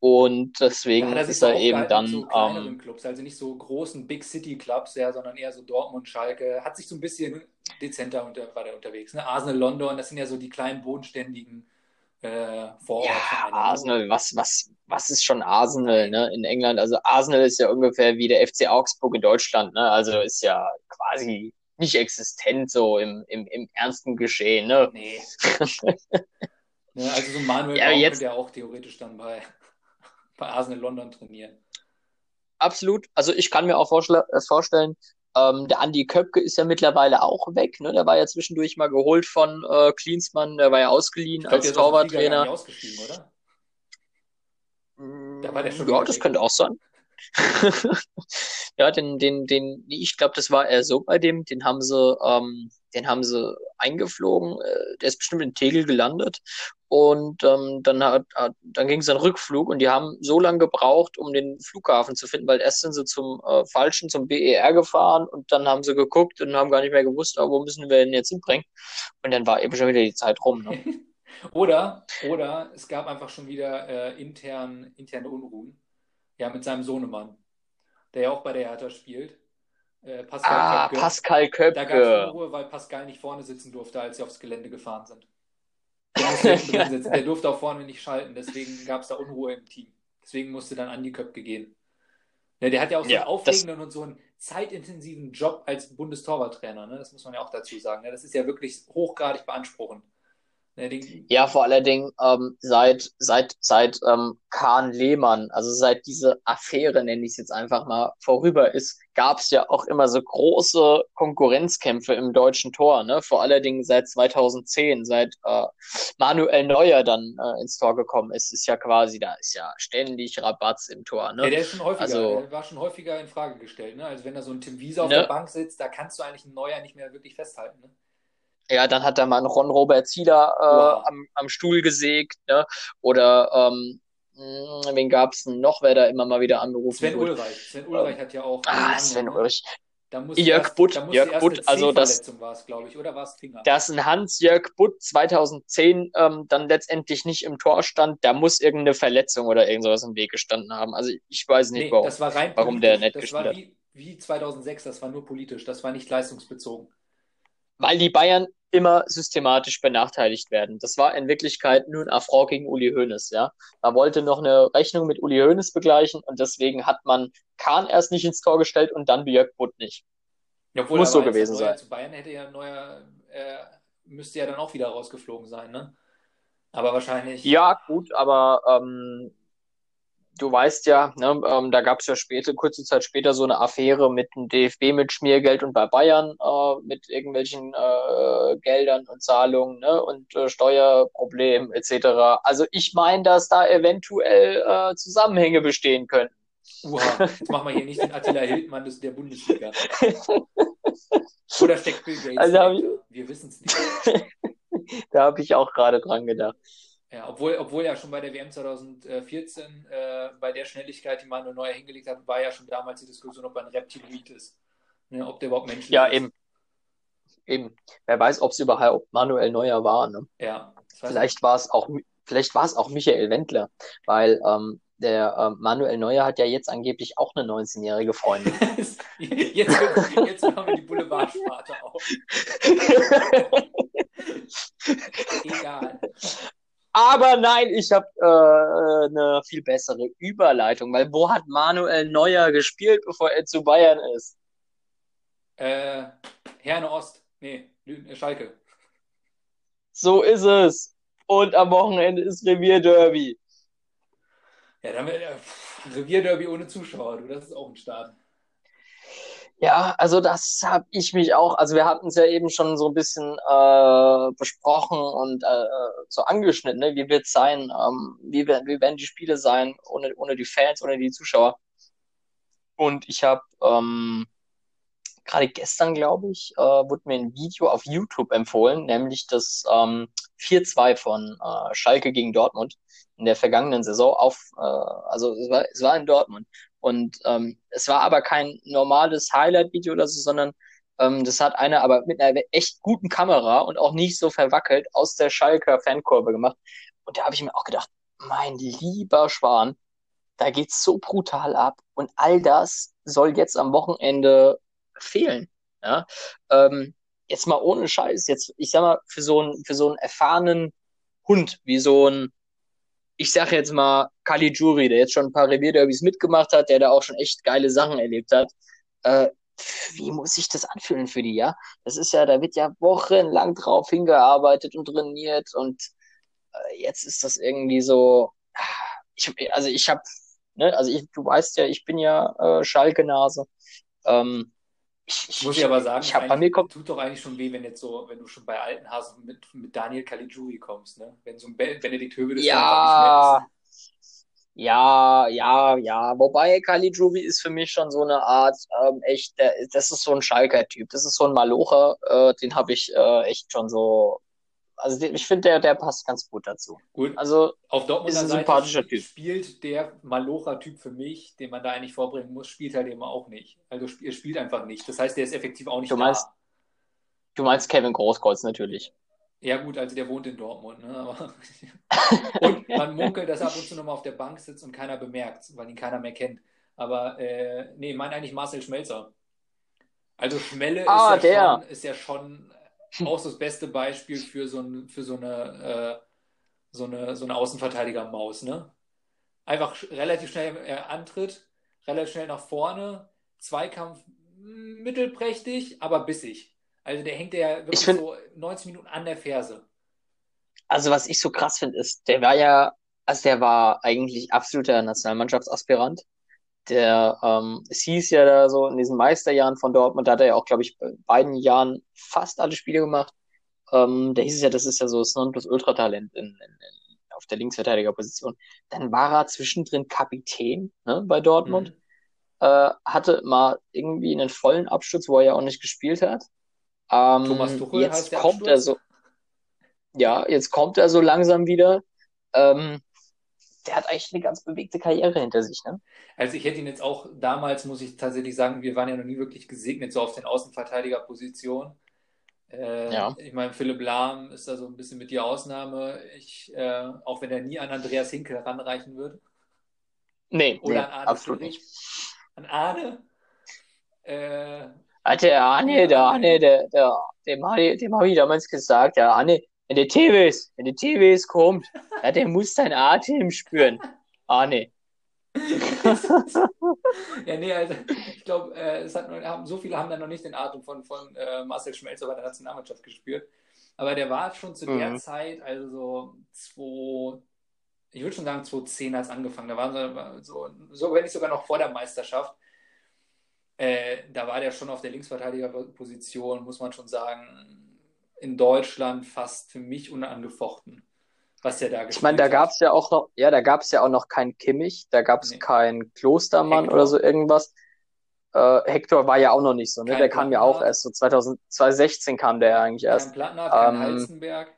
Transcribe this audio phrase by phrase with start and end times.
[0.00, 4.22] Und deswegen sich ist er eben dann, so ähm, Clubs, also nicht so großen Big
[4.22, 7.42] City Clubs, ja, sondern eher so Dortmund, Schalke, hat sich so ein bisschen
[7.80, 9.14] dezenter unter, war der unterwegs.
[9.14, 9.26] Ne?
[9.26, 11.68] Arsenal, London, das sind ja so die kleinen bodenständigen
[12.20, 13.42] äh, Vorortvereine.
[13.42, 13.56] ja, ne?
[13.56, 16.30] Arsenal, was, was, was ist schon Arsenal, ne?
[16.32, 16.78] In England.
[16.78, 19.90] Also Arsenal ist ja ungefähr wie der FC Augsburg in Deutschland, ne?
[19.90, 24.90] Also ist ja quasi nicht existent so im, im, im ernsten Geschehen, ne?
[24.92, 25.20] Nee.
[26.94, 29.42] ne, also so Manuel Ja, jetzt- könnte ja auch theoretisch dann bei,
[30.36, 31.56] bei Arsenal London trainieren.
[32.58, 33.06] Absolut.
[33.14, 34.96] Also ich kann mir auch äh, vorstellen,
[35.36, 37.92] ähm, der Andi Köpke ist ja mittlerweile auch weg, ne?
[37.92, 41.56] Der war ja zwischendurch mal geholt von äh, Klinsmann, der war ja ausgeliehen Ich glaube,
[41.56, 42.42] als der Torwarttrainer.
[42.50, 43.32] oder?
[45.42, 46.80] Da war der schon Ja, das könnte auch sein.
[48.78, 52.16] Ja, den, den, den, ich glaube, das war eher so bei dem, den haben sie,
[52.24, 56.38] ähm, den haben sie eingeflogen, äh, der ist bestimmt in Tegel gelandet
[56.88, 60.58] Und ähm, dann, hat, hat, dann ging es einen Rückflug und die haben so lange
[60.58, 64.72] gebraucht, um den Flughafen zu finden, weil erst sind sie zum äh, falschen, zum BER
[64.72, 67.88] gefahren und dann haben sie geguckt und haben gar nicht mehr gewusst, oh, wo müssen
[67.90, 68.64] wir denn jetzt hinbringen.
[69.22, 70.62] Und dann war eben schon wieder die Zeit rum.
[70.62, 70.78] Ne?
[71.52, 75.80] oder, oder es gab einfach schon wieder äh, intern, interne Unruhen.
[76.38, 77.36] Ja, mit seinem Sohnemann,
[78.14, 79.36] der ja auch bei der Hertha spielt.
[80.02, 81.00] Äh, Pascal ah, Köpke.
[81.00, 81.72] Pascal Köpke.
[81.72, 85.06] Da gab es Unruhe, weil Pascal nicht vorne sitzen durfte, als sie aufs Gelände gefahren
[85.06, 85.26] sind.
[86.42, 89.92] Der, der durfte auch vorne nicht schalten, deswegen gab es da Unruhe im Team.
[90.22, 91.74] Deswegen musste dann Andi Köpke gehen.
[92.60, 95.94] Ja, der hat ja auch so ja, einen aufregenden und so einen zeitintensiven Job als
[95.94, 96.86] Bundestorwarttrainer.
[96.86, 96.98] Ne?
[96.98, 98.02] Das muss man ja auch dazu sagen.
[98.02, 98.10] Ne?
[98.10, 100.04] Das ist ja wirklich hochgradig beanspruchend.
[101.28, 107.04] Ja, vor allen Dingen ähm, seit seit seit ähm, Kahn Lehmann, also seit diese Affäre,
[107.04, 111.02] nenne ich es jetzt einfach mal, vorüber ist, gab es ja auch immer so große
[111.14, 113.02] Konkurrenzkämpfe im deutschen Tor.
[113.02, 113.20] Ne?
[113.20, 115.64] Vor allen Dingen seit 2010, seit äh,
[116.18, 120.40] Manuel Neuer dann äh, ins Tor gekommen ist, ist ja quasi, da ist ja ständig
[120.40, 121.32] Rabatz im Tor.
[121.32, 121.44] Ne?
[121.44, 123.96] Ja, der ist schon häufiger, also, der war schon häufiger in Frage gestellt.
[123.96, 124.06] Ne?
[124.06, 125.16] Also wenn da so ein Tim Wiese auf ne?
[125.16, 127.80] der Bank sitzt, da kannst du eigentlich einen Neuer nicht mehr wirklich festhalten.
[127.80, 127.90] Ne?
[128.70, 131.04] Ja, dann hat er mal einen Ron Robert Zieler äh, wow.
[131.06, 132.66] am, am Stuhl gesägt, ne?
[133.00, 134.00] Oder ähm,
[134.34, 137.30] hm, wen gab es noch, wer da immer mal wieder angerufen Sven wird?
[137.30, 137.70] Ulreich.
[137.70, 138.62] Sven Ulreich ähm, hat ja auch.
[138.66, 139.28] Ah, Sven?
[139.28, 139.62] Ulreich.
[140.10, 142.22] Jörg erst, Butt, Jörg Butt, also das,
[142.66, 143.62] glaube ich, oder war es Finger?
[143.64, 148.94] Dass ein Hans-Jörg Butt 2010 ähm, dann letztendlich nicht im Tor stand, da muss irgendeine
[148.94, 150.94] Verletzung oder irgend sowas im Weg gestanden haben.
[150.94, 153.54] Also ich weiß nicht, nee, warum, das war rein warum der nicht das gespielt war
[153.54, 156.88] wie, wie 2006, das war nur politisch, das war nicht leistungsbezogen.
[157.78, 160.78] Weil die Bayern immer systematisch benachteiligt werden.
[160.78, 163.52] Das war in Wirklichkeit nur ein Affront gegen Uli Hoeneß, ja.
[163.80, 168.12] Man wollte noch eine Rechnung mit Uli Hoeneß begleichen und deswegen hat man Kahn erst
[168.12, 170.04] nicht ins Tor gestellt und dann Björk Butt nicht.
[170.76, 171.76] Obwohl, Muss so gewesen sein.
[171.78, 173.56] Zu Bayern hätte ja neuer, äh,
[174.04, 175.96] müsste ja dann auch wieder rausgeflogen sein, ne?
[176.70, 177.42] Aber wahrscheinlich.
[177.44, 179.34] Ja, gut, aber ähm,
[180.38, 183.60] du weißt ja, ne, ähm, da gab es ja später, kurze Zeit später so eine
[183.60, 189.22] Affäre mit dem DFB mit Schmiergeld und bei Bayern äh, mit irgendwelchen äh, Geldern und
[189.22, 192.40] Zahlungen ne, und äh, Steuerproblemen etc.
[192.42, 196.30] Also ich meine, dass da eventuell äh, Zusammenhänge bestehen können.
[196.84, 199.72] Uha, jetzt machen wir hier nicht den Attila Hildmann des, der Bundesliga.
[201.60, 203.00] Oder steckt Bill Gates also.
[203.08, 203.76] Wir wissen es nicht.
[205.10, 206.56] da habe ich auch gerade dran gedacht.
[207.10, 211.54] Ja, obwohl, obwohl ja schon bei der WM 2014 äh, bei der Schnelligkeit, die Manuel
[211.54, 214.58] Neuer hingelegt hat, war ja schon damals die Diskussion, ob er ein Reptiloid ist.
[215.08, 216.12] Ne, ob der überhaupt menschlich ja, ist.
[216.12, 216.32] Ja, eben.
[217.46, 217.74] Eben.
[218.04, 220.10] Wer weiß, ob es überhaupt Manuel Neuer war.
[220.10, 220.26] Ne?
[220.38, 220.74] Ja.
[220.94, 221.88] Vielleicht war es auch,
[222.26, 223.70] vielleicht war es auch Michael Wendler,
[224.04, 228.52] weil ähm, der ähm, Manuel Neuer hat ja jetzt angeblich auch eine 19-jährige Freundin.
[229.18, 232.02] jetzt, jetzt haben wir die Boulevardsparte auf.
[235.44, 235.98] Egal.
[236.92, 243.02] Aber nein, ich habe äh, eine viel bessere Überleitung, weil wo hat Manuel Neuer gespielt,
[243.06, 244.36] bevor er zu Bayern ist?
[245.56, 246.04] Äh,
[246.60, 247.22] Herne Ost.
[247.40, 247.70] Nee,
[248.14, 248.58] Schalke.
[249.92, 250.96] So ist es.
[251.26, 253.38] Und am Wochenende ist Revierderby.
[254.82, 255.34] Ja, dann äh,
[255.94, 258.14] Revierderby ohne Zuschauer, du, das ist auch ein Start.
[259.60, 262.88] Ja, also das habe ich mich auch, also wir hatten es ja eben schon so
[262.88, 265.66] ein bisschen äh, besprochen und äh,
[266.08, 266.94] so angeschnitten, ne?
[266.94, 270.44] wie wird es sein, ähm, wie, werden, wie werden die Spiele sein ohne, ohne die
[270.44, 271.58] Fans, ohne die Zuschauer.
[272.76, 274.26] Und ich habe ähm,
[275.24, 280.08] gerade gestern, glaube ich, äh, wurde mir ein Video auf YouTube empfohlen, nämlich das ähm,
[280.40, 282.76] 4-2 von äh, Schalke gegen Dortmund
[283.16, 286.46] in der vergangenen Saison auf, äh, also es war, es war in Dortmund.
[286.80, 290.52] Und ähm, es war aber kein normales Highlight-Video oder so, sondern
[290.98, 294.86] ähm, das hat einer aber mit einer echt guten Kamera und auch nicht so verwackelt
[294.92, 296.56] aus der Schalker Fankurve gemacht.
[297.04, 299.76] Und da habe ich mir auch gedacht, mein lieber Schwan,
[300.36, 301.80] da geht's so brutal ab.
[301.94, 304.58] Und all das soll jetzt am Wochenende
[304.98, 305.48] fehlen.
[305.82, 306.06] Ja?
[306.50, 306.94] Ähm,
[307.28, 310.72] jetzt mal ohne Scheiß, jetzt, ich sag mal, für so einen, für so einen erfahrenen
[311.26, 312.32] Hund, wie so ein
[313.18, 316.90] ich sage jetzt mal Caligiuri, der jetzt schon ein paar Revierderbys mitgemacht hat, der da
[316.90, 318.50] auch schon echt geile Sachen erlebt hat.
[319.02, 319.28] Äh,
[319.94, 321.54] wie muss sich das anfühlen für die, ja?
[321.84, 325.82] Das ist ja, da wird ja wochenlang drauf hingearbeitet und trainiert und
[326.54, 328.32] äh, jetzt ist das irgendwie so.
[329.16, 330.00] Ich, also ich habe,
[330.54, 333.46] ne, also ich, du weißt ja, ich bin ja äh, Schalke-Nase.
[334.06, 334.52] Ähm,
[335.08, 337.50] ich, muss ich aber sagen, ich hab, bei mir kommt, tut doch eigentlich schon weh,
[337.50, 341.16] wenn jetzt so, wenn du schon bei alten Hasen mit, mit Daniel Caligiuri kommst, ne?
[341.24, 343.46] Wenn so ein Benedikt Höwedes ja,
[344.54, 346.18] ja, ja, ja.
[346.18, 350.14] Wobei Caligiuri ist für mich schon so eine Art ähm, echt, der, das ist so
[350.14, 354.20] ein Schalker-Typ, das ist so ein Malocher, äh, den habe ich äh, echt schon so
[354.78, 356.78] also ich finde, der, der passt ganz gut dazu.
[356.92, 357.16] Gut.
[357.18, 359.02] Also auf Dortmunder ist ein Seite sympathischer Typ.
[359.02, 363.28] spielt der Malocher-Typ für mich, den man da eigentlich vorbringen muss, spielt halt eben auch
[363.28, 363.58] nicht.
[363.70, 364.88] Also er spielt einfach nicht.
[364.88, 366.34] Das heißt, der ist effektiv auch nicht Du meinst- da.
[367.34, 368.92] Du meinst Kevin Großkreuz natürlich.
[369.40, 370.82] Ja gut, also der wohnt in Dortmund.
[370.82, 371.32] Ne?
[372.40, 374.96] Und man munkelt, dass er ab und zu nochmal auf der Bank sitzt und keiner
[374.96, 376.40] bemerkt, weil ihn keiner mehr kennt.
[376.74, 379.12] Aber äh, nee, ich meine eigentlich Marcel Schmelzer.
[380.16, 381.60] Also Schmelle Ah, ist, ja der.
[381.62, 382.50] Schon, ist ja schon
[383.04, 386.06] auch so das beste Beispiel für so, ein, für so eine, äh,
[386.70, 388.42] so eine, so eine Außenverteidiger-Maus.
[388.42, 388.72] Ne?
[389.44, 391.46] Einfach relativ schnell äh, Antritt,
[391.86, 393.08] relativ schnell nach vorne,
[393.38, 394.02] Zweikampf
[394.36, 396.54] mittelprächtig, aber bissig.
[396.84, 399.66] Also der hängt ja wirklich Ich find- so 90 Minuten an der Ferse.
[400.68, 402.72] Also was ich so krass finde, ist, der war ja,
[403.06, 406.02] also der war eigentlich absoluter Nationalmannschaftsaspirant.
[406.68, 410.26] Der, ähm, es hieß ja da so in diesen Meisterjahren von Dortmund, da hat er
[410.28, 413.14] ja auch, glaube ich, bei beiden Jahren fast alle Spiele gemacht.
[413.72, 417.26] Ähm, da hieß es ja, das ist ja so das Nonplusultra-Talent in, in, in, auf
[417.26, 418.36] der Linksverteidigerposition.
[418.70, 421.70] Dann war er zwischendrin Kapitän, ne, bei Dortmund.
[421.70, 421.76] Mhm.
[422.40, 426.24] Äh, hatte mal irgendwie einen vollen Absturz, wo er ja auch nicht gespielt hat.
[426.90, 428.64] Ähm, Thomas Tuchel jetzt kommt er Absturz?
[428.64, 428.76] so,
[429.98, 431.82] ja, jetzt kommt er so langsam wieder.
[432.32, 432.80] Ähm,
[433.66, 435.80] der hat eigentlich eine ganz bewegte Karriere hinter sich, ne?
[436.16, 439.04] Also ich hätte ihn jetzt auch damals, muss ich tatsächlich sagen, wir waren ja noch
[439.04, 441.72] nie wirklich gesegnet so auf den Außenverteidigerpositionen.
[442.50, 443.14] Äh, Ja.
[443.18, 446.00] Ich meine, Philipp Lahm ist da so ein bisschen mit die Ausnahme.
[446.16, 449.20] Ich, äh, auch wenn er nie an Andreas Hinkel ranreichen würde.
[450.30, 451.58] Nee, Oder nee, an Arne absolut Friedrich.
[451.58, 452.14] nicht.
[452.34, 453.02] An Arne.
[454.02, 454.68] Äh,
[455.02, 459.40] Alter, der Arne, der Arne, der, der, dem habe dem ich damals gesagt, der Arne,
[459.68, 461.66] wenn der TWS, wenn der TWS kommt,
[462.02, 463.78] ja, der muss seinen Atem spüren.
[464.26, 464.70] Arne.
[467.26, 467.74] ja, nee, also
[468.16, 470.62] ich glaube, äh, es hat noch, haben, so viele haben dann noch nicht den Atem
[470.62, 473.28] von, von äh, Marcel Schmelzer bei der Nationalmannschaft gespürt.
[473.76, 474.98] Aber der war schon zu der Mhm.
[474.98, 477.22] Zeit, also so zwei,
[477.92, 479.48] ich würde schon sagen 2010 hat es angefangen.
[479.48, 482.34] Da waren sie so, so, wenn nicht sogar noch vor der Meisterschaft.
[483.56, 487.67] Äh, da war der schon auf der Linksverteidigerposition, muss man schon sagen,
[488.20, 490.86] in Deutschland fast für mich unangefochten,
[491.42, 492.32] was der da Ich meine, da hat.
[492.32, 495.38] gab's ja auch noch, ja, da gab's ja auch noch keinen Kimmich, da gab's Nee.
[495.38, 496.74] keinen Klostermann Hector.
[496.74, 497.54] oder so irgendwas.
[498.34, 499.92] Äh, Hector war ja auch noch nicht so, ne?
[499.92, 503.12] Kein Der kam ja auch erst so 2000, 2016 kam der ja eigentlich Kein erst.
[503.14, 504.48] Plattenhardt, kein Ähm, Halstenberg,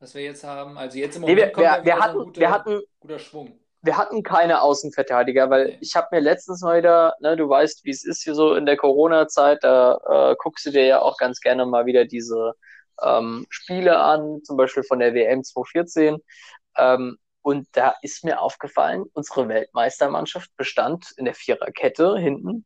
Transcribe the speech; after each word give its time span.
was 0.00 0.14
wir 0.14 0.22
jetzt 0.22 0.44
haben. 0.44 0.76
Also 0.78 0.98
jetzt 0.98 1.16
im 1.16 1.22
Nee, 1.22 1.36
Moment 1.36 1.46
wir, 1.46 1.52
kommt 1.52 1.66
wir, 1.66 1.84
wir 1.84 1.98
hatten, 2.00 2.18
guter, 2.18 2.40
wir 2.40 2.50
hatten, 2.50 2.80
guter 3.00 3.18
Schwung. 3.20 3.58
wir 3.82 3.96
hatten 3.96 4.22
keine 4.24 4.62
Außenverteidiger, 4.62 5.50
weil 5.50 5.66
Nee. 5.68 5.78
ich 5.80 5.94
habe 5.96 6.08
mir 6.12 6.20
letztens 6.20 6.62
mal 6.62 6.78
wieder, 6.78 7.14
ne, 7.20 7.36
du 7.36 7.48
weißt, 7.48 7.84
wie 7.84 7.90
es 7.90 8.04
ist 8.04 8.22
hier 8.24 8.34
so 8.34 8.54
in 8.54 8.66
der 8.66 8.76
Corona-Zeit, 8.76 9.62
da 9.62 10.30
äh, 10.32 10.36
guckst 10.38 10.66
du 10.66 10.70
dir 10.70 10.84
ja 10.84 11.00
auch 11.02 11.16
ganz 11.18 11.40
gerne 11.40 11.64
mal 11.66 11.86
wieder 11.86 12.04
diese 12.04 12.54
ähm, 13.04 13.46
Spiele 13.48 13.98
an, 13.98 14.40
zum 14.44 14.56
Beispiel 14.56 14.82
von 14.82 14.98
der 14.98 15.14
WM 15.14 15.44
2014. 15.44 16.18
Ähm, 16.76 17.18
und 17.42 17.66
da 17.72 17.94
ist 18.02 18.24
mir 18.24 18.40
aufgefallen, 18.40 19.04
unsere 19.14 19.48
Weltmeistermannschaft 19.48 20.50
bestand 20.56 21.12
in 21.16 21.24
der 21.24 21.34
Viererkette 21.34 22.16
hinten 22.16 22.64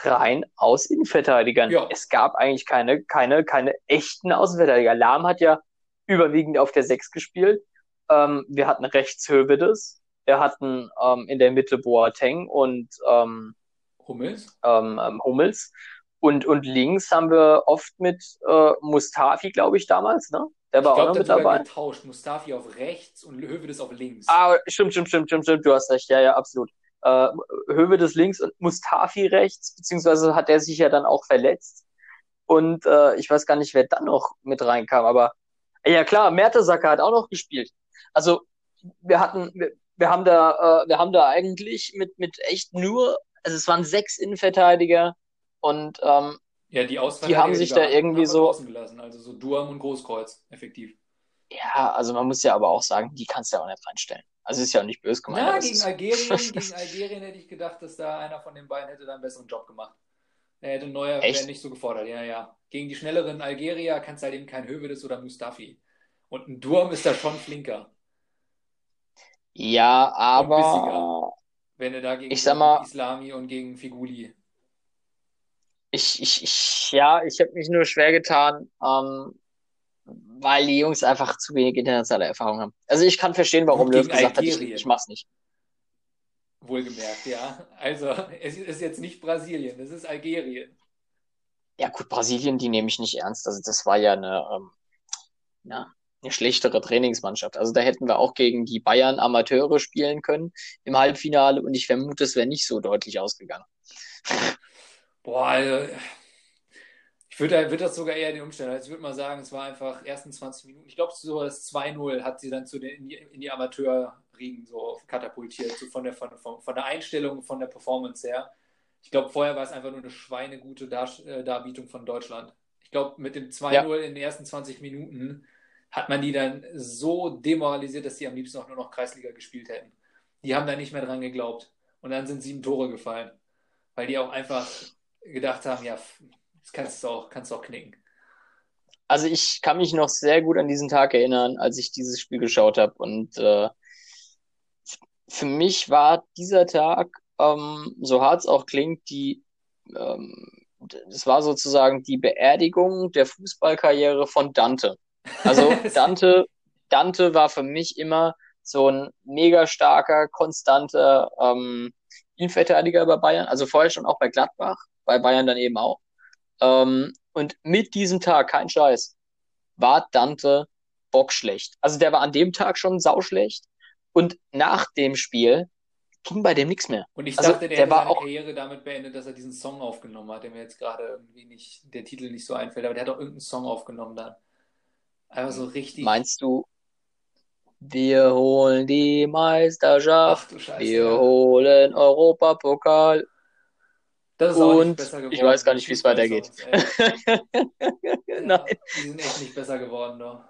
rein 0.00 0.44
aus 0.56 0.86
Innenverteidigern. 0.86 1.70
Ja. 1.70 1.88
Es 1.90 2.08
gab 2.08 2.34
eigentlich 2.34 2.66
keine, 2.66 3.02
keine, 3.02 3.44
keine 3.44 3.74
echten 3.86 4.32
Außenverteidiger. 4.32 4.94
Lahm 4.94 5.26
hat 5.26 5.40
ja 5.40 5.60
überwiegend 6.06 6.58
auf 6.58 6.72
der 6.72 6.82
Sechs 6.82 7.10
gespielt. 7.10 7.62
Ähm, 8.10 8.44
wir 8.48 8.66
hatten 8.66 8.84
rechts 8.84 9.28
Hövedes, 9.28 10.02
wir 10.24 10.40
hatten 10.40 10.90
ähm, 11.02 11.26
in 11.28 11.38
der 11.38 11.52
Mitte 11.52 11.78
Boateng 11.78 12.48
und 12.48 12.88
ähm, 13.08 13.54
Hummels? 14.06 14.58
ähm, 14.64 15.00
ähm, 15.02 15.20
Hummels. 15.24 15.72
Und, 16.22 16.46
und 16.46 16.64
links 16.64 17.10
haben 17.10 17.30
wir 17.32 17.64
oft 17.66 17.98
mit 17.98 18.22
äh, 18.48 18.72
Mustafi, 18.80 19.50
glaube 19.50 19.76
ich, 19.76 19.88
damals, 19.88 20.30
ne? 20.30 20.46
Der 20.72 20.80
Ich 20.80 20.86
war 20.86 20.94
auch 20.94 20.98
noch 21.06 21.12
der 21.14 21.22
mit 21.22 21.28
dabei. 21.28 21.58
getauscht. 21.58 22.04
Mustafi 22.04 22.54
auf 22.54 22.76
rechts 22.76 23.24
und 23.24 23.40
Hövedes 23.42 23.80
auf 23.80 23.90
links. 23.90 24.26
Ah, 24.28 24.56
stimmt, 24.68 24.92
stimmt, 24.92 25.08
stimmt, 25.08 25.28
stimmt, 25.28 25.44
stimmt, 25.44 25.66
du 25.66 25.74
hast 25.74 25.90
recht, 25.90 26.08
ja, 26.10 26.20
ja, 26.20 26.34
absolut. 26.36 26.70
Äh, 27.02 27.26
Hövedes 27.68 28.14
links 28.14 28.40
und 28.40 28.52
Mustafi 28.60 29.26
rechts, 29.26 29.74
beziehungsweise 29.74 30.36
hat 30.36 30.48
er 30.48 30.60
sich 30.60 30.78
ja 30.78 30.88
dann 30.88 31.04
auch 31.04 31.24
verletzt. 31.26 31.84
Und 32.46 32.86
äh, 32.86 33.16
ich 33.16 33.28
weiß 33.28 33.44
gar 33.44 33.56
nicht, 33.56 33.74
wer 33.74 33.88
dann 33.88 34.04
noch 34.04 34.36
mit 34.42 34.62
reinkam, 34.62 35.04
aber 35.04 35.32
ja 35.84 36.04
klar, 36.04 36.30
Mertesacker 36.30 36.90
hat 36.90 37.00
auch 37.00 37.10
noch 37.10 37.30
gespielt. 37.30 37.70
Also 38.12 38.42
wir 39.00 39.18
hatten, 39.18 39.50
wir, 39.54 39.72
wir 39.96 40.08
haben 40.08 40.24
da, 40.24 40.82
äh, 40.84 40.88
wir 40.88 40.98
haben 40.98 41.12
da 41.12 41.26
eigentlich 41.26 41.94
mit 41.96 42.16
mit 42.16 42.36
echt 42.48 42.74
nur, 42.74 43.18
also 43.42 43.56
es 43.56 43.66
waren 43.66 43.82
sechs 43.82 44.18
Innenverteidiger 44.18 45.16
und 45.62 45.98
ähm, 46.02 46.38
ja, 46.68 46.84
die 46.84 46.98
die 47.26 47.36
haben 47.36 47.54
sich 47.54 47.70
da 47.72 47.86
irgendwie 47.88 48.26
so- 48.26 48.52
gelassen. 48.64 49.00
Also 49.00 49.18
so 49.18 49.32
Duam 49.34 49.68
und 49.70 49.78
Großkreuz, 49.78 50.44
effektiv. 50.50 50.94
ja, 51.50 51.92
also 51.92 52.12
man 52.14 52.26
muss 52.26 52.42
ja 52.42 52.54
aber 52.54 52.68
auch 52.68 52.82
sagen, 52.82 53.14
die 53.14 53.26
kannst 53.26 53.52
du 53.52 53.56
ja 53.56 53.62
auch 53.62 53.66
nicht 53.66 53.86
reinstellen. 53.86 54.22
Also 54.44 54.62
ist 54.62 54.72
ja 54.72 54.80
auch 54.80 54.84
nicht 54.86 55.00
böse 55.02 55.22
gemeint. 55.22 55.46
Ja, 55.46 55.58
gegen 55.58 55.80
Algerien, 55.82 56.38
gegen 56.52 56.74
Algerien 56.74 57.22
hätte 57.22 57.38
ich 57.38 57.48
gedacht, 57.48 57.80
dass 57.80 57.96
da 57.96 58.18
einer 58.18 58.40
von 58.40 58.54
den 58.54 58.66
beiden 58.68 58.88
hätte 58.90 59.06
da 59.06 59.12
einen 59.14 59.22
besseren 59.22 59.46
Job 59.46 59.66
gemacht. 59.66 59.94
Er 60.60 60.72
hätte 60.74 60.86
Neuer 60.86 61.22
wäre 61.22 61.44
nicht 61.46 61.60
so 61.60 61.70
gefordert, 61.70 62.06
ja, 62.08 62.22
ja. 62.22 62.56
Gegen 62.70 62.88
die 62.88 62.94
schnelleren 62.94 63.40
Algerier 63.42 64.00
kannst 64.00 64.22
du 64.22 64.26
halt 64.26 64.34
eben 64.34 64.46
kein 64.46 64.66
Hövedes 64.66 65.04
oder 65.04 65.20
Mustafi. 65.20 65.80
Und 66.28 66.48
ein 66.48 66.60
Durm 66.60 66.90
ist 66.90 67.04
da 67.04 67.12
schon 67.14 67.34
flinker. 67.34 67.92
Ja, 69.52 70.12
aber. 70.16 71.34
Wenn 71.76 71.94
er 71.94 72.00
da 72.00 72.16
gegen 72.16 72.32
Ich 72.32 72.42
sag 72.42 72.56
mal- 72.56 72.82
Islami 72.82 73.32
und 73.32 73.48
gegen 73.48 73.76
Figuli. 73.76 74.34
Ich, 75.92 76.22
ich, 76.22 76.42
ich, 76.42 76.88
ja, 76.92 77.22
ich 77.22 77.38
habe 77.38 77.52
mich 77.52 77.68
nur 77.68 77.84
schwer 77.84 78.12
getan, 78.12 78.70
ähm, 78.82 79.38
weil 80.04 80.66
die 80.66 80.78
Jungs 80.78 81.04
einfach 81.04 81.36
zu 81.36 81.54
wenig 81.54 81.76
internationale 81.76 82.24
Erfahrung 82.24 82.60
haben. 82.60 82.74
Also 82.86 83.04
ich 83.04 83.18
kann 83.18 83.34
verstehen, 83.34 83.66
warum 83.66 83.90
Löw 83.90 84.08
gesagt 84.08 84.38
hat, 84.38 84.42
ich, 84.42 84.54
Algerien. 84.54 84.76
ich 84.76 84.86
mach's 84.86 85.06
nicht. 85.06 85.28
Wohlgemerkt, 86.62 87.26
ja. 87.26 87.66
Also, 87.78 88.08
es 88.40 88.56
ist 88.56 88.80
jetzt 88.80 89.00
nicht 89.00 89.20
Brasilien, 89.20 89.78
es 89.78 89.90
ist 89.90 90.06
Algerien. 90.06 90.76
Ja 91.78 91.88
gut, 91.88 92.08
Brasilien, 92.08 92.56
die 92.56 92.68
nehme 92.68 92.88
ich 92.88 92.98
nicht 92.98 93.18
ernst. 93.18 93.46
Also 93.46 93.60
das 93.62 93.84
war 93.84 93.98
ja 93.98 94.14
eine, 94.14 94.46
ähm, 94.54 94.70
ja, 95.64 95.92
eine 96.22 96.32
schlechtere 96.32 96.80
Trainingsmannschaft. 96.80 97.58
Also 97.58 97.72
da 97.72 97.80
hätten 97.80 98.06
wir 98.06 98.18
auch 98.18 98.32
gegen 98.34 98.64
die 98.64 98.80
Bayern 98.80 99.18
Amateure 99.18 99.78
spielen 99.78 100.22
können 100.22 100.52
im 100.84 100.96
Halbfinale 100.96 101.60
und 101.60 101.74
ich 101.74 101.86
vermute, 101.86 102.24
es 102.24 102.36
wäre 102.36 102.46
nicht 102.46 102.66
so 102.66 102.80
deutlich 102.80 103.18
ausgegangen. 103.18 103.64
Boah, 105.22 105.46
also, 105.46 105.92
ich 107.32 107.40
würde 107.40 107.70
würd 107.70 107.80
das 107.80 107.96
sogar 107.96 108.14
eher 108.14 108.32
den 108.32 108.42
umstellen. 108.42 108.70
Also 108.70 108.86
ich 108.86 108.90
würde 108.90 109.02
mal 109.02 109.14
sagen, 109.14 109.40
es 109.40 109.52
war 109.52 109.64
einfach 109.64 110.04
ersten 110.04 110.32
20 110.32 110.66
Minuten. 110.66 110.86
Ich 110.86 110.96
glaube, 110.96 111.12
so 111.16 111.42
das 111.42 111.72
2-0 111.72 112.22
hat 112.22 112.40
sie 112.40 112.50
dann 112.50 112.66
zu 112.66 112.78
den, 112.78 112.90
in 112.90 113.08
die, 113.08 113.14
in 113.14 113.40
die 113.40 113.50
Amateurriegen 113.50 114.66
so 114.66 115.00
katapultiert, 115.06 115.72
so 115.72 115.86
von 115.86 116.04
der, 116.04 116.12
von, 116.12 116.36
von, 116.36 116.60
von 116.60 116.74
der 116.74 116.84
Einstellung, 116.84 117.42
von 117.42 117.58
der 117.58 117.68
Performance 117.68 118.28
her. 118.28 118.50
Ich 119.02 119.10
glaube, 119.10 119.30
vorher 119.30 119.56
war 119.56 119.62
es 119.62 119.72
einfach 119.72 119.90
nur 119.90 120.00
eine 120.00 120.10
schweinegute 120.10 120.88
Dar 120.88 121.08
äh, 121.26 121.42
Darbietung 121.42 121.88
von 121.88 122.04
Deutschland. 122.04 122.52
Ich 122.84 122.90
glaube, 122.90 123.20
mit 123.20 123.34
dem 123.34 123.48
2-0 123.48 123.96
in 123.96 124.14
den 124.14 124.22
ersten 124.22 124.44
20 124.44 124.82
Minuten, 124.82 125.46
hat 125.92 126.08
man 126.08 126.22
die 126.22 126.32
dann 126.32 126.64
so 126.74 127.30
demoralisiert, 127.30 128.06
dass 128.06 128.18
sie 128.18 128.26
am 128.26 128.34
liebsten 128.34 128.58
auch 128.58 128.68
nur 128.68 128.76
noch 128.76 128.90
Kreisliga 128.90 129.30
gespielt 129.30 129.68
hätten. 129.68 129.92
Die 130.42 130.54
haben 130.54 130.66
da 130.66 130.74
nicht 130.74 130.92
mehr 130.92 131.04
dran 131.04 131.20
geglaubt. 131.20 131.70
Und 132.00 132.10
dann 132.10 132.26
sind 132.26 132.42
sieben 132.42 132.62
Tore 132.62 132.90
gefallen. 132.90 133.30
Weil 133.94 134.06
die 134.06 134.18
auch 134.18 134.30
einfach 134.30 134.66
gedacht 135.24 135.64
haben, 135.66 135.84
ja, 135.84 135.98
das 136.60 136.72
kannst 136.72 137.02
du 137.02 137.08
auch, 137.08 137.30
kannst 137.30 137.50
du 137.50 137.56
auch 137.56 137.62
knicken. 137.62 137.96
Also 139.08 139.26
ich 139.26 139.60
kann 139.62 139.76
mich 139.76 139.92
noch 139.92 140.08
sehr 140.08 140.40
gut 140.42 140.56
an 140.56 140.68
diesen 140.68 140.88
Tag 140.88 141.12
erinnern, 141.14 141.58
als 141.58 141.78
ich 141.78 141.92
dieses 141.92 142.20
Spiel 142.20 142.38
geschaut 142.38 142.78
habe. 142.78 142.94
Und 142.96 143.36
äh, 143.36 143.68
für 145.28 145.46
mich 145.46 145.90
war 145.90 146.24
dieser 146.36 146.66
Tag, 146.66 147.08
ähm, 147.38 147.94
so 148.00 148.22
hart 148.22 148.40
es 148.40 148.46
auch 148.46 148.64
klingt, 148.64 149.08
die 149.10 149.44
ähm, 149.94 150.62
das 151.08 151.26
war 151.26 151.42
sozusagen 151.42 152.02
die 152.02 152.18
Beerdigung 152.18 153.12
der 153.12 153.26
Fußballkarriere 153.26 154.26
von 154.26 154.52
Dante. 154.52 154.96
Also 155.44 155.72
Dante, 155.94 156.46
Dante 156.88 157.34
war 157.34 157.48
für 157.48 157.62
mich 157.62 157.98
immer 157.98 158.34
so 158.62 158.88
ein 158.88 159.10
mega 159.24 159.66
starker, 159.66 160.28
konstanter 160.28 161.30
ähm, 161.40 161.92
Innenverteidiger 162.36 163.06
bei 163.06 163.16
Bayern, 163.16 163.46
also 163.46 163.66
vorher 163.66 163.90
schon 163.90 164.06
auch 164.06 164.18
bei 164.18 164.28
Gladbach, 164.28 164.76
bei 165.04 165.18
Bayern 165.18 165.46
dann 165.46 165.56
eben 165.56 165.76
auch. 165.76 166.00
Ähm, 166.60 167.12
und 167.32 167.56
mit 167.62 167.94
diesem 167.94 168.20
Tag, 168.20 168.48
kein 168.50 168.68
Scheiß, 168.68 169.16
war 169.76 170.08
Dante 170.12 170.66
bockschlecht. 171.10 171.74
Also 171.80 171.98
der 171.98 172.12
war 172.12 172.20
an 172.20 172.32
dem 172.32 172.52
Tag 172.52 172.78
schon 172.78 173.00
sauschlecht 173.00 173.64
und 174.12 174.38
nach 174.52 174.86
dem 174.96 175.16
Spiel 175.16 175.68
ging 176.24 176.42
bei 176.42 176.54
dem 176.54 176.68
nichts 176.68 176.88
mehr. 176.88 177.04
Und 177.14 177.26
ich 177.26 177.36
Also, 177.38 177.52
dachte, 177.52 177.68
der, 177.68 177.78
der 177.78 177.90
war 177.90 177.98
seine 178.04 178.10
auch- 178.10 178.18
Karriere 178.20 178.54
damit 178.54 178.84
beendet, 178.84 179.14
dass 179.14 179.26
er 179.26 179.32
diesen 179.32 179.52
Song 179.52 179.80
aufgenommen 179.80 180.30
hat, 180.30 180.44
der 180.44 180.50
mir 180.50 180.60
jetzt 180.62 180.78
gerade 180.78 181.02
irgendwie 181.04 181.46
nicht, 181.46 181.82
der 181.92 182.04
Titel 182.04 182.30
nicht 182.30 182.46
so 182.46 182.54
einfällt, 182.54 182.86
aber 182.86 182.94
der 182.94 183.02
hat 183.02 183.08
auch 183.10 183.14
irgendeinen 183.18 183.40
Song 183.40 183.64
aufgenommen 183.64 184.14
dann. 184.14 184.34
Einfach 185.28 185.52
so 185.52 185.64
richtig. 185.64 186.04
Meinst 186.04 186.40
du, 186.40 186.64
wir 187.80 188.32
holen 188.32 188.86
die 188.86 189.26
Meisterschaft, 189.26 190.44
Ach 190.46 190.52
du 190.52 190.58
Scheiße. 190.60 190.78
wir 190.80 191.04
ja. 191.04 191.18
holen 191.18 191.94
Europapokal? 191.94 193.26
Das 194.48 194.56
ist 194.56 194.62
auch 194.62 194.72
nicht 194.72 194.80
und 194.80 194.96
besser 194.96 195.16
geworden. 195.18 195.32
ich 195.34 195.42
weiß 195.42 195.64
gar 195.64 195.74
nicht, 195.74 195.88
wie 195.88 195.92
es 195.92 196.04
weitergeht. 196.04 196.50
Ey. 196.70 197.40
Nein. 198.42 198.60
Die 198.96 199.00
sind 199.02 199.20
echt 199.20 199.40
nicht 199.40 199.54
besser 199.54 199.78
geworden, 199.78 200.18
doch. 200.18 200.40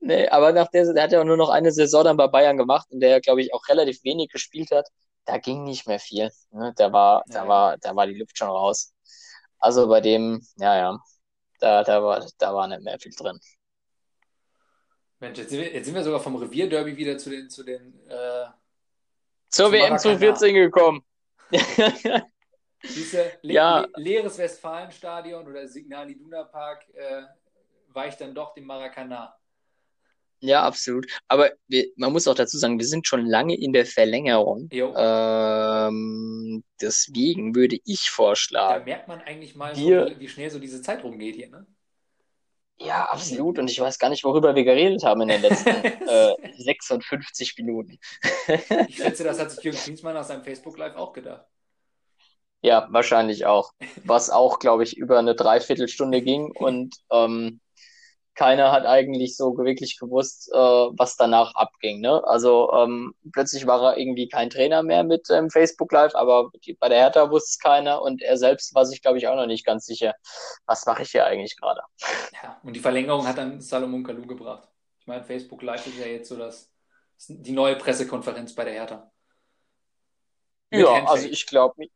Nee, 0.00 0.28
aber 0.28 0.52
nach 0.52 0.68
der, 0.68 0.92
der 0.92 1.02
hat 1.04 1.12
ja 1.12 1.20
auch 1.20 1.24
nur 1.24 1.36
noch 1.36 1.48
eine 1.48 1.72
Saison 1.72 2.04
dann 2.04 2.16
bei 2.16 2.26
Bayern 2.28 2.56
gemacht, 2.58 2.86
in 2.90 3.00
der 3.00 3.10
er, 3.10 3.20
glaube 3.20 3.40
ich, 3.40 3.52
auch 3.54 3.66
relativ 3.68 4.04
wenig 4.04 4.30
gespielt 4.30 4.70
hat. 4.70 4.86
Da 5.24 5.38
ging 5.38 5.64
nicht 5.64 5.86
mehr 5.86 5.98
viel. 5.98 6.30
Ne? 6.50 6.72
Da 6.76 6.92
war, 6.92 7.24
da 7.28 7.42
Ja. 7.42 7.48
war, 7.48 7.78
da 7.78 7.96
war 7.96 8.06
die 8.06 8.14
Luft 8.18 8.36
schon 8.36 8.48
raus. 8.48 8.92
Also 9.58 9.88
bei 9.88 10.00
dem, 10.02 10.46
ja, 10.56 10.76
ja, 10.76 10.98
da, 11.60 11.82
da 11.84 12.02
war, 12.02 12.26
da 12.38 12.54
war 12.54 12.68
nicht 12.68 12.82
mehr 12.82 12.98
viel 12.98 13.12
drin. 13.14 13.40
Mensch, 15.20 15.38
jetzt 15.38 15.48
sind 15.50 15.60
wir, 15.60 15.72
jetzt 15.72 15.86
sind 15.86 15.94
wir 15.94 16.04
sogar 16.04 16.20
vom 16.20 16.36
Revierderby 16.36 16.96
wieder 16.96 17.16
zu 17.16 17.30
den, 17.30 17.48
zu 17.48 17.62
den, 17.64 17.98
äh, 18.08 18.44
Zur 19.48 19.72
WM 19.72 19.94
Maracanã. 19.94 19.98
2014 19.98 20.54
gekommen. 20.54 21.02
Diese 22.94 23.32
le 23.42 23.52
Ja. 23.54 23.80
le 23.80 23.88
leeres 23.96 24.38
Westfalenstadion 24.38 25.46
oder 25.48 25.66
Signal 25.68 26.10
Iduna 26.10 26.44
Park 26.44 26.86
äh, 26.94 27.22
weicht 27.88 28.20
dann 28.20 28.34
doch 28.34 28.54
dem 28.54 28.64
Maracanã. 28.66 29.34
Ja, 30.40 30.62
absolut. 30.64 31.06
Aber 31.28 31.52
wir, 31.68 31.86
man 31.96 32.12
muss 32.12 32.28
auch 32.28 32.34
dazu 32.34 32.58
sagen, 32.58 32.78
wir 32.78 32.86
sind 32.86 33.06
schon 33.06 33.24
lange 33.24 33.56
in 33.58 33.72
der 33.72 33.86
Verlängerung. 33.86 34.68
Ähm, 35.48 36.64
deswegen 36.80 37.54
würde 37.54 37.78
ich 37.84 38.06
Da 38.08 38.12
vorschlagen, 38.12 38.84
merkt 38.84 39.08
man 39.08 39.20
eigentlich 39.22 39.54
mal, 39.54 39.74
so, 39.74 39.80
Wir- 39.86 40.06
wie, 40.10 40.20
wie 40.20 40.28
schnell 40.28 40.50
so 40.50 40.58
diese 40.58 40.82
Zeit 40.82 41.02
rumgeht 41.02 41.36
hier, 41.36 41.48
ne? 41.48 41.66
ja, 42.76 43.04
absolut. 43.06 43.58
Und 43.58 43.70
ich 43.70 43.80
weiß 43.80 43.98
gar 43.98 44.10
nicht, 44.10 44.24
worüber 44.24 44.54
wir 44.54 44.64
geredet 44.64 45.02
haben 45.04 45.22
in 45.22 45.28
den 45.28 45.40
letzten 45.42 45.68
äh, 46.08 46.34
56 46.58 47.56
Minuten. 47.58 47.98
Ich 48.88 48.96
schätze, 48.96 49.24
das 49.24 49.38
hat 49.38 49.50
sich 49.50 49.62
Jürgen 49.64 49.78
Klinsmann 49.78 50.12
nach 50.14 50.24
seinem 50.24 50.42
Facebook 50.42 50.76
Live 50.76 50.96
auch 50.96 51.12
gedacht. 51.14 51.46
Ja, 52.64 52.88
wahrscheinlich 52.90 53.44
auch. 53.44 53.72
Was 54.04 54.30
auch, 54.30 54.58
glaube 54.58 54.84
ich, 54.84 54.96
über 54.96 55.18
eine 55.18 55.34
Dreiviertelstunde 55.34 56.22
ging 56.22 56.50
und 56.50 56.96
ähm, 57.10 57.60
keiner 58.34 58.72
hat 58.72 58.86
eigentlich 58.86 59.36
so 59.36 59.58
wirklich 59.58 59.98
gewusst, 59.98 60.50
äh, 60.50 60.56
was 60.56 61.16
danach 61.16 61.54
abging. 61.56 62.00
Ne? 62.00 62.22
Also 62.26 62.72
ähm, 62.72 63.14
plötzlich 63.34 63.66
war 63.66 63.82
er 63.82 63.98
irgendwie 63.98 64.28
kein 64.28 64.48
Trainer 64.48 64.82
mehr 64.82 65.04
mit 65.04 65.28
ähm, 65.28 65.50
Facebook 65.50 65.92
Live, 65.92 66.14
aber 66.14 66.48
die, 66.64 66.72
bei 66.72 66.88
der 66.88 67.00
Hertha 67.00 67.30
wusste 67.30 67.50
es 67.50 67.58
keiner 67.58 68.00
und 68.00 68.22
er 68.22 68.38
selbst 68.38 68.74
war 68.74 68.86
sich, 68.86 69.02
glaube 69.02 69.18
ich, 69.18 69.28
auch 69.28 69.36
noch 69.36 69.46
nicht 69.46 69.66
ganz 69.66 69.84
sicher, 69.84 70.14
was 70.64 70.86
mache 70.86 71.02
ich 71.02 71.10
hier 71.10 71.26
eigentlich 71.26 71.58
gerade. 71.58 71.82
Ja, 72.42 72.58
und 72.62 72.72
die 72.74 72.80
Verlängerung 72.80 73.28
hat 73.28 73.36
dann 73.36 73.60
Salomon 73.60 74.02
Kalou 74.02 74.26
gebracht. 74.26 74.66
Ich 75.00 75.06
meine, 75.06 75.22
Facebook 75.22 75.60
Live 75.60 75.86
ist 75.86 75.98
ja 75.98 76.06
jetzt 76.06 76.30
so 76.30 76.38
das, 76.38 76.72
die 77.28 77.52
neue 77.52 77.76
Pressekonferenz 77.76 78.54
bei 78.54 78.64
der 78.64 78.72
Hertha. 78.72 79.12
Mit 80.70 80.80
Ja, 80.80 80.94
Handshake. 80.94 81.10
also 81.10 81.28
ich 81.28 81.46
glaube, 81.46 81.88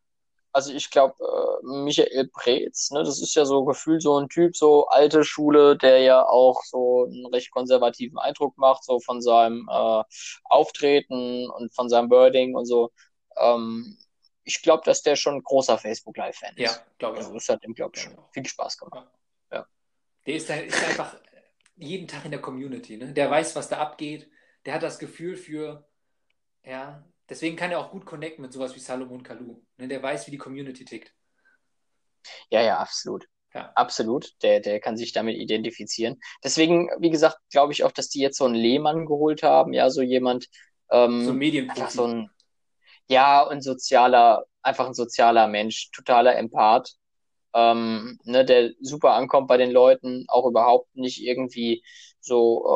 also 0.53 0.73
ich 0.73 0.91
glaube, 0.91 1.15
äh, 1.21 1.67
Michael 1.67 2.29
Preetz, 2.33 2.91
ne, 2.91 3.03
das 3.05 3.21
ist 3.21 3.35
ja 3.35 3.45
so 3.45 3.65
gefühlt 3.65 4.03
so 4.03 4.19
ein 4.19 4.29
Typ, 4.29 4.57
so 4.57 4.87
alte 4.89 5.25
Schule, 5.25 5.77
der 5.77 6.01
ja 6.01 6.27
auch 6.27 6.63
so 6.65 7.05
einen 7.05 7.27
recht 7.27 7.51
konservativen 7.51 8.19
Eindruck 8.19 8.57
macht, 8.59 8.85
so 8.85 9.01
von 9.01 9.21
seinem 9.21 9.69
äh, 9.71 10.03
Auftreten 10.45 11.49
und 11.51 11.75
von 11.75 11.89
seinem 11.89 12.11
Wording 12.11 12.55
und 12.55 12.67
so. 12.67 12.91
Ähm, 13.37 13.97
ich 14.45 14.63
glaube, 14.63 14.83
dass 14.85 15.03
der 15.03 15.17
schon 15.17 15.37
ein 15.37 15.43
großer 15.43 15.77
Facebook 15.77 16.17
Live-Fan 16.17 16.55
Ja, 16.57 16.71
ist. 16.71 16.83
glaube 16.99 17.17
ich 17.17 17.23
Also 17.23 17.35
das 17.35 17.49
hat 17.49 17.63
ihm, 17.65 17.75
glaube 17.75 17.93
ich, 17.95 18.03
schon 18.03 18.17
viel 18.33 18.47
Spaß 18.47 18.79
gemacht. 18.79 19.09
Der 20.29 20.35
ist, 20.37 20.51
ist 20.51 20.85
einfach 20.85 21.17
jeden 21.77 22.07
Tag 22.07 22.27
in 22.27 22.31
der 22.33 22.43
Community. 22.43 22.99
Ne? 22.99 23.15
Der 23.15 23.31
weiß, 23.31 23.57
was 23.57 23.71
da 23.71 23.79
abgeht. 23.79 24.31
Der 24.67 24.75
hat 24.75 24.83
das 24.83 24.99
Gefühl 24.99 25.37
für, 25.37 25.89
ja, 26.63 27.03
deswegen 27.29 27.57
kann 27.57 27.71
er 27.71 27.81
auch 27.81 27.91
gut 27.91 28.07
connecten 28.07 28.43
mit 28.43 28.53
sowas 28.53 28.75
wie 28.75 28.81
Salomon 28.81 29.23
Kalou. 29.23 29.63
Ne? 29.77 29.89
Der 29.89 30.03
weiß, 30.03 30.27
wie 30.27 30.33
die 30.33 30.39
Community 30.39 30.85
tickt. 30.85 31.13
Ja, 32.51 32.61
ja, 32.63 32.79
absolut. 32.79 33.27
Ja. 33.55 33.75
Absolut. 33.75 34.35
Der, 34.43 34.61
der 34.61 34.81
kann 34.81 34.97
sich 34.97 35.13
damit 35.13 35.37
identifizieren. 35.37 36.21
Deswegen, 36.45 36.91
wie 36.99 37.11
gesagt, 37.11 37.39
glaube 37.51 37.73
ich 37.73 37.85
auch, 37.85 37.93
dass 37.93 38.09
die 38.09 38.21
jetzt 38.21 38.39
so 38.39 38.45
einen 38.45 38.55
Lehmann 38.55 39.07
geholt 39.07 39.43
haben. 39.43 39.73
Ja, 39.73 39.91
so 39.91 40.03
jemand, 40.03 40.49
ähm, 40.91 41.25
So 41.25 41.31
ein 41.33 41.37
einfach 41.37 41.39
Medienprofi. 41.39 41.93
so 41.97 42.05
ein, 42.07 42.31
ja, 43.09 43.47
ein 43.49 43.63
sozialer, 43.63 44.47
einfach 44.63 44.87
ein 44.87 44.95
sozialer 44.95 45.49
Mensch, 45.49 45.91
totaler 45.93 46.37
Empath, 46.37 46.95
ähm, 47.55 48.19
ne, 48.25 48.45
der 48.45 48.73
super 48.81 49.15
ankommt 49.15 49.49
bei 49.49 49.57
den 49.57 49.71
Leuten, 49.71 50.25
auch 50.29 50.47
überhaupt 50.47 50.95
nicht 50.97 51.23
irgendwie 51.23 51.83
so 52.21 52.67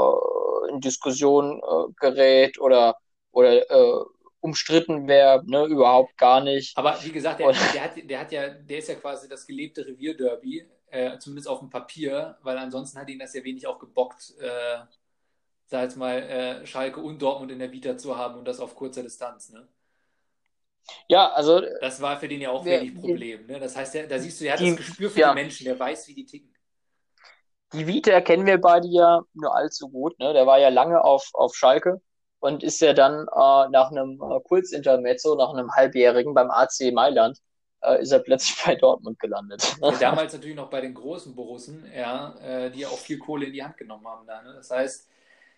äh, 0.68 0.70
in 0.72 0.80
Diskussion 0.80 1.60
äh, 1.60 1.92
gerät 2.00 2.58
oder, 2.60 2.96
oder 3.32 3.70
äh, 3.70 4.04
umstritten 4.42 5.08
wäre, 5.08 5.42
ne, 5.46 5.64
überhaupt 5.64 6.16
gar 6.18 6.42
nicht. 6.42 6.76
Aber 6.76 6.98
wie 7.02 7.12
gesagt, 7.12 7.40
der, 7.40 7.52
der, 7.52 7.84
hat, 7.84 7.92
der 8.10 8.20
hat 8.20 8.32
ja, 8.32 8.48
der 8.50 8.78
ist 8.78 8.88
ja 8.88 8.96
quasi 8.96 9.28
das 9.28 9.46
gelebte 9.46 9.86
Revierderby, 9.86 10.66
äh, 10.90 11.18
zumindest 11.18 11.48
auf 11.48 11.60
dem 11.60 11.70
Papier, 11.70 12.36
weil 12.42 12.58
ansonsten 12.58 12.98
hat 12.98 13.08
ihn 13.08 13.18
das 13.20 13.32
ja 13.34 13.42
wenig 13.44 13.66
auch 13.66 13.78
gebockt, 13.78 14.34
äh, 14.40 14.78
sag 15.66 15.84
jetzt 15.84 15.96
mal, 15.96 16.18
äh, 16.22 16.66
Schalke 16.66 17.00
und 17.00 17.22
Dortmund 17.22 17.50
in 17.52 17.58
der 17.60 17.72
Vita 17.72 17.96
zu 17.96 18.16
haben 18.18 18.36
und 18.38 18.44
das 18.46 18.60
auf 18.60 18.74
kurzer 18.74 19.02
Distanz, 19.02 19.50
ne? 19.50 19.66
Ja, 21.08 21.30
also 21.32 21.62
Das 21.80 22.00
war 22.00 22.18
für 22.18 22.26
den 22.28 22.40
ja 22.40 22.50
auch 22.50 22.64
wenig 22.64 22.94
Problem, 22.94 23.46
ne? 23.46 23.60
Das 23.60 23.76
heißt, 23.76 23.94
der, 23.94 24.06
da 24.08 24.18
siehst 24.18 24.40
du, 24.40 24.44
er 24.46 24.54
hat 24.54 24.60
Die- 24.60 24.70
das 24.70 24.76
Gespür 24.78 25.10
für 25.10 25.20
ja. 25.20 25.28
die 25.30 25.34
Menschen, 25.36 25.64
der 25.64 25.78
weiß, 25.78 26.08
wie 26.08 26.14
die 26.14 26.26
ticken. 26.26 26.52
Die 27.72 27.86
Vita 27.86 28.20
kennen 28.20 28.44
wir 28.44 28.60
beide 28.60 28.86
ja 28.88 29.22
nur 29.32 29.54
allzu 29.56 29.88
gut. 29.88 30.18
Ne? 30.18 30.34
Der 30.34 30.46
war 30.46 30.58
ja 30.58 30.68
lange 30.68 31.02
auf, 31.02 31.30
auf 31.32 31.54
Schalke 31.54 32.02
und 32.42 32.64
ist 32.64 32.80
ja 32.80 32.92
dann 32.92 33.28
äh, 33.28 33.68
nach 33.70 33.92
einem 33.92 34.20
äh, 34.20 34.40
Kurzintermezzo, 34.40 35.36
nach 35.36 35.50
einem 35.50 35.70
halbjährigen 35.72 36.34
beim 36.34 36.50
AC 36.50 36.92
Mailand, 36.92 37.38
äh, 37.82 38.02
ist 38.02 38.10
er 38.10 38.18
plötzlich 38.18 38.56
bei 38.66 38.74
Dortmund 38.74 39.20
gelandet. 39.20 39.76
Damals 40.00 40.32
natürlich 40.32 40.56
noch 40.56 40.68
bei 40.68 40.80
den 40.80 40.92
großen 40.92 41.36
Borussen, 41.36 41.86
ja, 41.96 42.34
äh, 42.40 42.70
die 42.72 42.80
ja 42.80 42.88
auch 42.88 42.98
viel 42.98 43.18
Kohle 43.18 43.46
in 43.46 43.52
die 43.52 43.62
Hand 43.62 43.76
genommen 43.76 44.04
haben 44.08 44.26
da. 44.26 44.42
Ne? 44.42 44.54
Das 44.54 44.72
heißt, 44.72 45.08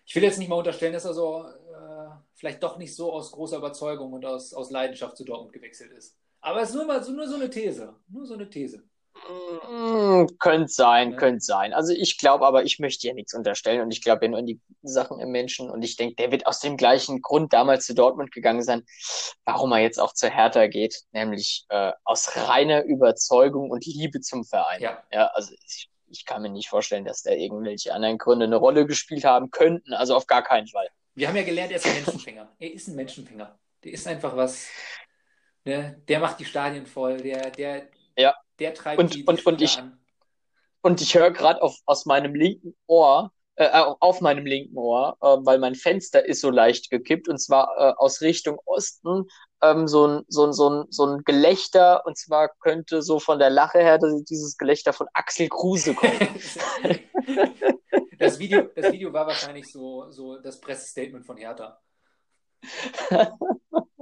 ich 0.05 0.15
will 0.15 0.21
jetzt 0.21 0.37
nicht 0.37 0.47
mal 0.47 0.57
unterstellen, 0.57 0.93
dass 0.93 1.05
er 1.05 1.15
so 1.15 1.45
äh, 1.45 2.09
vielleicht 2.35 2.61
doch 2.61 2.77
nicht 2.77 2.95
so 2.95 3.11
aus 3.11 3.31
großer 3.31 3.57
Überzeugung 3.57 4.13
und 4.13 4.23
aus, 4.23 4.53
aus 4.53 4.69
Leidenschaft 4.69 5.17
zu 5.17 5.25
Dortmund 5.25 5.53
gewechselt 5.53 5.91
ist. 5.91 6.15
Aber 6.39 6.61
es 6.61 6.69
ist 6.69 6.75
nur 6.75 6.85
mal 6.85 7.03
so, 7.03 7.13
nur 7.13 7.27
so 7.27 7.35
eine 7.35 7.49
These. 7.49 7.95
Nur 8.09 8.27
so 8.27 8.35
eine 8.35 8.47
These. 8.47 8.83
Mm, 9.15 10.27
könnte 10.39 10.67
sein, 10.67 11.11
Ja. 11.11 11.17
könnte 11.17 11.39
sein. 11.39 11.73
Also 11.73 11.93
ich 11.93 12.17
glaube 12.17 12.45
aber, 12.45 12.63
ich 12.63 12.79
möchte 12.79 13.07
ja 13.07 13.13
nichts 13.13 13.33
unterstellen 13.33 13.81
und 13.81 13.91
ich 13.91 14.01
glaube 14.03 14.25
ja 14.25 14.29
nur 14.29 14.39
an 14.39 14.45
die 14.45 14.59
guten 14.67 14.87
Sachen 14.87 15.19
im 15.19 15.29
Menschen 15.31 15.69
und 15.69 15.81
ich 15.83 15.95
denke, 15.95 16.15
der 16.15 16.31
wird 16.31 16.45
aus 16.47 16.59
dem 16.59 16.77
gleichen 16.77 17.21
Grund 17.21 17.53
damals 17.53 17.85
zu 17.85 17.95
Dortmund 17.95 18.31
gegangen 18.31 18.61
sein, 18.61 18.83
warum 19.45 19.71
er 19.71 19.79
jetzt 19.79 19.99
auch 19.99 20.13
zur 20.13 20.29
Hertha 20.29 20.67
geht, 20.67 21.01
nämlich 21.11 21.65
äh, 21.69 21.91
aus 22.03 22.35
reiner 22.35 22.83
Überzeugung 22.83 23.71
und 23.71 23.85
Liebe 23.85 24.19
zum 24.21 24.43
Verein. 24.45 24.81
Ja. 24.81 25.03
Ja, 25.11 25.27
also 25.33 25.53
ich, 25.65 25.89
ich 26.07 26.25
kann 26.25 26.41
mir 26.41 26.49
nicht 26.49 26.69
vorstellen, 26.69 27.05
dass 27.05 27.23
da 27.23 27.31
irgendwelche 27.31 27.93
anderen 27.93 28.17
Gründe 28.17 28.45
eine 28.45 28.57
Rolle 28.57 28.85
gespielt 28.85 29.23
haben 29.23 29.49
könnten, 29.49 29.93
also 29.93 30.15
auf 30.15 30.27
gar 30.27 30.43
keinen 30.43 30.67
Fall. 30.67 30.89
Wir 31.15 31.29
haben 31.29 31.35
ja 31.37 31.43
gelernt, 31.43 31.71
er 31.71 31.77
ist 31.77 31.87
ein 31.87 31.93
Menschenfänger. 31.95 32.51
Er 32.59 32.73
ist 32.73 32.87
ein 32.89 32.95
Menschenfänger. 32.95 33.57
Der 33.83 33.91
ist 33.93 34.05
einfach 34.07 34.35
was. 34.35 34.67
Ne? 35.63 36.01
Der 36.07 36.19
macht 36.19 36.39
die 36.39 36.45
Stadien 36.45 36.85
voll. 36.85 37.17
Der, 37.17 37.49
der, 37.51 37.87
Ja. 38.17 38.35
Der 38.59 38.73
treibt 38.73 38.99
Und- 38.99 39.13
die, 39.13 39.21
die 39.21 39.27
und- 39.27 39.45
und 39.45 39.61
ich- 39.61 39.77
an. 39.77 39.99
Und 40.81 41.01
ich 41.01 41.15
höre 41.15 41.31
gerade 41.31 41.61
auf 41.63 41.75
aus 41.85 42.05
meinem 42.05 42.35
linken 42.35 42.75
Ohr 42.85 43.31
äh, 43.57 43.69
auf 43.71 44.19
meinem 44.21 44.45
linken 44.45 44.77
Ohr, 44.77 45.17
äh, 45.21 45.25
weil 45.45 45.59
mein 45.59 45.75
Fenster 45.75 46.25
ist 46.25 46.41
so 46.41 46.49
leicht 46.49 46.89
gekippt 46.89 47.29
und 47.29 47.37
zwar 47.39 47.69
äh, 47.77 47.93
aus 47.97 48.21
Richtung 48.21 48.59
Osten 48.65 49.27
ähm, 49.63 49.87
so 49.87 50.05
ein 50.07 50.25
so 50.27 50.45
ein 50.45 50.53
so 50.53 50.69
ein 50.69 50.85
so 50.89 51.05
ein 51.05 51.23
Gelächter 51.23 52.05
und 52.05 52.17
zwar 52.17 52.49
könnte 52.59 53.01
so 53.01 53.19
von 53.19 53.39
der 53.39 53.49
Lache 53.49 53.79
her 53.79 53.97
dieses 54.29 54.57
Gelächter 54.57 54.91
von 54.93 55.07
Axel 55.13 55.47
Kruse 55.47 55.93
kommen. 55.95 56.19
das 58.19 58.37
Video 58.39 58.63
das 58.75 58.91
Video 58.91 59.11
war 59.13 59.25
wahrscheinlich 59.27 59.71
so 59.71 60.11
so 60.11 60.37
das 60.37 60.59
Pressestatement 60.59 61.25
von 61.25 61.37
Hertha. 61.37 61.79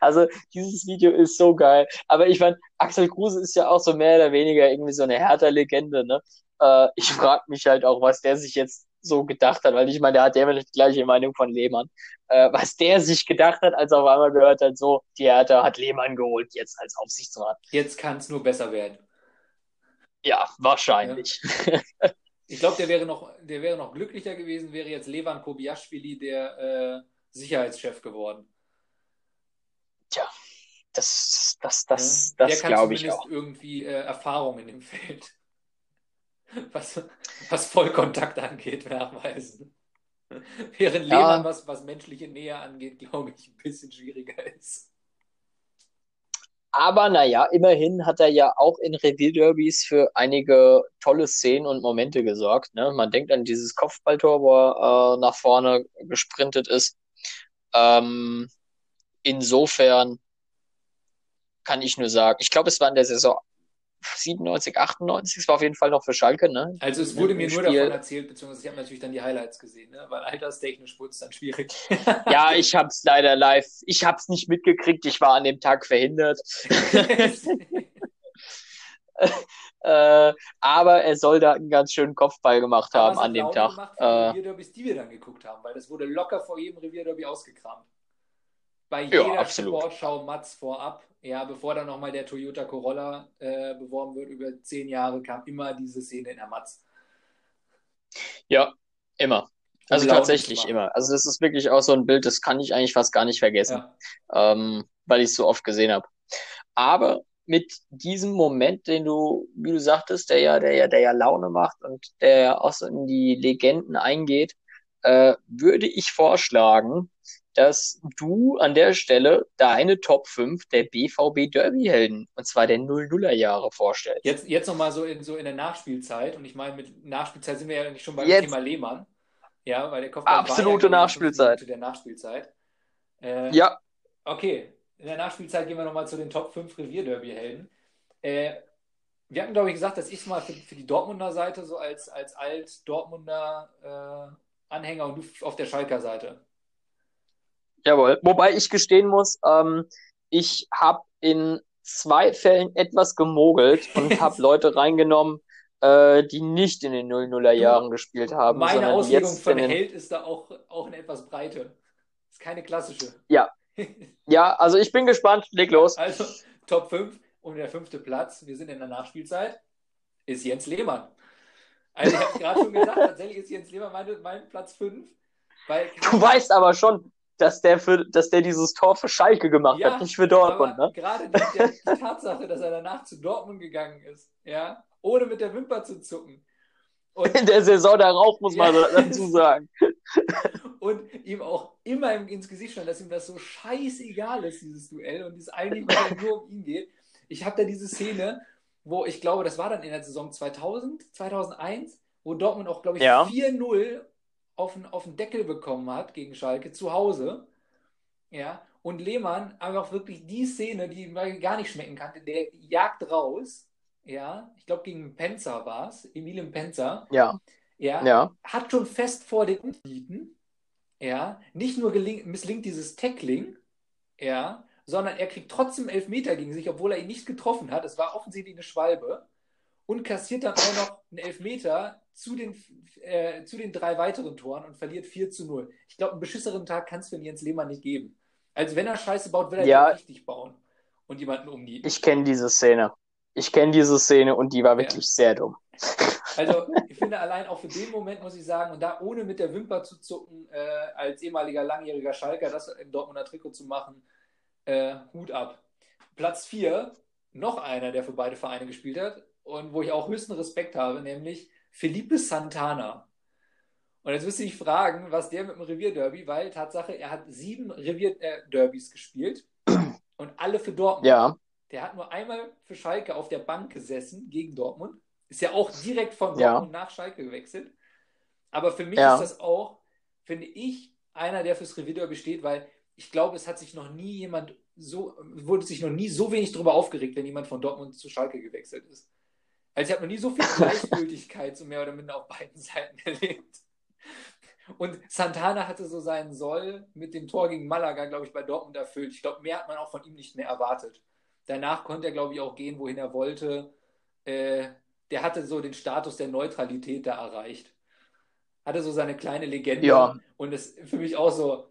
Also 0.00 0.26
dieses 0.54 0.86
Video 0.86 1.10
ist 1.12 1.36
so 1.36 1.54
geil. 1.54 1.86
Aber 2.08 2.26
ich 2.28 2.40
meine, 2.40 2.58
Axel 2.78 3.08
Kruse 3.08 3.40
ist 3.40 3.54
ja 3.54 3.68
auch 3.68 3.80
so 3.80 3.94
mehr 3.94 4.16
oder 4.16 4.32
weniger 4.32 4.70
irgendwie 4.70 4.92
so 4.92 5.02
eine 5.02 5.18
Hertha-Legende, 5.18 6.06
ne? 6.06 6.20
Äh, 6.60 6.88
ich 6.96 7.12
frage 7.12 7.42
mich 7.48 7.66
halt 7.66 7.84
auch, 7.84 8.00
was 8.00 8.20
der 8.20 8.36
sich 8.36 8.54
jetzt 8.54 8.86
so 9.02 9.24
gedacht 9.24 9.64
hat, 9.64 9.74
weil 9.74 9.88
ich 9.88 10.00
meine, 10.00 10.14
der 10.14 10.22
hat 10.24 10.36
ja 10.36 10.42
immer 10.42 10.54
die 10.54 10.64
gleiche 10.72 11.04
Meinung 11.04 11.34
von 11.34 11.52
Lehmann. 11.52 11.88
Äh, 12.28 12.52
was 12.52 12.76
der 12.76 13.00
sich 13.00 13.26
gedacht 13.26 13.60
hat, 13.62 13.74
als 13.74 13.92
er 13.92 13.98
auf 13.98 14.08
einmal 14.08 14.32
gehört 14.32 14.60
hat, 14.60 14.76
so, 14.76 15.02
die 15.18 15.24
Hertha 15.24 15.62
hat 15.62 15.78
Lehmann 15.78 16.16
geholt, 16.16 16.54
jetzt 16.54 16.78
als 16.80 16.96
Aufsichtsrat. 16.98 17.56
Jetzt 17.70 17.98
kann 17.98 18.18
es 18.18 18.28
nur 18.28 18.42
besser 18.42 18.70
werden. 18.72 18.98
Ja, 20.22 20.48
wahrscheinlich. 20.58 21.40
Ja. 21.66 21.80
Ich 22.46 22.58
glaube, 22.58 22.76
der 22.76 22.88
wäre 22.88 23.06
noch, 23.06 23.32
der 23.42 23.62
wäre 23.62 23.78
noch 23.78 23.92
glücklicher 23.92 24.34
gewesen, 24.34 24.72
wäre 24.72 24.88
jetzt 24.88 25.06
Levan 25.06 25.40
Kobiaschwili 25.40 26.18
der 26.18 26.58
äh, 26.58 27.00
Sicherheitschef 27.32 28.02
geworden. 28.02 28.48
Tja, 30.10 30.28
das, 30.92 31.56
das, 31.60 31.86
das, 31.86 32.34
ja, 32.38 32.46
das 32.46 32.62
glaube 32.62 32.94
ich 32.94 33.10
auch. 33.10 33.26
irgendwie 33.26 33.84
äh, 33.84 33.92
Erfahrung 33.92 34.58
in 34.58 34.66
dem 34.66 34.82
Feld, 34.82 35.30
was, 36.72 37.02
was 37.48 37.66
Vollkontakt 37.66 38.38
angeht, 38.38 38.88
nachweisen. 38.88 39.74
Während 40.78 41.06
ja. 41.06 41.18
Lehmann, 41.18 41.44
was, 41.44 41.66
was 41.66 41.84
menschliche 41.84 42.28
Nähe 42.28 42.56
angeht, 42.56 42.98
glaube 42.98 43.32
ich, 43.36 43.48
ein 43.48 43.56
bisschen 43.56 43.90
schwieriger 43.90 44.46
ist. 44.54 44.90
Aber 46.72 47.08
naja, 47.08 47.46
immerhin 47.46 48.06
hat 48.06 48.20
er 48.20 48.28
ja 48.28 48.52
auch 48.56 48.78
in 48.78 48.94
Revierderbys 48.94 49.84
für 49.84 50.08
einige 50.14 50.82
tolle 51.00 51.26
Szenen 51.26 51.66
und 51.66 51.82
Momente 51.82 52.22
gesorgt. 52.22 52.74
Ne? 52.74 52.92
Man 52.92 53.10
denkt 53.10 53.32
an 53.32 53.44
dieses 53.44 53.74
Kopfballtor, 53.74 54.40
wo 54.40 54.54
er 54.54 55.14
äh, 55.14 55.20
nach 55.20 55.34
vorne 55.34 55.84
gesprintet 56.04 56.68
ist. 56.68 56.96
Ähm, 57.74 58.48
insofern 59.22 60.18
kann 61.64 61.82
ich 61.82 61.98
nur 61.98 62.08
sagen, 62.08 62.38
ich 62.40 62.50
glaube, 62.50 62.68
es 62.68 62.80
war 62.80 62.88
in 62.88 62.94
der 62.94 63.04
Saison 63.04 63.38
97, 64.02 64.78
98, 64.78 65.36
es 65.36 65.48
war 65.48 65.56
auf 65.56 65.62
jeden 65.62 65.74
Fall 65.74 65.90
noch 65.90 66.02
für 66.02 66.14
Schalke, 66.14 66.50
ne? 66.50 66.74
Also 66.80 67.02
es 67.02 67.16
wurde 67.16 67.34
mir 67.34 67.48
nur 67.48 67.62
Spiel. 67.62 67.78
davon 67.78 67.92
erzählt, 67.92 68.28
beziehungsweise 68.28 68.62
ich 68.62 68.68
habe 68.68 68.80
natürlich 68.80 69.00
dann 69.00 69.12
die 69.12 69.20
Highlights 69.20 69.58
gesehen, 69.58 69.90
ne? 69.90 70.06
weil 70.08 70.22
alterstechnisch 70.22 70.98
wurde 70.98 71.10
es 71.10 71.18
dann 71.18 71.32
schwierig. 71.32 71.70
ja, 72.30 72.54
ich 72.54 72.74
habe 72.74 72.88
es 72.88 73.02
leider 73.04 73.36
live, 73.36 73.66
ich 73.82 74.04
habe 74.04 74.16
es 74.16 74.28
nicht 74.28 74.48
mitgekriegt, 74.48 75.04
ich 75.04 75.20
war 75.20 75.34
an 75.34 75.44
dem 75.44 75.60
Tag 75.60 75.86
verhindert. 75.86 76.40
äh, 79.80 80.32
aber 80.60 81.02
er 81.02 81.16
soll 81.16 81.40
da 81.40 81.52
einen 81.52 81.70
ganz 81.70 81.92
schönen 81.92 82.14
Kopfball 82.14 82.60
gemacht 82.60 82.94
haben 82.94 83.18
an 83.18 83.34
dem 83.34 83.50
Tag. 83.50 83.70
Gemacht 83.70 83.98
äh, 83.98 84.04
Revierderbys, 84.04 84.72
die 84.72 84.84
wir 84.84 84.94
dann 84.94 85.10
geguckt 85.10 85.44
haben, 85.44 85.62
weil 85.62 85.74
das 85.74 85.88
wurde 85.90 86.04
locker 86.06 86.40
vor 86.40 86.58
jedem 86.58 86.78
Revierderby 86.78 87.24
ausgekramt 87.24 87.84
bei 88.90 89.04
jeder 89.04 89.34
ja, 89.34 89.46
Sportschau 89.46 90.24
Mats 90.24 90.54
vorab, 90.54 91.06
ja, 91.22 91.44
bevor 91.44 91.74
dann 91.74 91.86
nochmal 91.86 92.12
der 92.12 92.26
Toyota 92.26 92.64
Corolla 92.64 93.28
äh, 93.38 93.74
beworben 93.74 94.16
wird, 94.16 94.28
über 94.28 94.60
zehn 94.62 94.88
Jahre 94.88 95.22
kam 95.22 95.42
immer 95.46 95.72
diese 95.72 96.02
Szene 96.02 96.30
in 96.30 96.36
der 96.36 96.48
Mats. 96.48 96.84
Ja, 98.48 98.74
immer. 99.16 99.48
Also 99.88 100.06
tatsächlich 100.06 100.68
immer. 100.68 100.94
Also 100.94 101.12
das 101.12 101.24
ist 101.24 101.40
wirklich 101.40 101.70
auch 101.70 101.80
so 101.80 101.92
ein 101.92 102.06
Bild, 102.06 102.26
das 102.26 102.40
kann 102.40 102.60
ich 102.60 102.74
eigentlich 102.74 102.92
fast 102.92 103.12
gar 103.12 103.24
nicht 103.24 103.38
vergessen, 103.38 103.82
ja. 104.32 104.52
ähm, 104.52 104.84
weil 105.06 105.20
ich 105.20 105.30
es 105.30 105.36
so 105.36 105.46
oft 105.46 105.64
gesehen 105.64 105.92
habe. 105.92 106.06
Aber 106.74 107.22
mit 107.50 107.80
diesem 107.90 108.30
Moment, 108.30 108.86
den 108.86 109.04
du, 109.04 109.48
wie 109.56 109.72
du 109.72 109.80
sagtest, 109.80 110.30
der 110.30 110.38
ja, 110.38 110.60
der 110.60 110.72
ja, 110.72 110.86
der 110.86 111.00
ja 111.00 111.10
Laune 111.10 111.50
macht 111.50 111.82
und 111.82 112.12
der 112.20 112.38
ja 112.38 112.58
auch 112.60 112.72
so 112.72 112.86
in 112.86 113.08
die 113.08 113.34
Legenden 113.34 113.96
eingeht, 113.96 114.54
äh, 115.02 115.34
würde 115.48 115.88
ich 115.88 116.12
vorschlagen, 116.12 117.10
dass 117.54 118.00
du 118.16 118.56
an 118.58 118.74
der 118.74 118.92
Stelle 118.92 119.48
deine 119.56 119.98
Top 119.98 120.28
5 120.28 120.68
der 120.68 120.84
BVB 120.84 121.50
Derby-Helden, 121.50 122.28
und 122.36 122.46
zwar 122.46 122.68
der 122.68 122.78
00er 122.78 123.32
Jahre, 123.32 123.72
vorstellst. 123.72 124.24
Jetzt, 124.24 124.48
jetzt 124.48 124.68
nochmal 124.68 124.92
so 124.92 125.02
in, 125.02 125.24
so 125.24 125.34
in 125.34 125.44
der 125.44 125.54
Nachspielzeit, 125.54 126.36
und 126.36 126.44
ich 126.44 126.54
meine, 126.54 126.76
mit 126.76 127.04
Nachspielzeit 127.04 127.58
sind 127.58 127.68
wir 127.68 127.82
ja 127.82 127.90
nicht 127.90 128.04
schon 128.04 128.14
beim 128.14 128.28
jetzt. 128.28 128.44
Thema 128.44 128.58
Lehmann. 128.58 129.06
Ja, 129.64 129.90
weil 129.90 130.02
der 130.02 130.12
Kopfball 130.12 130.38
Absolute 130.38 130.86
ja 130.86 130.90
Nachspielzeit. 130.90 131.68
Der 131.68 131.76
Nachspielzeit. 131.78 132.54
Äh, 133.20 133.50
ja. 133.50 133.76
Okay, 134.24 134.72
in 135.00 135.06
der 135.06 135.16
Nachspielzeit 135.16 135.66
gehen 135.66 135.78
wir 135.78 135.84
nochmal 135.84 136.06
zu 136.06 136.16
den 136.16 136.28
Top 136.28 136.52
5 136.52 136.76
Revier-Derby-Helden. 136.76 137.70
Äh, 138.20 138.52
wir 139.30 139.42
hatten, 139.42 139.54
glaube 139.54 139.70
ich, 139.70 139.74
gesagt, 139.74 139.96
dass 139.96 140.10
ich 140.10 140.20
es 140.20 140.26
mal 140.26 140.42
für, 140.42 140.52
für, 140.52 140.74
die 140.74 140.86
Dortmunder 140.86 141.32
Seite 141.32 141.64
so 141.64 141.78
als, 141.78 142.08
als 142.10 142.36
Alt-Dortmunder 142.36 143.70
äh, 143.82 144.74
Anhänger 144.74 145.06
und 145.06 145.16
du 145.16 145.46
auf 145.46 145.56
der 145.56 145.64
Schalker 145.64 146.00
Seite. 146.00 146.44
Jawohl. 147.86 148.18
Wobei 148.22 148.52
ich 148.52 148.68
gestehen 148.68 149.06
muss, 149.06 149.38
ähm, 149.46 149.86
ich 150.28 150.68
habe 150.74 151.00
in 151.20 151.60
zwei 151.82 152.34
Fällen 152.34 152.76
etwas 152.76 153.16
gemogelt 153.16 153.88
und 153.94 154.10
habe 154.20 154.42
Leute 154.42 154.76
reingenommen, 154.76 155.40
äh, 155.80 156.24
die 156.24 156.42
nicht 156.42 156.84
in 156.84 156.92
den 156.92 157.10
00er 157.10 157.52
Jahren 157.52 157.90
gespielt 157.90 158.34
haben. 158.34 158.58
Meine 158.58 158.92
Auslegung 158.92 159.34
von 159.34 159.56
den... 159.56 159.70
Held 159.70 159.92
ist 159.92 160.12
da 160.12 160.24
auch, 160.24 160.50
auch 160.68 160.88
eine 160.88 160.98
etwas 160.98 161.26
breite. 161.26 161.74
Ist 162.30 162.40
keine 162.40 162.62
klassische. 162.62 163.14
Ja. 163.28 163.50
ja, 164.26 164.54
also 164.54 164.78
ich 164.78 164.92
bin 164.92 165.06
gespannt. 165.06 165.46
Leg 165.52 165.70
los. 165.70 165.96
Also 165.96 166.24
Top 166.66 166.90
5 166.90 167.18
und 167.42 167.56
der 167.56 167.68
fünfte 167.68 167.98
Platz, 167.98 168.46
wir 168.46 168.56
sind 168.56 168.70
in 168.70 168.78
der 168.78 168.88
Nachspielzeit, 168.88 169.60
ist 170.26 170.44
Jens 170.44 170.66
Lehmann. 170.66 171.08
Also 171.92 172.16
ich 172.16 172.20
habe 172.20 172.38
gerade 172.38 172.60
schon 172.60 172.72
gesagt, 172.72 172.96
tatsächlich 172.96 173.38
ist 173.38 173.50
Jens 173.50 173.70
Lehmann 173.70 173.92
mein, 173.92 174.22
mein 174.22 174.48
Platz 174.48 174.74
5. 174.74 175.06
Weil, 175.66 175.90
du 176.10 176.20
weißt 176.20 176.52
aber 176.52 176.74
schon, 176.74 177.12
dass 177.36 177.60
der 177.60 177.78
für, 177.78 178.04
dass 178.08 178.30
der 178.30 178.42
dieses 178.42 178.74
Tor 178.74 178.96
für 178.96 179.08
Schalke 179.08 179.50
gemacht 179.50 179.78
ja, 179.78 179.92
hat, 179.92 180.00
nicht 180.00 180.14
für 180.14 180.28
Dortmund. 180.28 180.76
Ne? 180.78 180.90
Gerade 180.94 181.28
die, 181.28 181.90
die 181.90 181.98
Tatsache, 181.98 182.46
dass 182.46 182.60
er 182.60 182.70
danach 182.70 183.04
zu 183.04 183.20
Dortmund 183.20 183.60
gegangen 183.60 184.02
ist, 184.02 184.30
ja, 184.44 184.84
ohne 185.02 185.26
mit 185.26 185.40
der 185.40 185.52
Wimper 185.54 185.82
zu 185.84 186.00
zucken. 186.00 186.44
Und, 187.14 187.34
In 187.36 187.46
der 187.46 187.62
Saison 187.62 187.98
darauf 187.98 188.40
muss 188.40 188.56
man 188.56 188.74
dazu 188.74 189.28
sagen. 189.28 189.68
und 190.80 191.12
ihm 191.24 191.42
auch 191.42 191.72
immer 191.84 192.14
ins 192.14 192.48
Gesicht 192.48 192.72
stand, 192.72 192.88
dass 192.88 193.00
ihm 193.00 193.08
das 193.08 193.26
so 193.26 193.38
scheißegal 193.38 194.44
ist, 194.44 194.62
dieses 194.62 194.88
Duell 194.88 195.24
und 195.24 195.34
dieses 195.34 195.48
eigentlich 195.48 195.86
nur 196.20 196.44
um 196.44 196.50
ihn 196.50 196.64
geht. 196.64 196.90
Ich 197.28 197.44
habe 197.44 197.62
da 197.62 197.64
diese 197.64 197.88
Szene, 197.88 198.40
wo 198.84 199.04
ich 199.04 199.20
glaube, 199.20 199.44
das 199.44 199.58
war 199.58 199.70
dann 199.70 199.82
in 199.82 199.90
der 199.90 200.02
Saison 200.02 200.32
2000, 200.32 201.14
2001, 201.14 202.00
wo 202.24 202.34
Dortmund 202.34 202.68
auch, 202.68 202.82
glaube 202.82 202.98
ich, 202.98 203.04
ja. 203.04 203.24
4-0 203.24 204.00
auf 204.56 204.74
den, 204.74 204.86
auf 204.86 205.04
den 205.04 205.16
Deckel 205.16 205.44
bekommen 205.44 205.90
hat 205.90 206.14
gegen 206.14 206.34
Schalke 206.34 206.72
zu 206.72 206.92
Hause. 206.92 207.46
Ja, 208.30 208.62
und 208.82 209.00
Lehmann 209.00 209.54
einfach 209.58 209.92
wirklich 209.92 210.26
die 210.26 210.46
Szene, 210.46 210.88
die 210.88 211.04
ihm 211.04 211.14
gar 211.40 211.56
nicht 211.56 211.70
schmecken 211.70 211.96
kannte, 211.96 212.20
der 212.20 212.48
jagt 212.54 213.10
raus. 213.10 213.66
Ja, 214.10 214.52
ich 214.56 214.66
glaube, 214.66 214.82
gegen 214.82 215.14
Penzer 215.14 215.64
war 215.64 215.88
es, 215.88 216.04
Emilien 216.16 216.50
Penzer. 216.50 217.06
Ja. 217.12 217.40
ja. 217.78 218.04
Ja. 218.04 218.36
Hat 218.42 218.68
schon 218.72 218.84
fest 218.84 219.22
vor 219.22 219.46
den 219.46 219.58
Unbieten. 219.58 220.36
Ja. 220.98 221.40
Nicht 221.54 221.78
nur 221.78 221.92
misslingt 221.92 222.64
dieses 222.64 222.96
Tackling, 222.96 223.56
ja, 224.18 224.64
sondern 224.84 225.16
er 225.16 225.28
kriegt 225.28 225.48
trotzdem 225.48 225.88
Elfmeter 225.88 226.34
gegen 226.34 226.52
sich, 226.52 226.68
obwohl 226.68 226.90
er 226.90 226.98
ihn 226.98 227.06
nicht 227.06 227.24
getroffen 227.24 227.70
hat. 227.70 227.84
Es 227.84 227.98
war 227.98 228.16
offensichtlich 228.16 228.56
eine 228.56 228.64
Schwalbe. 228.64 229.28
Und 229.86 230.02
kassiert 230.02 230.42
dann 230.42 230.54
auch 230.54 230.74
noch 230.76 230.98
einen 231.10 231.18
Elfmeter 231.18 232.02
zu 232.12 232.34
den, 232.34 232.54
äh, 233.02 233.44
zu 233.44 233.56
den 233.56 233.72
drei 233.72 233.96
weiteren 233.96 234.36
Toren 234.36 234.64
und 234.64 234.76
verliert 234.76 235.06
4 235.06 235.30
zu 235.30 235.46
0. 235.46 235.70
Ich 235.88 235.96
glaube, 235.96 236.12
einen 236.12 236.20
beschisseren 236.20 236.66
Tag 236.66 236.88
kann 236.88 237.00
es 237.00 237.08
für 237.08 237.16
Jens 237.16 237.42
Lehmann 237.42 237.68
nicht 237.68 237.82
geben. 237.82 238.18
Also 238.54 238.74
wenn 238.74 238.88
er 238.88 238.96
Scheiße 238.96 239.30
baut, 239.30 239.52
will 239.52 239.60
er 239.60 239.66
ja 239.66 239.86
richtig 239.88 240.26
bauen 240.26 240.54
und 241.06 241.20
jemanden 241.20 241.48
umnieten. 241.48 241.86
Ich 241.86 242.02
kenne 242.02 242.24
diese 242.24 242.48
Szene. 242.50 242.92
Ich 243.34 243.52
kenne 243.52 243.72
diese 243.72 243.98
Szene 243.98 244.34
und 244.34 244.52
die 244.52 244.64
war 244.64 244.76
wirklich 244.76 245.04
ja. 245.04 245.10
sehr 245.10 245.34
dumm. 245.34 245.56
Also 246.36 246.68
ich 246.88 246.96
finde 246.96 247.18
allein 247.18 247.48
auch 247.48 247.58
für 247.58 247.68
den 247.68 247.90
Moment 247.90 248.22
muss 248.22 248.36
ich 248.36 248.44
sagen, 248.44 248.72
und 248.72 248.80
da 248.80 249.00
ohne 249.00 249.24
mit 249.24 249.40
der 249.40 249.52
Wimper 249.52 249.82
zu 249.82 250.00
zucken, 250.00 250.48
äh, 250.52 250.58
als 250.94 251.20
ehemaliger 251.22 251.64
langjähriger 251.64 252.12
Schalker 252.12 252.48
das 252.48 252.68
im 252.68 252.92
Dortmunder 252.92 253.24
Trikot 253.24 253.50
zu 253.50 253.64
machen, 253.64 254.00
äh, 254.64 254.94
Hut 255.12 255.32
ab. 255.32 255.60
Platz 256.14 256.46
4, 256.46 256.94
noch 257.32 257.58
einer, 257.58 257.92
der 257.92 258.04
für 258.04 258.12
beide 258.12 258.36
Vereine 258.36 258.66
gespielt 258.66 258.98
hat 258.98 259.22
und 259.42 259.72
wo 259.72 259.82
ich 259.82 259.92
auch 259.92 260.08
höchsten 260.08 260.32
Respekt 260.32 260.76
habe, 260.76 261.00
nämlich 261.02 261.50
Felipe 261.70 262.16
Santana. 262.16 263.08
Und 264.02 264.12
jetzt 264.12 264.24
müsste 264.24 264.44
ich 264.44 264.56
fragen, 264.56 265.10
was 265.10 265.28
der 265.28 265.44
mit 265.44 265.56
dem 265.56 265.62
Revierderby, 265.62 266.26
weil 266.26 266.50
Tatsache, 266.50 266.92
er 266.92 267.10
hat 267.10 267.24
sieben 267.28 267.70
Revierderbys 267.70 268.88
äh, 268.88 268.92
gespielt 268.92 269.44
und 270.16 270.32
alle 270.36 270.58
für 270.58 270.72
Dortmund. 270.72 271.06
Ja. 271.06 271.36
Der 271.70 271.82
hat 271.82 271.94
nur 271.94 272.10
einmal 272.12 272.52
für 272.64 272.74
Schalke 272.74 273.14
auf 273.14 273.28
der 273.28 273.38
Bank 273.38 273.72
gesessen 273.72 274.28
gegen 274.28 274.54
Dortmund. 274.54 275.00
Ist 275.28 275.40
ja 275.40 275.52
auch 275.52 275.70
direkt 275.82 276.14
von 276.14 276.36
Dortmund 276.36 276.72
ja. 276.72 276.80
nach 276.80 276.90
Schalke 276.90 277.24
gewechselt. 277.24 277.72
Aber 278.50 278.72
für 278.72 278.84
mich 278.84 278.98
Ja. 278.98 279.14
ist 279.14 279.20
das 279.20 279.40
auch, 279.40 279.80
finde 280.24 280.46
ich, 280.46 280.94
einer, 281.12 281.42
der 281.42 281.54
fürs 281.54 281.76
Revierderby 281.76 282.16
steht, 282.16 282.42
weil 282.42 282.68
ich 282.96 283.10
glaube, 283.10 283.36
es 283.36 283.46
hat 283.46 283.58
sich 283.58 283.74
noch 283.74 283.90
nie 283.90 284.18
jemand 284.18 284.54
so, 284.76 285.16
wurde 285.22 285.64
sich 285.64 285.80
noch 285.80 285.90
nie 285.90 286.08
so 286.08 286.32
wenig 286.32 286.52
darüber 286.52 286.74
aufgeregt, 286.74 287.16
wenn 287.16 287.26
jemand 287.26 287.46
von 287.46 287.60
Dortmund 287.60 287.94
zu 287.96 288.08
Schalke 288.08 288.40
gewechselt 288.40 288.86
ist. 288.86 289.08
Also 289.74 289.90
ich 289.90 289.96
habe 289.96 290.06
noch 290.06 290.12
nie 290.12 290.18
so 290.18 290.30
viel 290.30 290.44
Gleichgültigkeit 290.56 291.56
so 291.56 291.64
mehr 291.64 291.82
oder 291.82 291.92
minder 291.92 292.16
auf 292.16 292.28
beiden 292.28 292.60
Seiten 292.60 292.98
erlebt. 293.04 293.56
Und 294.78 295.00
Santana 295.08 295.66
hatte 295.66 295.86
so 295.86 296.00
seinen 296.00 296.32
Soll 296.32 296.86
mit 296.94 297.14
dem 297.14 297.26
Tor 297.26 297.48
gegen 297.48 297.66
Malaga, 297.66 298.06
glaube 298.06 298.26
ich, 298.26 298.32
bei 298.32 298.42
Dortmund 298.42 298.76
erfüllt. 298.76 299.12
Ich 299.12 299.22
glaube, 299.22 299.42
mehr 299.42 299.58
hat 299.58 299.68
man 299.68 299.78
auch 299.78 299.90
von 299.90 300.04
ihm 300.04 300.14
nicht 300.14 300.36
mehr 300.36 300.48
erwartet. 300.48 301.02
Danach 301.46 301.84
konnte 301.84 302.08
er, 302.08 302.12
glaube 302.12 302.34
ich, 302.34 302.40
auch 302.40 302.54
gehen, 302.54 302.78
wohin 302.78 302.98
er 302.98 303.12
wollte. 303.12 303.72
Äh, 304.24 304.68
der 305.10 305.22
hatte 305.22 305.44
so 305.46 305.60
den 305.60 305.74
Status 305.74 306.16
der 306.16 306.28
Neutralität 306.28 307.06
da 307.06 307.16
erreicht. 307.26 307.74
Hatte 308.64 308.82
so 308.82 308.92
seine 308.92 309.16
kleine 309.16 309.46
Legende. 309.46 309.86
Ja. 309.86 310.16
Und 310.36 310.52
es 310.52 310.76
für 310.84 310.98
mich 310.98 311.16
auch 311.16 311.30
so, 311.32 311.66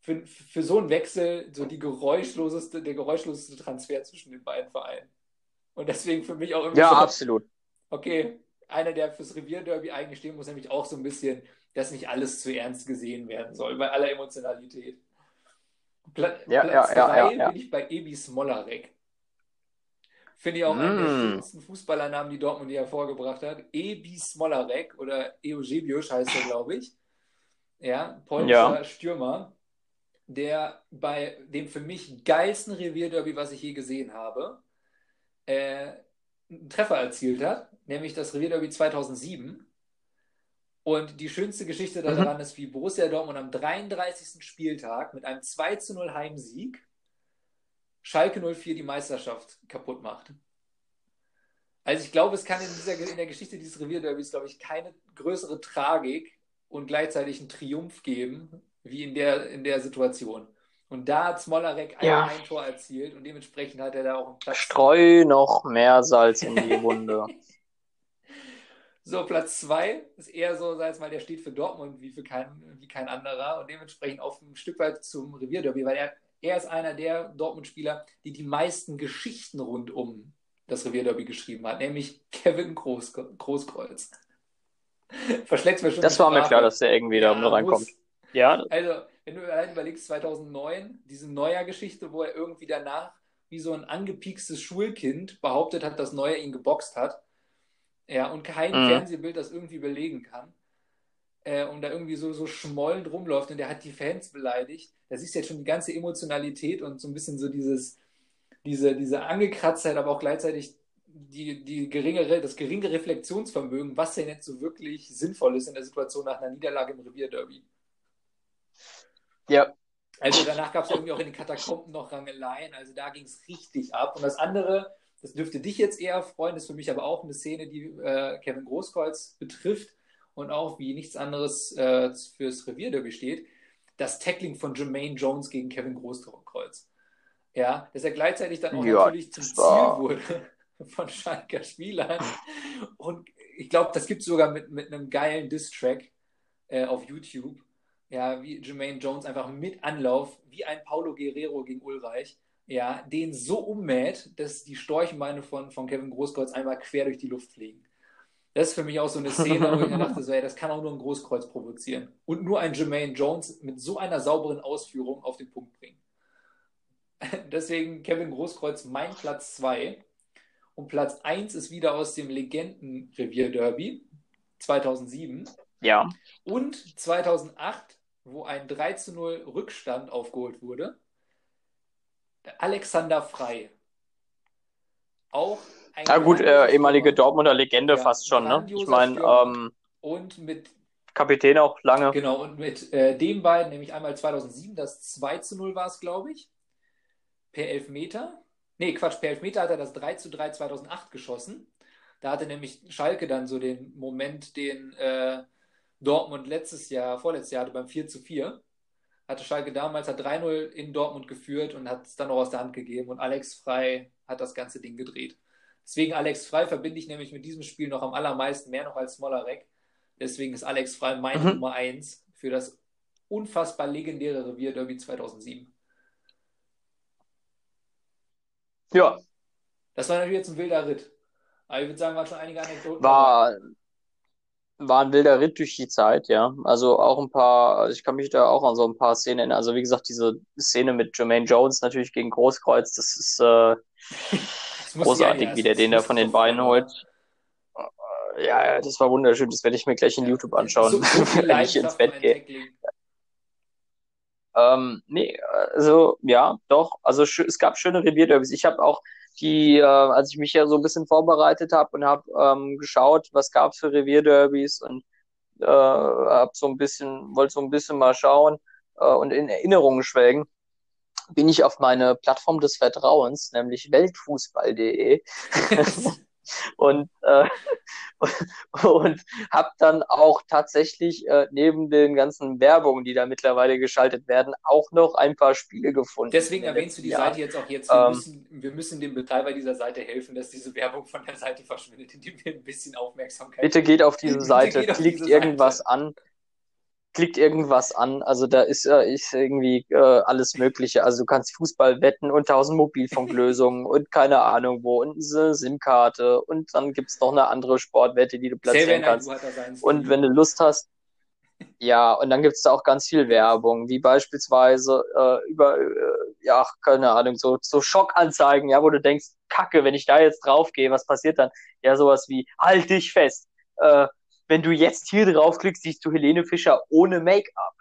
für, 0.00 0.24
für 0.26 0.62
so 0.62 0.78
einen 0.78 0.90
Wechsel, 0.90 1.52
so 1.52 1.64
die 1.64 1.78
geräuschloseste, 1.78 2.82
der 2.82 2.94
geräuschloseste 2.94 3.56
Transfer 3.56 4.02
zwischen 4.04 4.32
den 4.32 4.44
beiden 4.44 4.70
Vereinen. 4.70 5.08
Und 5.74 5.88
deswegen 5.88 6.24
für 6.24 6.34
mich 6.36 6.54
auch 6.54 6.64
irgendwie 6.64 6.80
Ja, 6.80 6.90
so, 6.90 6.96
absolut. 6.96 7.44
okay, 7.90 8.40
einer, 8.68 8.92
der 8.92 9.12
fürs 9.12 9.34
Revierderby 9.36 9.90
eigentlich 9.90 10.18
stehen 10.20 10.36
muss, 10.36 10.46
nämlich 10.46 10.70
auch 10.70 10.84
so 10.86 10.96
ein 10.96 11.02
bisschen, 11.02 11.42
dass 11.74 11.90
nicht 11.90 12.08
alles 12.08 12.42
zu 12.42 12.54
ernst 12.54 12.86
gesehen 12.86 13.28
werden 13.28 13.54
soll, 13.54 13.76
bei 13.76 13.90
aller 13.90 14.10
Emotionalität. 14.10 15.02
Pla 16.14 16.38
Ja, 16.46 16.62
Platz 16.62 16.90
ja, 16.90 16.96
ja, 16.96 17.06
drei 17.06 17.18
ja, 17.18 17.30
ja. 17.32 17.48
bin 17.50 17.56
ich 17.60 17.70
bei 17.70 17.88
Ebi 17.90 18.16
Smolarek. 18.16 18.95
Finde 20.36 20.58
ich 20.58 20.64
auch 20.64 20.76
einen 20.76 20.98
der 20.98 21.06
Mm. 21.08 21.32
schönsten 21.32 21.60
Fußballernamen, 21.62 22.30
die 22.30 22.38
Dortmund 22.38 22.70
je 22.70 22.76
hervorgebracht 22.76 23.42
hat. 23.42 23.64
Ebi 23.72 24.18
Smolarek 24.18 24.98
oder 24.98 25.34
Eusebiusz 25.44 26.10
heißt 26.10 26.34
er, 26.34 26.42
glaube 26.42 26.76
ich. 26.76 26.92
Ja, 27.78 28.22
polnischer 28.26 28.76
Ja. 28.78 28.84
Stürmer, 28.84 29.56
der 30.26 30.82
bei 30.90 31.38
dem 31.48 31.68
für 31.68 31.80
mich 31.80 32.24
geilsten 32.24 32.74
Revierderby, 32.74 33.34
was 33.36 33.52
ich 33.52 33.62
je 33.62 33.72
gesehen 33.72 34.12
habe, 34.12 34.62
äh, 35.46 35.92
einen 36.50 36.68
Treffer 36.68 36.96
erzielt 36.98 37.42
hat, 37.42 37.70
nämlich 37.86 38.14
das 38.14 38.34
Revierderby 38.34 38.68
2007. 38.70 39.66
Und 40.82 41.20
die 41.20 41.28
schönste 41.28 41.66
Geschichte 41.66 42.00
Mhm. 42.00 42.04
daran 42.04 42.40
ist, 42.40 42.56
wie 42.56 42.66
Borussia 42.66 43.08
Dortmund 43.08 43.38
am 43.38 43.50
33. 43.50 44.42
Spieltag 44.42 45.14
mit 45.14 45.24
einem 45.24 45.42
2 45.42 45.76
zu 45.76 45.94
0 45.94 46.12
Heimsieg 46.12 46.85
Schalke 48.06 48.40
04 48.40 48.76
die 48.76 48.84
Meisterschaft 48.84 49.58
kaputt 49.68 50.00
macht. 50.00 50.32
Also 51.82 52.04
ich 52.04 52.12
glaube, 52.12 52.36
es 52.36 52.44
kann 52.44 52.60
in, 52.60 52.68
dieser, 52.68 52.96
in 52.96 53.16
der 53.16 53.26
Geschichte 53.26 53.58
dieses 53.58 53.80
Revierderbys, 53.80 54.30
glaube 54.30 54.46
ich, 54.46 54.60
keine 54.60 54.94
größere 55.16 55.60
Tragik 55.60 56.32
und 56.68 56.86
gleichzeitig 56.86 57.40
einen 57.40 57.48
Triumph 57.48 58.04
geben, 58.04 58.62
wie 58.84 59.02
in 59.02 59.16
der, 59.16 59.50
in 59.50 59.64
der 59.64 59.80
Situation. 59.80 60.46
Und 60.88 61.08
da 61.08 61.24
hat 61.24 61.40
Smolarek 61.40 61.96
ein, 61.98 62.06
Ja. 62.06 62.26
ein 62.26 62.44
Tor 62.44 62.64
erzielt 62.64 63.12
und 63.14 63.24
dementsprechend 63.24 63.80
hat 63.80 63.96
er 63.96 64.04
da 64.04 64.14
auch 64.14 64.28
einen 64.28 64.38
Platz. 64.38 64.58
Streu 64.58 65.24
noch 65.24 65.64
mehr 65.64 66.04
Salz 66.04 66.44
in 66.44 66.54
die 66.54 66.80
Wunde. 66.80 67.26
So, 69.08 69.24
Platz 69.24 69.60
zwei 69.60 70.02
ist 70.16 70.26
eher 70.26 70.56
so, 70.56 70.76
sag 70.76 70.92
ich 70.92 70.98
mal, 71.00 71.08
der 71.08 71.20
steht 71.20 71.40
für 71.40 71.52
Dortmund 71.52 72.00
wie 72.00 72.10
für 72.10 72.24
kein, 72.24 72.60
wie 72.80 72.88
kein 72.88 73.06
anderer 73.06 73.60
und 73.60 73.70
dementsprechend 73.70 74.18
auch 74.18 74.42
ein 74.42 74.56
Stück 74.56 74.80
weit 74.80 75.04
zum 75.04 75.32
Revierderby, 75.34 75.84
weil 75.84 75.96
er, 75.96 76.12
er 76.40 76.56
ist 76.56 76.66
einer 76.66 76.94
der 76.94 77.30
Dortmund-Spieler, 77.30 78.06
die 78.24 78.32
die 78.32 78.42
meisten 78.42 78.98
Geschichten 78.98 79.60
rund 79.60 79.90
um 79.90 80.32
das 80.66 80.84
Revierderby 80.84 81.24
geschrieben 81.24 81.66
hat, 81.66 81.78
nämlich 81.80 82.20
Kevin 82.30 82.74
Groß, 82.74 83.12
Großkreuz. 83.38 84.10
Verschlägt 85.46 85.82
mir 85.82 85.92
schon 85.92 86.02
Das 86.02 86.18
war 86.18 86.30
mir 86.30 86.42
klar, 86.42 86.62
dass 86.62 86.78
der 86.78 86.92
irgendwie 86.92 87.20
da 87.20 87.32
Ja, 87.32 87.48
reinkommt. 87.48 87.86
muss. 87.86 87.96
Ja, 88.32 88.64
Also, 88.68 89.02
wenn 89.24 89.34
du 89.36 89.52
allein 89.52 89.72
überlegst, 89.72 90.06
2009, 90.06 91.02
diese 91.06 91.30
Neuer-Geschichte, 91.30 92.12
wo 92.12 92.22
er 92.22 92.34
irgendwie 92.34 92.66
danach 92.66 93.12
wie 93.48 93.60
so 93.60 93.72
ein 93.72 93.84
angepiekstes 93.84 94.60
Schulkind 94.60 95.40
behauptet 95.40 95.84
hat, 95.84 95.98
dass 96.00 96.12
Neuer 96.12 96.36
ihn 96.36 96.52
geboxt 96.52 96.96
hat. 96.96 97.22
Ja, 98.08 98.30
und 98.32 98.42
kein 98.42 98.72
Mhm. 98.74 98.86
Fernsehbild 98.88 99.36
das 99.36 99.50
irgendwie 99.52 99.78
belegen 99.78 100.22
kann. 100.22 100.52
Äh, 101.46 101.66
und 101.68 101.80
da 101.82 101.90
irgendwie 101.90 102.16
so, 102.16 102.32
so 102.32 102.46
schmollend 102.48 103.10
rumläuft 103.12 103.52
und 103.52 103.58
der 103.58 103.68
hat 103.68 103.84
die 103.84 103.92
Fans 103.92 104.30
beleidigt. 104.30 104.92
Da 105.08 105.16
siehst 105.16 105.34
du 105.34 105.38
jetzt 105.38 105.48
schon 105.48 105.58
die 105.58 105.64
ganze 105.64 105.94
Emotionalität 105.94 106.82
und 106.82 107.00
so 107.00 107.08
ein 107.08 107.14
bisschen 107.14 107.38
so 107.38 107.48
dieses, 107.48 108.00
diese, 108.66 108.96
diese 108.96 109.22
Angekratztheit, 109.22 109.96
aber 109.96 110.10
auch 110.10 110.18
gleichzeitig 110.20 110.76
die, 111.06 111.64
die 111.64 111.88
geringere, 111.88 112.40
das 112.40 112.56
geringe 112.56 112.90
Reflexionsvermögen, 112.90 113.96
was 113.96 114.16
denn 114.16 114.28
jetzt 114.28 114.46
so 114.46 114.60
wirklich 114.60 115.08
sinnvoll 115.08 115.56
ist 115.56 115.68
in 115.68 115.74
der 115.74 115.84
Situation 115.84 116.24
nach 116.24 116.40
einer 116.40 116.50
Niederlage 116.50 116.94
im 116.94 117.00
Revierderby. 117.00 117.64
ja, 119.48 119.72
Also 120.20 120.44
danach 120.44 120.72
gab 120.72 120.84
es 120.86 120.90
irgendwie 120.90 121.12
auch 121.12 121.20
in 121.20 121.26
den 121.26 121.34
Katakomben 121.34 121.92
noch 121.92 122.12
Rangeleien, 122.12 122.74
also 122.74 122.94
da 122.94 123.10
ging 123.10 123.24
es 123.24 123.42
richtig 123.48 123.94
ab. 123.94 124.16
Und 124.16 124.22
das 124.22 124.36
andere, 124.38 124.94
das 125.22 125.34
dürfte 125.34 125.60
dich 125.60 125.78
jetzt 125.78 126.00
eher 126.00 126.22
freuen, 126.22 126.56
ist 126.56 126.66
für 126.66 126.74
mich 126.74 126.90
aber 126.90 127.04
auch 127.04 127.24
eine 127.24 127.34
Szene, 127.34 127.68
die 127.68 127.84
äh, 127.84 128.38
Kevin 128.40 128.64
Großkreuz 128.64 129.36
betrifft 129.38 129.95
und 130.36 130.50
auch 130.50 130.78
wie 130.78 130.94
nichts 130.94 131.16
anderes 131.16 131.72
äh, 131.76 132.14
fürs 132.36 132.66
Revierderby 132.66 133.10
steht, 133.10 133.46
das 133.96 134.18
Tackling 134.18 134.54
von 134.54 134.74
Jermaine 134.74 135.16
Jones 135.16 135.48
gegen 135.48 135.70
Kevin 135.70 135.94
Großkreuz. 135.94 136.90
Ja, 137.54 137.88
dass 137.94 138.04
er 138.04 138.10
gleichzeitig 138.10 138.60
dann 138.60 138.76
auch 138.76 138.84
Ja, 138.84 139.06
natürlich 139.06 139.32
zum 139.32 139.42
Ziel 139.42 139.54
wurde 139.56 140.20
von 140.90 141.08
Schalker 141.08 141.64
Spielern. 141.64 142.22
Und 142.98 143.26
ich 143.56 143.70
glaube, 143.70 143.90
das 143.94 144.06
gibt 144.06 144.20
es 144.20 144.26
sogar 144.26 144.52
mit, 144.52 144.70
mit 144.70 144.92
einem 144.92 145.08
geilen 145.08 145.48
Diss-Track 145.48 146.12
äh, 146.68 146.84
auf 146.84 147.08
YouTube. 147.08 147.58
Ja, 148.10 148.42
wie 148.42 148.60
Jermaine 148.60 148.98
Jones 148.98 149.24
einfach 149.24 149.48
mit 149.50 149.82
Anlauf, 149.82 150.38
wie 150.50 150.66
ein 150.66 150.84
Paulo 150.84 151.14
Guerrero 151.14 151.64
gegen 151.64 151.80
Ulreich, 151.80 152.38
ja, 152.66 153.02
den 153.10 153.32
so 153.32 153.60
ummäht, 153.60 154.38
dass 154.38 154.64
die 154.64 154.76
Storchenbeine 154.76 155.42
von, 155.42 155.70
von 155.70 155.86
Kevin 155.86 156.10
Großkreuz 156.10 156.52
einmal 156.52 156.78
quer 156.78 157.06
durch 157.06 157.16
die 157.16 157.28
Luft 157.28 157.52
fliegen. 157.52 157.85
Das 158.56 158.68
ist 158.68 158.74
für 158.74 158.84
mich 158.84 158.98
auch 158.98 159.10
so 159.10 159.18
eine 159.18 159.30
Szene, 159.30 159.70
wo 159.70 159.84
ich 159.84 159.90
mir 159.90 159.98
dachte, 160.08 160.22
so, 160.22 160.32
ey, 160.32 160.40
das 160.40 160.56
kann 160.56 160.70
auch 160.70 160.80
nur 160.80 160.90
ein 160.90 160.98
Großkreuz 160.98 161.50
provozieren. 161.50 162.08
Und 162.24 162.42
nur 162.42 162.58
ein 162.58 162.72
Jermaine 162.72 163.12
Jones 163.12 163.60
mit 163.60 163.78
so 163.78 163.98
einer 163.98 164.18
sauberen 164.18 164.60
Ausführung 164.60 165.22
auf 165.22 165.36
den 165.36 165.50
Punkt 165.50 165.78
bringen. 165.78 166.00
Deswegen 167.52 168.02
Kevin 168.02 168.30
Großkreuz 168.30 168.86
mein 168.86 169.14
Platz 169.14 169.56
2. 169.56 170.02
Und 170.74 170.88
Platz 170.88 171.20
1 171.20 171.54
ist 171.54 171.70
wieder 171.70 171.96
aus 171.96 172.14
dem 172.14 172.30
Legendenrevier-Derby 172.30 174.06
2007. 174.60 175.50
ja. 175.82 176.08
Und 176.44 176.98
2008, 176.98 177.98
wo 178.24 178.44
ein 178.44 178.68
3 178.68 178.94
zu 178.94 179.12
0 179.12 179.44
Rückstand 179.48 180.10
aufgeholt 180.10 180.62
wurde, 180.62 180.98
Alexander 182.56 183.20
Frei. 183.20 183.68
Auch 185.30 185.58
Na 186.06 186.18
gut, 186.18 186.40
äh, 186.40 186.70
ehemalige. 186.70 187.14
Dortmunder 187.14 187.54
Legende 187.54 187.94
Ja, 187.94 188.02
fast 188.02 188.28
schon, 188.28 188.44
ne? 188.44 188.66
Ich 188.68 188.86
meine, 188.86 189.20
ähm, 189.20 189.72
Und 190.00 190.38
mit, 190.38 190.70
Kapitän 191.14 191.56
auch 191.58 191.78
lange. 191.82 192.10
genau, 192.10 192.42
und 192.42 192.58
mit 192.58 192.92
äh, 192.92 193.16
den 193.16 193.42
beiden, 193.42 193.70
nämlich 193.70 193.94
einmal 193.94 194.16
2007, 194.16 194.76
das 194.76 195.00
2 195.14 195.38
zu 195.38 195.56
0 195.56 195.74
war 195.74 195.86
es, 195.86 195.98
glaube 196.00 196.32
ich, 196.32 196.50
per 197.52 197.68
Elfmeter. 197.68 198.42
Nee, 198.78 198.92
Quatsch, 198.92 199.20
per 199.20 199.30
Elfmeter 199.30 199.62
hat 199.62 199.70
er 199.70 199.78
das 199.78 199.94
3 199.94 200.14
zu 200.14 200.28
3 200.28 200.50
2008 200.50 201.10
geschossen. 201.10 201.66
Da 202.20 202.32
hatte 202.32 202.46
nämlich 202.46 202.82
Schalke 202.90 203.26
dann 203.26 203.46
so 203.46 203.58
den 203.58 203.96
Moment, 203.96 204.56
den 204.56 204.92
äh, 204.94 205.42
Dortmund 206.00 206.46
letztes 206.46 206.90
Jahr, 206.90 207.18
vorletztes 207.18 207.52
Jahr 207.52 207.62
hatte 207.62 207.72
beim 207.72 207.88
4 207.88 208.08
zu 208.08 208.20
4. 208.20 208.60
Hatte 209.28 209.44
Schalke 209.44 209.72
damals 209.72 210.06
hat 210.08 210.20
3-0 210.20 210.66
in 210.68 210.92
Dortmund 210.92 211.26
geführt 211.26 211.74
und 211.74 211.88
hat 211.88 212.06
es 212.06 212.16
dann 212.16 212.28
noch 212.28 212.36
aus 212.36 212.50
der 212.50 212.60
Hand 212.60 212.74
gegeben. 212.74 213.10
Und 213.10 213.18
Alex 213.18 213.54
Frei 213.54 214.12
hat 214.28 214.40
das 214.40 214.54
ganze 214.54 214.80
Ding 214.80 214.96
gedreht. 214.96 215.36
Deswegen 215.86 216.14
Alex 216.14 216.46
Frei 216.46 216.66
verbinde 216.66 216.98
ich 216.98 217.06
nämlich 217.08 217.32
mit 217.32 217.44
diesem 217.44 217.62
Spiel 217.62 217.88
noch 217.88 218.02
am 218.02 218.12
allermeisten, 218.12 218.70
mehr 218.70 218.84
noch 218.84 218.96
als 218.96 219.14
Smolarek. 219.14 219.66
Deswegen 220.18 220.52
ist 220.52 220.64
Alex 220.64 220.96
Frei 220.96 221.16
meine 221.16 221.44
Mhm. 221.44 221.50
Nummer 221.54 221.72
1 221.74 222.24
für 222.34 222.50
das 222.50 222.78
unfassbar 223.28 223.86
legendäre 223.86 224.46
Revier 224.46 224.72
Derby 224.74 224.96
2007. 224.96 225.72
Ja, 228.92 229.18
Das 229.94 230.08
war 230.08 230.16
natürlich 230.18 230.38
jetzt 230.38 230.48
ein 230.50 230.56
wilder 230.56 230.86
Ritt. 230.86 231.10
Aber 231.68 231.80
ich 231.82 231.88
würde 231.88 231.98
sagen, 231.98 232.16
waren 232.16 232.26
schon 232.26 232.38
einige 232.38 232.60
Anekdoten. 232.62 233.02
war, 233.02 233.54
war 234.78 235.00
ein 235.06 235.12
wilder 235.12 235.40
Ritt 235.40 235.58
durch 235.58 235.76
die 235.76 235.88
Zeit, 235.88 236.28
ja. 236.28 236.54
Also 236.64 236.98
auch 236.98 237.18
ein 237.18 237.30
paar, 237.30 237.78
also 237.78 237.94
ich 237.94 238.04
kann 238.04 238.14
mich 238.16 238.30
da 238.30 238.46
auch 238.46 238.62
an 238.62 238.76
so 238.76 238.86
ein 238.86 238.96
paar 238.96 239.14
Szenen 239.16 239.38
erinnern. 239.40 239.56
Also 239.56 239.74
wie 239.74 239.80
gesagt, 239.80 240.08
diese 240.08 240.34
Szene 240.58 240.92
mit 240.92 241.16
Jermaine 241.16 241.46
Jones 241.46 241.80
natürlich 241.80 242.12
gegen 242.12 242.30
Großkreuz, 242.30 242.92
das 242.94 243.16
ist 243.16 243.40
äh, 243.40 243.76
großartig, 244.96 245.42
ja, 245.42 245.50
ja, 245.50 245.56
wie 245.56 245.62
der 245.62 245.74
den 245.74 245.90
da 245.92 246.00
von 246.00 246.16
den 246.16 246.32
Beinen 246.32 246.62
holt. 246.62 247.06
Ja, 248.38 248.64
ja, 248.66 248.80
das 248.80 249.00
war 249.00 249.10
wunderschön. 249.10 249.48
Das 249.48 249.64
werde 249.64 249.76
ich 249.76 249.86
mir 249.86 249.94
gleich 249.94 250.18
in 250.18 250.26
YouTube 250.26 250.54
anschauen, 250.54 250.92
So, 250.92 251.00
wenn 251.46 251.60
ich 251.60 251.76
ins 251.76 251.96
Bett 251.96 252.20
gehe. 252.20 252.44
Ähm, 254.54 255.02
nee, 255.06 255.38
also 255.74 256.18
ja, 256.22 256.58
doch. 256.68 256.98
Also 257.02 257.22
es 257.22 257.58
gab 257.58 257.78
schöne 257.78 258.02
Revierderbys. 258.02 258.50
Ich 258.52 258.64
habe 258.64 258.82
auch 258.82 259.02
die, 259.40 259.78
äh, 259.78 259.82
als 259.84 260.32
ich 260.32 260.38
mich 260.38 260.52
ja 260.54 260.66
so 260.66 260.76
ein 260.76 260.82
bisschen 260.82 261.06
vorbereitet 261.06 261.72
habe 261.72 261.90
und 261.92 262.04
habe 262.04 262.24
ähm, 262.38 262.78
geschaut, 262.78 263.28
was 263.32 263.50
gab's 263.50 263.78
für 263.78 263.92
Revierderbys 263.92 264.80
und 264.80 265.04
äh, 265.60 265.66
hab 265.66 266.56
so 266.56 266.66
ein 266.68 266.76
bisschen, 266.78 267.34
wollte 267.36 267.52
so 267.52 267.60
ein 267.60 267.70
bisschen 267.70 267.98
mal 267.98 268.14
schauen 268.14 268.58
äh, 268.98 269.06
und 269.06 269.32
in 269.32 269.48
Erinnerungen 269.48 270.02
schwelgen, 270.02 270.46
bin 271.34 271.48
ich 271.48 271.64
auf 271.64 271.78
meine 271.78 272.14
Plattform 272.14 272.60
des 272.60 272.76
Vertrauens, 272.76 273.52
nämlich 273.52 273.90
weltfußball.de. 273.90 275.22
und 276.76 277.10
äh, 277.22 277.48
und 278.82 279.22
habe 279.50 279.70
dann 279.78 280.02
auch 280.02 280.42
tatsächlich 280.48 281.26
äh, 281.28 281.46
neben 281.50 281.90
den 281.90 282.14
ganzen 282.14 282.60
Werbungen, 282.60 283.04
die 283.04 283.14
da 283.14 283.26
mittlerweile 283.26 283.78
geschaltet 283.78 284.26
werden, 284.28 284.54
auch 284.62 284.90
noch 284.92 285.14
ein 285.14 285.36
paar 285.36 285.54
Spiele 285.54 285.92
gefunden. 285.92 286.30
Deswegen 286.30 286.64
erwähnst 286.64 286.98
du 286.98 287.02
die 287.02 287.08
Jahren. 287.10 287.34
Seite 287.34 287.40
jetzt 287.40 287.56
auch 287.56 287.68
jetzt. 287.68 287.90
Wir, 287.90 287.96
ähm, 287.96 288.12
müssen, 288.12 288.46
wir 288.50 288.70
müssen 288.72 289.00
dem 289.00 289.14
Betreiber 289.14 289.52
dieser 289.52 289.74
Seite 289.74 290.00
helfen, 290.00 290.34
dass 290.34 290.50
diese 290.50 290.74
Werbung 290.74 291.06
von 291.06 291.24
der 291.24 291.36
Seite 291.36 291.62
verschwindet, 291.64 292.14
indem 292.14 292.34
wir 292.44 292.54
ein 292.54 292.62
bisschen 292.62 292.94
Aufmerksamkeit. 292.96 293.60
Bitte 293.60 293.82
geht 293.82 294.02
auf 294.02 294.16
diese 294.16 294.40
Seite, 294.42 294.86
klickt 294.86 295.20
diese 295.20 295.30
irgendwas 295.30 295.78
Seite. 295.78 295.90
an 295.90 296.14
klickt 297.16 297.38
irgendwas 297.38 297.94
an. 297.94 298.22
Also 298.22 298.46
da 298.46 298.60
ist, 298.60 298.84
äh, 298.84 299.10
ist 299.10 299.32
irgendwie 299.32 299.86
äh, 299.88 299.96
alles 299.96 300.58
Mögliche. 300.58 301.02
Also 301.02 301.22
du 301.22 301.24
kannst 301.24 301.56
Fußball 301.56 302.02
wetten 302.02 302.30
und 302.30 302.46
tausend 302.46 302.76
Mobilfunklösungen 302.76 303.86
und 303.86 304.10
keine 304.10 304.42
Ahnung 304.42 304.82
wo 304.82 305.00
und 305.00 305.12
eine 305.12 305.54
SIM-Karte 305.54 306.42
und 306.42 306.74
dann 306.74 306.92
gibt's 306.92 307.18
noch 307.18 307.32
eine 307.32 307.48
andere 307.48 307.78
Sportwette, 307.78 308.38
die 308.38 308.50
du 308.50 308.58
platzieren 308.58 309.00
kannst. 309.00 309.30
Und 309.80 310.10
wenn 310.10 310.20
du 310.20 310.28
Lust 310.28 310.60
hast, 310.60 310.90
ja, 311.78 312.12
und 312.12 312.28
dann 312.28 312.42
gibt's 312.42 312.60
da 312.60 312.72
auch 312.72 312.84
ganz 312.84 313.06
viel 313.08 313.30
Werbung, 313.30 313.88
wie 313.88 313.98
beispielsweise 313.98 315.02
äh, 315.16 315.50
über, 315.50 315.80
äh, 315.80 315.86
ja, 316.42 316.66
keine 316.84 317.12
Ahnung, 317.12 317.36
so, 317.36 317.56
so 317.62 317.80
Schockanzeigen, 317.80 318.68
ja, 318.68 318.82
wo 318.82 318.90
du 318.90 319.00
denkst, 319.00 319.28
Kacke, 319.48 319.84
wenn 319.84 319.94
ich 319.94 320.04
da 320.04 320.20
jetzt 320.20 320.40
draufgehe, 320.44 320.90
was 320.90 321.06
passiert 321.06 321.38
dann? 321.38 321.48
Ja, 321.80 321.96
sowas 321.96 322.26
wie, 322.28 322.46
halt 322.60 322.90
dich 322.90 323.14
fest. 323.14 323.48
Äh, 323.76 324.06
wenn 324.48 324.62
du 324.62 324.70
jetzt 324.70 325.10
hier 325.10 325.30
draufklickst, 325.32 325.82
siehst 325.82 326.04
du 326.04 326.12
Helene 326.12 326.44
Fischer 326.44 326.82
ohne 326.88 327.20
Make-up. 327.20 327.74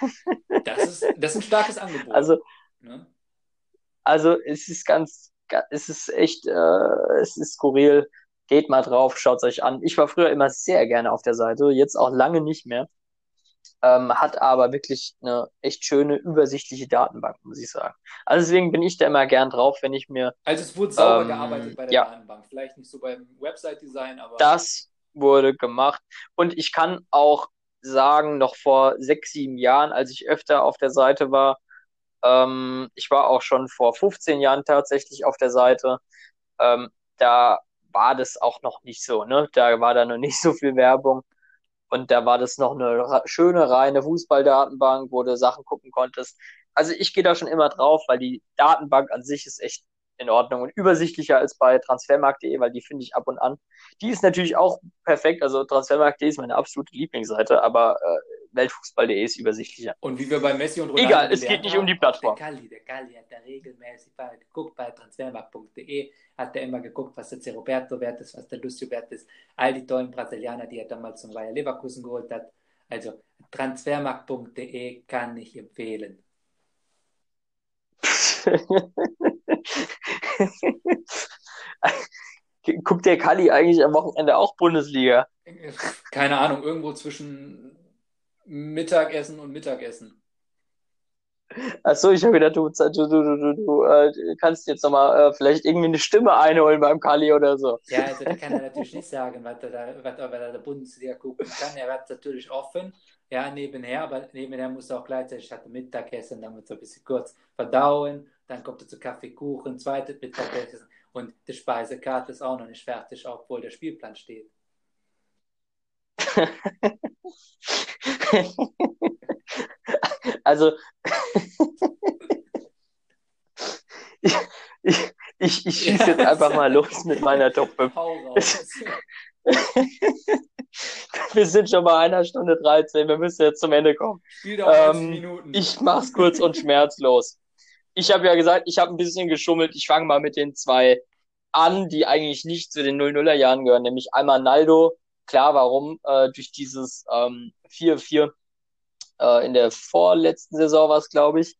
das, 0.64 0.84
ist, 0.84 1.04
das 1.16 1.32
ist 1.32 1.36
ein 1.36 1.42
starkes 1.42 1.78
Angebot. 1.78 2.14
Also, 2.14 2.38
ne? 2.80 3.06
also 4.04 4.36
es 4.40 4.68
ist 4.68 4.84
ganz, 4.84 5.32
es 5.70 5.88
ist 5.88 6.12
echt, 6.12 6.46
äh, 6.46 7.20
es 7.20 7.36
ist 7.36 7.54
skurril. 7.54 8.08
Geht 8.48 8.68
mal 8.68 8.82
drauf, 8.82 9.18
schaut 9.18 9.42
euch 9.44 9.62
an. 9.62 9.80
Ich 9.82 9.96
war 9.96 10.08
früher 10.08 10.30
immer 10.30 10.50
sehr 10.50 10.86
gerne 10.86 11.12
auf 11.12 11.22
der 11.22 11.34
Seite, 11.34 11.70
jetzt 11.70 11.96
auch 11.96 12.10
lange 12.10 12.40
nicht 12.40 12.66
mehr. 12.66 12.88
Ähm, 13.80 14.12
hat 14.12 14.42
aber 14.42 14.72
wirklich 14.72 15.14
eine 15.22 15.48
echt 15.60 15.84
schöne, 15.84 16.16
übersichtliche 16.16 16.88
Datenbank, 16.88 17.36
muss 17.44 17.60
ich 17.60 17.70
sagen. 17.70 17.94
Also 18.26 18.46
deswegen 18.46 18.72
bin 18.72 18.82
ich 18.82 18.96
da 18.96 19.06
immer 19.06 19.26
gern 19.26 19.50
drauf, 19.50 19.78
wenn 19.82 19.92
ich 19.92 20.08
mir. 20.08 20.34
Also 20.44 20.62
es 20.62 20.76
wurde 20.76 20.92
sauber 20.92 21.22
ähm, 21.22 21.28
gearbeitet 21.28 21.76
bei 21.76 21.86
der 21.86 21.92
ja, 21.92 22.04
Datenbank. 22.04 22.46
Vielleicht 22.46 22.76
nicht 22.76 22.90
so 22.90 22.98
beim 22.98 23.28
Website-Design, 23.38 24.18
aber. 24.18 24.36
Das 24.36 24.91
wurde 25.14 25.54
gemacht. 25.56 26.02
Und 26.34 26.56
ich 26.58 26.72
kann 26.72 27.06
auch 27.10 27.48
sagen, 27.82 28.38
noch 28.38 28.56
vor 28.56 28.94
sechs, 28.98 29.32
sieben 29.32 29.58
Jahren, 29.58 29.92
als 29.92 30.10
ich 30.10 30.28
öfter 30.28 30.62
auf 30.64 30.76
der 30.78 30.90
Seite 30.90 31.30
war, 31.30 31.58
ähm, 32.22 32.90
ich 32.94 33.10
war 33.10 33.28
auch 33.28 33.42
schon 33.42 33.68
vor 33.68 33.94
15 33.94 34.40
Jahren 34.40 34.64
tatsächlich 34.64 35.24
auf 35.24 35.36
der 35.36 35.50
Seite, 35.50 35.98
ähm, 36.58 36.90
da 37.18 37.60
war 37.92 38.14
das 38.16 38.40
auch 38.40 38.62
noch 38.62 38.82
nicht 38.84 39.04
so, 39.04 39.24
ne? 39.24 39.48
Da 39.52 39.80
war 39.80 39.94
da 39.94 40.04
noch 40.04 40.18
nicht 40.18 40.40
so 40.40 40.52
viel 40.54 40.76
Werbung. 40.76 41.22
Und 41.88 42.10
da 42.10 42.24
war 42.26 42.38
das 42.38 42.58
noch 42.58 42.72
eine 42.74 43.22
schöne, 43.26 43.68
reine 43.70 44.02
Fußballdatenbank, 44.02 45.12
wo 45.12 45.22
du 45.24 45.36
Sachen 45.36 45.64
gucken 45.64 45.90
konntest. 45.90 46.38
Also 46.74 46.92
ich 46.92 47.12
gehe 47.14 47.22
da 47.24 47.34
schon 47.34 47.48
immer 47.48 47.68
drauf, 47.68 48.02
weil 48.08 48.18
die 48.18 48.42
Datenbank 48.56 49.10
an 49.12 49.22
sich 49.22 49.46
ist 49.46 49.60
echt 49.62 49.84
in 50.22 50.30
Ordnung 50.30 50.62
und 50.62 50.72
übersichtlicher 50.74 51.38
als 51.38 51.56
bei 51.56 51.78
transfermarkt.de, 51.78 52.58
weil 52.60 52.70
die 52.70 52.80
finde 52.80 53.04
ich 53.04 53.14
ab 53.14 53.24
und 53.26 53.38
an. 53.38 53.58
Die 54.00 54.10
ist 54.10 54.22
natürlich 54.22 54.56
auch 54.56 54.78
perfekt, 55.04 55.42
also 55.42 55.64
transfermarkt.de 55.64 56.28
ist 56.28 56.38
meine 56.38 56.54
absolute 56.54 56.94
Lieblingsseite, 56.96 57.62
aber 57.62 57.96
äh, 58.00 58.42
Weltfußball.de 58.52 59.22
ist 59.22 59.38
übersichtlicher. 59.38 59.94
Und 60.00 60.18
wie 60.18 60.30
wir 60.30 60.40
bei 60.40 60.54
Messi 60.54 60.80
und 60.80 60.90
Ronaldo 60.90 61.08
Egal, 61.08 61.32
es 61.32 61.40
geht 61.42 61.62
nicht 61.62 61.76
um 61.76 61.86
die 61.86 61.94
Plattform. 61.94 62.36
Der 62.36 62.46
Kalli, 62.46 62.68
der 62.68 62.80
Kalli 62.80 63.14
hat 63.14 63.24
da 63.30 63.38
regelmäßig 63.38 64.12
geguckt 64.40 64.76
bei 64.76 64.90
transfermarkt.de, 64.90 66.12
hat 66.36 66.56
er 66.56 66.62
immer 66.62 66.80
geguckt, 66.80 67.16
was 67.16 67.30
der 67.30 67.54
Roberto 67.54 67.98
wert 68.00 68.20
ist, 68.20 68.36
was 68.36 68.46
der 68.48 68.58
Lucio 68.58 68.90
wert 68.90 69.10
ist, 69.12 69.28
all 69.56 69.74
die 69.74 69.86
tollen 69.86 70.10
Brasilianer, 70.10 70.66
die 70.66 70.78
er 70.78 70.86
damals 70.86 71.22
zum 71.22 71.32
Bayer 71.32 71.52
Leverkusen 71.52 72.02
geholt 72.02 72.30
hat. 72.30 72.52
Also 72.88 73.22
transfermarkt.de 73.50 75.02
kann 75.02 75.36
ich 75.36 75.56
empfehlen. 75.56 76.22
Guckt 82.84 83.06
der 83.06 83.18
Kali 83.18 83.50
eigentlich 83.50 83.84
am 83.84 83.92
Wochenende 83.92 84.36
auch 84.36 84.54
Bundesliga? 84.56 85.26
Keine 86.10 86.38
Ahnung, 86.38 86.62
irgendwo 86.62 86.92
zwischen 86.92 87.76
Mittagessen 88.44 89.40
und 89.40 89.50
Mittagessen. 89.50 90.22
Achso, 91.82 92.10
ich 92.10 92.22
habe 92.22 92.32
gedacht, 92.32 92.56
du, 92.56 92.68
du, 92.68 93.08
du, 93.08 93.54
du, 93.54 93.84
äh, 93.84 94.36
kannst 94.40 94.66
jetzt 94.66 94.82
nochmal 94.82 95.30
äh, 95.30 95.34
vielleicht 95.34 95.64
irgendwie 95.64 95.86
eine 95.86 95.98
Stimme 95.98 96.34
einholen 96.34 96.80
beim 96.80 96.98
Kali 96.98 97.32
oder 97.32 97.58
so. 97.58 97.78
Ja, 97.88 98.04
also 98.04 98.24
da 98.24 98.34
kann 98.34 98.52
er 98.52 98.62
natürlich 98.62 98.94
nicht 98.94 99.08
sagen, 99.08 99.44
was 99.44 99.62
er 99.62 99.70
da, 99.70 99.94
was 100.02 100.18
er 100.18 100.28
bei 100.28 100.38
der 100.38 100.58
Bundesliga 100.58 101.14
gucken 101.14 101.46
kann. 101.46 101.76
Er 101.76 101.92
hat 101.92 102.08
natürlich 102.08 102.50
offen, 102.50 102.94
ja, 103.30 103.50
nebenher, 103.50 104.04
aber 104.04 104.28
nebenher 104.32 104.68
muss 104.68 104.90
er 104.90 105.00
auch 105.00 105.04
gleichzeitig 105.04 105.46
statt 105.46 105.68
Mittagessen, 105.68 106.40
damit 106.40 106.66
so 106.66 106.74
ein 106.74 106.80
bisschen 106.80 107.04
kurz 107.04 107.34
verdauen 107.54 108.28
dann 108.52 108.62
kommt 108.62 108.82
er 108.82 108.88
zu 108.88 108.98
Kaffeekuchen, 108.98 109.78
zweites 109.78 110.20
Mittagessen 110.20 110.86
und 111.12 111.32
die 111.48 111.54
Speisekarte 111.54 112.32
ist 112.32 112.42
auch 112.42 112.58
noch 112.58 112.66
nicht 112.66 112.84
fertig, 112.84 113.26
obwohl 113.26 113.62
der 113.62 113.70
Spielplan 113.70 114.14
steht. 114.14 114.50
also 120.44 120.72
ich, 124.20 124.36
ich, 124.82 125.14
ich, 125.38 125.66
ich 125.66 125.78
schieße 125.78 126.10
jetzt 126.10 126.20
einfach 126.20 126.54
mal 126.54 126.70
los 126.70 127.06
mit 127.06 127.22
meiner 127.22 127.50
Top 127.50 127.70
5. 127.70 127.94
wir 131.32 131.46
sind 131.46 131.70
schon 131.70 131.84
bei 131.84 131.96
einer 131.96 132.22
Stunde 132.24 132.58
13, 132.62 133.08
wir 133.08 133.16
müssen 133.16 133.40
jetzt 133.42 133.60
zum 133.60 133.72
Ende 133.72 133.94
kommen. 133.94 134.22
Ähm, 134.44 135.40
ich 135.52 135.80
mach's 135.80 136.12
kurz 136.12 136.38
und 136.38 136.54
schmerzlos 136.56 137.38
ich 137.94 138.10
habe 138.12 138.26
ja 138.26 138.34
gesagt, 138.34 138.64
ich 138.66 138.78
habe 138.78 138.92
ein 138.92 138.96
bisschen 138.96 139.28
geschummelt. 139.28 139.74
Ich 139.74 139.86
fange 139.86 140.06
mal 140.06 140.20
mit 140.20 140.36
den 140.36 140.54
zwei 140.54 141.00
an, 141.52 141.88
die 141.88 142.06
eigentlich 142.06 142.44
nicht 142.44 142.72
zu 142.72 142.82
den 142.82 142.96
00er 143.00 143.34
Jahren 143.34 143.64
gehören, 143.64 143.82
nämlich 143.82 144.08
einmal 144.12 144.40
Naldo. 144.42 144.96
Klar, 145.26 145.54
warum? 145.54 145.98
Äh, 146.04 146.30
durch 146.32 146.52
dieses 146.52 147.04
ähm, 147.12 147.52
4-4 147.68 148.32
äh, 149.20 149.46
in 149.46 149.54
der 149.54 149.70
vorletzten 149.70 150.56
Saison 150.56 150.88
war 150.88 150.98
es, 150.98 151.08
glaube 151.10 151.40
ich. 151.40 151.56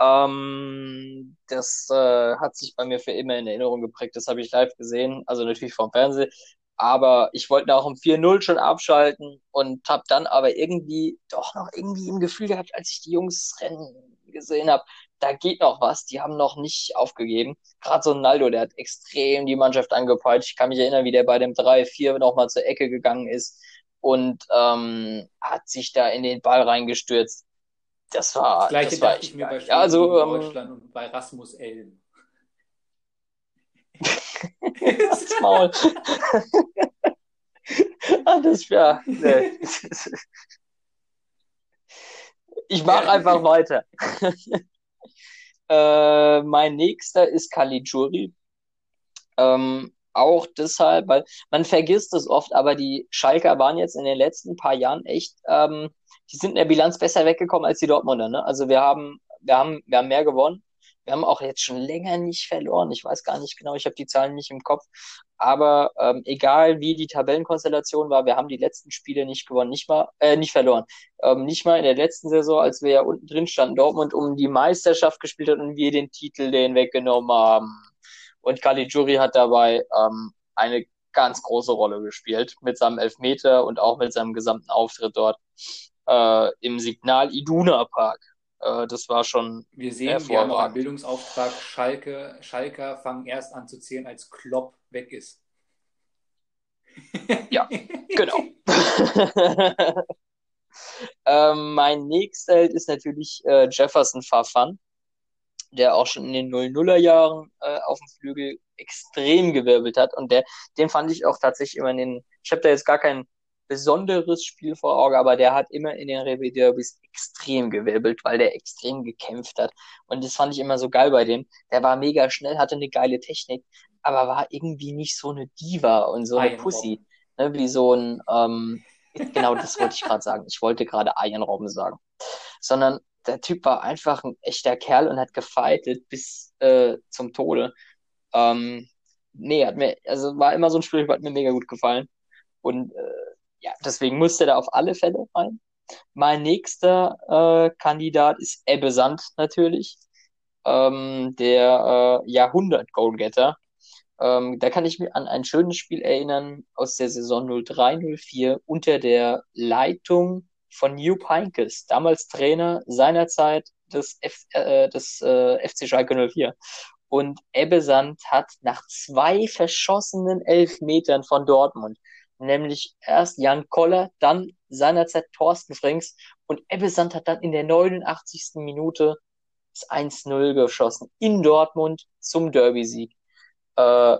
Ähm, 0.00 1.36
das 1.48 1.88
äh, 1.90 2.36
hat 2.36 2.56
sich 2.56 2.74
bei 2.76 2.84
mir 2.84 2.98
für 2.98 3.12
immer 3.12 3.36
in 3.38 3.46
Erinnerung 3.46 3.80
geprägt. 3.82 4.16
Das 4.16 4.26
habe 4.26 4.40
ich 4.40 4.50
live 4.50 4.74
gesehen, 4.76 5.22
also 5.26 5.44
natürlich 5.44 5.74
vom 5.74 5.92
Fernsehen. 5.92 6.30
Aber 6.76 7.30
ich 7.32 7.50
wollte 7.50 7.74
auch 7.74 7.84
um 7.84 7.94
4-0 7.96 8.42
schon 8.42 8.58
abschalten 8.58 9.40
und 9.52 9.88
habe 9.88 10.02
dann 10.08 10.26
aber 10.26 10.56
irgendwie 10.56 11.18
doch 11.30 11.54
noch 11.54 11.68
irgendwie 11.74 12.08
im 12.08 12.18
Gefühl 12.18 12.48
gehabt, 12.48 12.74
als 12.74 12.90
ich 12.90 13.02
die 13.02 13.12
Jungs 13.12 13.54
rennen 13.60 14.18
gesehen 14.26 14.68
habe, 14.70 14.82
da 15.20 15.32
geht 15.32 15.60
noch 15.60 15.80
was, 15.80 16.04
die 16.04 16.20
haben 16.20 16.36
noch 16.36 16.56
nicht 16.56 16.96
aufgegeben. 16.96 17.56
Gerade 17.80 18.02
so 18.02 18.12
ein 18.12 18.20
Naldo, 18.20 18.50
der 18.50 18.62
hat 18.62 18.76
extrem 18.76 19.46
die 19.46 19.56
Mannschaft 19.56 19.92
angepeitscht. 19.92 20.50
Ich 20.50 20.56
kann 20.56 20.68
mich 20.68 20.78
erinnern, 20.78 21.04
wie 21.04 21.12
der 21.12 21.24
bei 21.24 21.38
dem 21.38 21.52
3-4 21.52 22.18
nochmal 22.18 22.48
zur 22.48 22.66
Ecke 22.66 22.88
gegangen 22.90 23.28
ist 23.28 23.60
und 24.00 24.44
ähm, 24.54 25.28
hat 25.40 25.68
sich 25.68 25.92
da 25.92 26.08
in 26.08 26.22
den 26.22 26.40
Ball 26.42 26.62
reingestürzt. 26.62 27.46
Das 28.10 28.36
war, 28.36 28.60
das 28.60 28.68
Gleiche 28.68 28.90
das 28.90 29.00
war 29.00 29.22
ich 29.22 29.34
mir 29.34 29.46
bei 29.46 29.58
ja, 29.58 29.78
also, 29.80 30.20
ähm, 30.20 30.28
Deutschland 30.28 30.70
und 30.70 30.92
bei 30.92 31.06
Rasmus 31.06 31.54
Elm. 31.54 32.00
das 33.98 35.40
Maul. 35.40 35.70
ah, 38.24 38.40
das 38.40 38.68
wäre. 38.68 39.00
Nee. 39.06 39.58
Ich 42.68 42.84
mache 42.84 43.10
einfach 43.10 43.42
weiter. 43.42 43.84
Äh, 45.68 46.42
mein 46.42 46.76
nächster 46.76 47.28
ist 47.28 47.50
Caligiuri. 47.50 48.34
Ähm, 49.36 49.94
auch 50.12 50.46
deshalb, 50.56 51.08
weil 51.08 51.24
man 51.50 51.64
vergisst 51.64 52.14
es 52.14 52.28
oft, 52.28 52.54
aber 52.54 52.74
die 52.74 53.06
Schalker 53.10 53.58
waren 53.58 53.78
jetzt 53.78 53.96
in 53.96 54.04
den 54.04 54.16
letzten 54.16 54.56
paar 54.56 54.74
Jahren 54.74 55.04
echt, 55.06 55.36
ähm, 55.48 55.90
die 56.32 56.36
sind 56.36 56.50
in 56.50 56.56
der 56.56 56.64
Bilanz 56.66 56.98
besser 56.98 57.24
weggekommen 57.26 57.66
als 57.66 57.80
die 57.80 57.86
Dortmunder. 57.86 58.28
Ne? 58.28 58.44
Also 58.44 58.68
wir 58.68 58.80
haben, 58.80 59.18
wir 59.40 59.56
haben, 59.58 59.82
wir 59.86 59.98
haben 59.98 60.08
mehr 60.08 60.24
gewonnen. 60.24 60.62
Wir 61.04 61.12
haben 61.12 61.24
auch 61.24 61.42
jetzt 61.42 61.60
schon 61.60 61.76
länger 61.76 62.16
nicht 62.16 62.46
verloren. 62.46 62.90
Ich 62.90 63.04
weiß 63.04 63.24
gar 63.24 63.38
nicht 63.38 63.58
genau, 63.58 63.74
ich 63.74 63.84
habe 63.84 63.94
die 63.94 64.06
Zahlen 64.06 64.34
nicht 64.34 64.50
im 64.50 64.60
Kopf. 64.60 64.84
Aber 65.38 65.90
ähm, 65.98 66.22
egal 66.24 66.80
wie 66.80 66.94
die 66.94 67.06
Tabellenkonstellation 67.06 68.08
war, 68.10 68.24
wir 68.24 68.36
haben 68.36 68.48
die 68.48 68.56
letzten 68.56 68.90
Spiele 68.90 69.26
nicht 69.26 69.46
gewonnen, 69.48 69.70
nicht 69.70 69.88
mal, 69.88 70.08
äh, 70.20 70.36
nicht 70.36 70.52
verloren. 70.52 70.84
Ähm, 71.22 71.44
nicht 71.44 71.64
mal 71.64 71.76
in 71.76 71.84
der 71.84 71.96
letzten 71.96 72.28
Saison, 72.30 72.60
als 72.60 72.82
wir 72.82 72.92
ja 72.92 73.00
unten 73.02 73.26
drin 73.26 73.46
standen, 73.46 73.76
Dortmund 73.76 74.14
um 74.14 74.36
die 74.36 74.48
Meisterschaft 74.48 75.20
gespielt 75.20 75.48
hat 75.50 75.58
und 75.58 75.76
wir 75.76 75.90
den 75.90 76.10
Titel 76.10 76.50
den 76.50 76.74
weggenommen 76.74 77.30
haben. 77.32 77.68
Und 78.40 78.62
Caligiuri 78.62 79.14
hat 79.14 79.34
dabei 79.34 79.82
ähm, 79.96 80.32
eine 80.54 80.84
ganz 81.12 81.42
große 81.42 81.72
Rolle 81.72 82.02
gespielt 82.02 82.56
mit 82.60 82.78
seinem 82.78 82.98
Elfmeter 82.98 83.64
und 83.64 83.80
auch 83.80 83.98
mit 83.98 84.12
seinem 84.12 84.34
gesamten 84.34 84.70
Auftritt 84.70 85.16
dort 85.16 85.38
äh, 86.06 86.50
im 86.60 86.78
Signal 86.78 87.34
Iduna 87.34 87.84
Park. 87.86 88.20
Äh, 88.64 88.86
das 88.86 89.08
war 89.08 89.24
schon 89.24 89.66
Wir 89.72 89.92
sehen, 89.92 90.26
wir 90.28 90.38
haben 90.38 90.50
auch 90.50 90.60
einen 90.60 90.74
Bildungsauftrag. 90.74 91.52
Schalke, 91.52 92.36
Schalker 92.40 92.98
fangen 92.98 93.26
erst 93.26 93.54
an 93.54 93.68
zu 93.68 93.78
zählen, 93.78 94.06
als 94.06 94.30
Klopp 94.30 94.76
weg 94.90 95.12
ist. 95.12 95.40
Ja, 97.50 97.68
genau. 98.08 98.38
ähm, 101.26 101.74
mein 101.74 102.06
nächster 102.06 102.54
Held 102.54 102.72
ist 102.72 102.88
natürlich 102.88 103.42
äh, 103.44 103.68
Jefferson 103.68 104.22
Farfan, 104.22 104.78
der 105.72 105.96
auch 105.96 106.06
schon 106.06 106.24
in 106.26 106.32
den 106.32 106.54
00er 106.54 106.96
Jahren 106.96 107.50
äh, 107.60 107.80
auf 107.86 107.98
dem 107.98 108.08
Flügel 108.20 108.58
extrem 108.76 109.52
gewirbelt 109.52 109.96
hat. 109.96 110.14
Und 110.14 110.30
der, 110.30 110.44
den 110.78 110.88
fand 110.88 111.10
ich 111.10 111.26
auch 111.26 111.38
tatsächlich 111.38 111.78
immer 111.78 111.90
in 111.90 111.96
den, 111.96 112.24
ich 112.42 112.52
habe 112.52 112.62
da 112.62 112.68
jetzt 112.68 112.86
gar 112.86 112.98
kein 112.98 113.26
besonderes 113.68 114.44
Spiel 114.44 114.76
vor 114.76 114.98
Augen, 114.98 115.14
aber 115.14 115.36
der 115.36 115.54
hat 115.54 115.66
immer 115.70 115.94
in 115.94 116.08
den 116.08 116.20
Revy 116.20 116.52
Derbys 116.52 116.98
extrem 117.02 117.70
gewirbelt, 117.70 118.20
weil 118.24 118.38
der 118.38 118.54
extrem 118.54 119.04
gekämpft 119.04 119.58
hat. 119.58 119.72
Und 120.06 120.22
das 120.24 120.34
fand 120.34 120.52
ich 120.54 120.60
immer 120.60 120.78
so 120.78 120.90
geil 120.90 121.10
bei 121.10 121.24
dem. 121.24 121.46
Der 121.70 121.82
war 121.82 121.96
mega 121.96 122.30
schnell, 122.30 122.58
hatte 122.58 122.74
eine 122.76 122.88
geile 122.88 123.20
Technik, 123.20 123.64
aber 124.02 124.28
war 124.28 124.46
irgendwie 124.50 124.92
nicht 124.92 125.16
so 125.18 125.30
eine 125.30 125.48
Diva 125.60 126.00
und 126.00 126.26
so 126.26 126.38
eine 126.38 126.52
Iron 126.54 126.62
Pussy. 126.62 127.00
Ne, 127.36 127.52
wie 127.54 127.68
so 127.68 127.94
ein, 127.94 128.20
ähm, 128.30 128.82
genau 129.14 129.54
das 129.54 129.78
wollte 129.80 129.94
ich 129.94 130.02
gerade 130.02 130.22
sagen. 130.22 130.44
Ich 130.48 130.60
wollte 130.62 130.84
gerade 130.84 131.12
Iron 131.22 131.42
Robben 131.42 131.68
sagen. 131.68 131.96
Sondern 132.60 133.00
der 133.26 133.40
Typ 133.40 133.64
war 133.64 133.82
einfach 133.82 134.22
ein 134.24 134.36
echter 134.42 134.76
Kerl 134.76 135.08
und 135.08 135.18
hat 135.18 135.32
gefeitet 135.32 136.08
bis 136.08 136.52
äh, 136.58 136.98
zum 137.08 137.32
Tode. 137.32 137.72
Ähm, 138.34 138.88
nee, 139.32 139.64
hat 139.66 139.76
mir, 139.76 139.96
also 140.06 140.38
war 140.38 140.52
immer 140.54 140.70
so 140.70 140.78
ein 140.78 140.82
Spiel, 140.82 141.08
hat 141.08 141.22
mir 141.22 141.30
mega 141.30 141.50
gut 141.50 141.68
gefallen. 141.68 142.08
Und 142.60 142.92
äh, 142.92 143.33
ja, 143.64 143.72
deswegen 143.84 144.18
musste 144.18 144.46
er 144.46 144.58
auf 144.58 144.72
alle 144.74 144.94
Fälle 144.94 145.26
rein. 145.34 145.60
Mein 146.14 146.42
nächster 146.42 147.16
äh, 147.28 147.70
Kandidat 147.78 148.38
ist 148.38 148.62
Ebbe 148.66 148.92
Sand 148.92 149.22
natürlich, 149.38 149.96
ähm, 150.66 151.34
der 151.38 152.22
äh, 152.26 152.30
Jahrhundert-Goalgetter. 152.30 153.56
Ähm, 154.20 154.58
da 154.58 154.70
kann 154.70 154.84
ich 154.84 154.98
mich 154.98 155.14
an 155.14 155.26
ein 155.26 155.44
schönes 155.44 155.76
Spiel 155.78 156.02
erinnern 156.02 156.64
aus 156.74 156.96
der 156.96 157.08
Saison 157.08 157.48
03-04 157.48 158.60
unter 158.66 158.98
der 158.98 159.42
Leitung 159.54 160.48
von 160.70 160.94
New 160.94 161.16
Heinkes, 161.28 161.86
damals 161.86 162.28
Trainer 162.28 162.82
seinerzeit 162.86 163.68
des, 163.92 164.18
F, 164.20 164.44
äh, 164.50 164.88
des 164.90 165.22
äh, 165.22 165.66
FC 165.66 165.88
Schalke 165.88 166.14
04. 166.14 166.54
Und 167.08 167.40
Ebbe 167.52 167.80
Sand 167.80 168.20
hat 168.26 168.52
nach 168.60 168.86
zwei 168.88 169.46
verschossenen 169.48 170.42
Elfmetern 170.42 171.22
von 171.24 171.46
Dortmund, 171.46 171.98
nämlich 172.44 172.94
erst 173.00 173.38
Jan 173.38 173.68
Koller, 173.68 174.10
dann 174.18 174.50
seinerzeit 174.68 175.26
Thorsten 175.32 175.74
Frings 175.74 176.16
und 176.46 176.60
Ebbe 176.68 176.88
Sand 176.90 177.14
hat 177.14 177.28
dann 177.28 177.40
in 177.42 177.52
der 177.52 177.64
89. 177.64 178.52
Minute 178.56 179.16
das 179.72 179.88
1-0 179.90 180.54
geschossen 180.54 181.10
in 181.18 181.42
Dortmund 181.42 182.06
zum 182.20 182.52
Derby-Sieg. 182.52 183.12
Äh, 183.76 184.18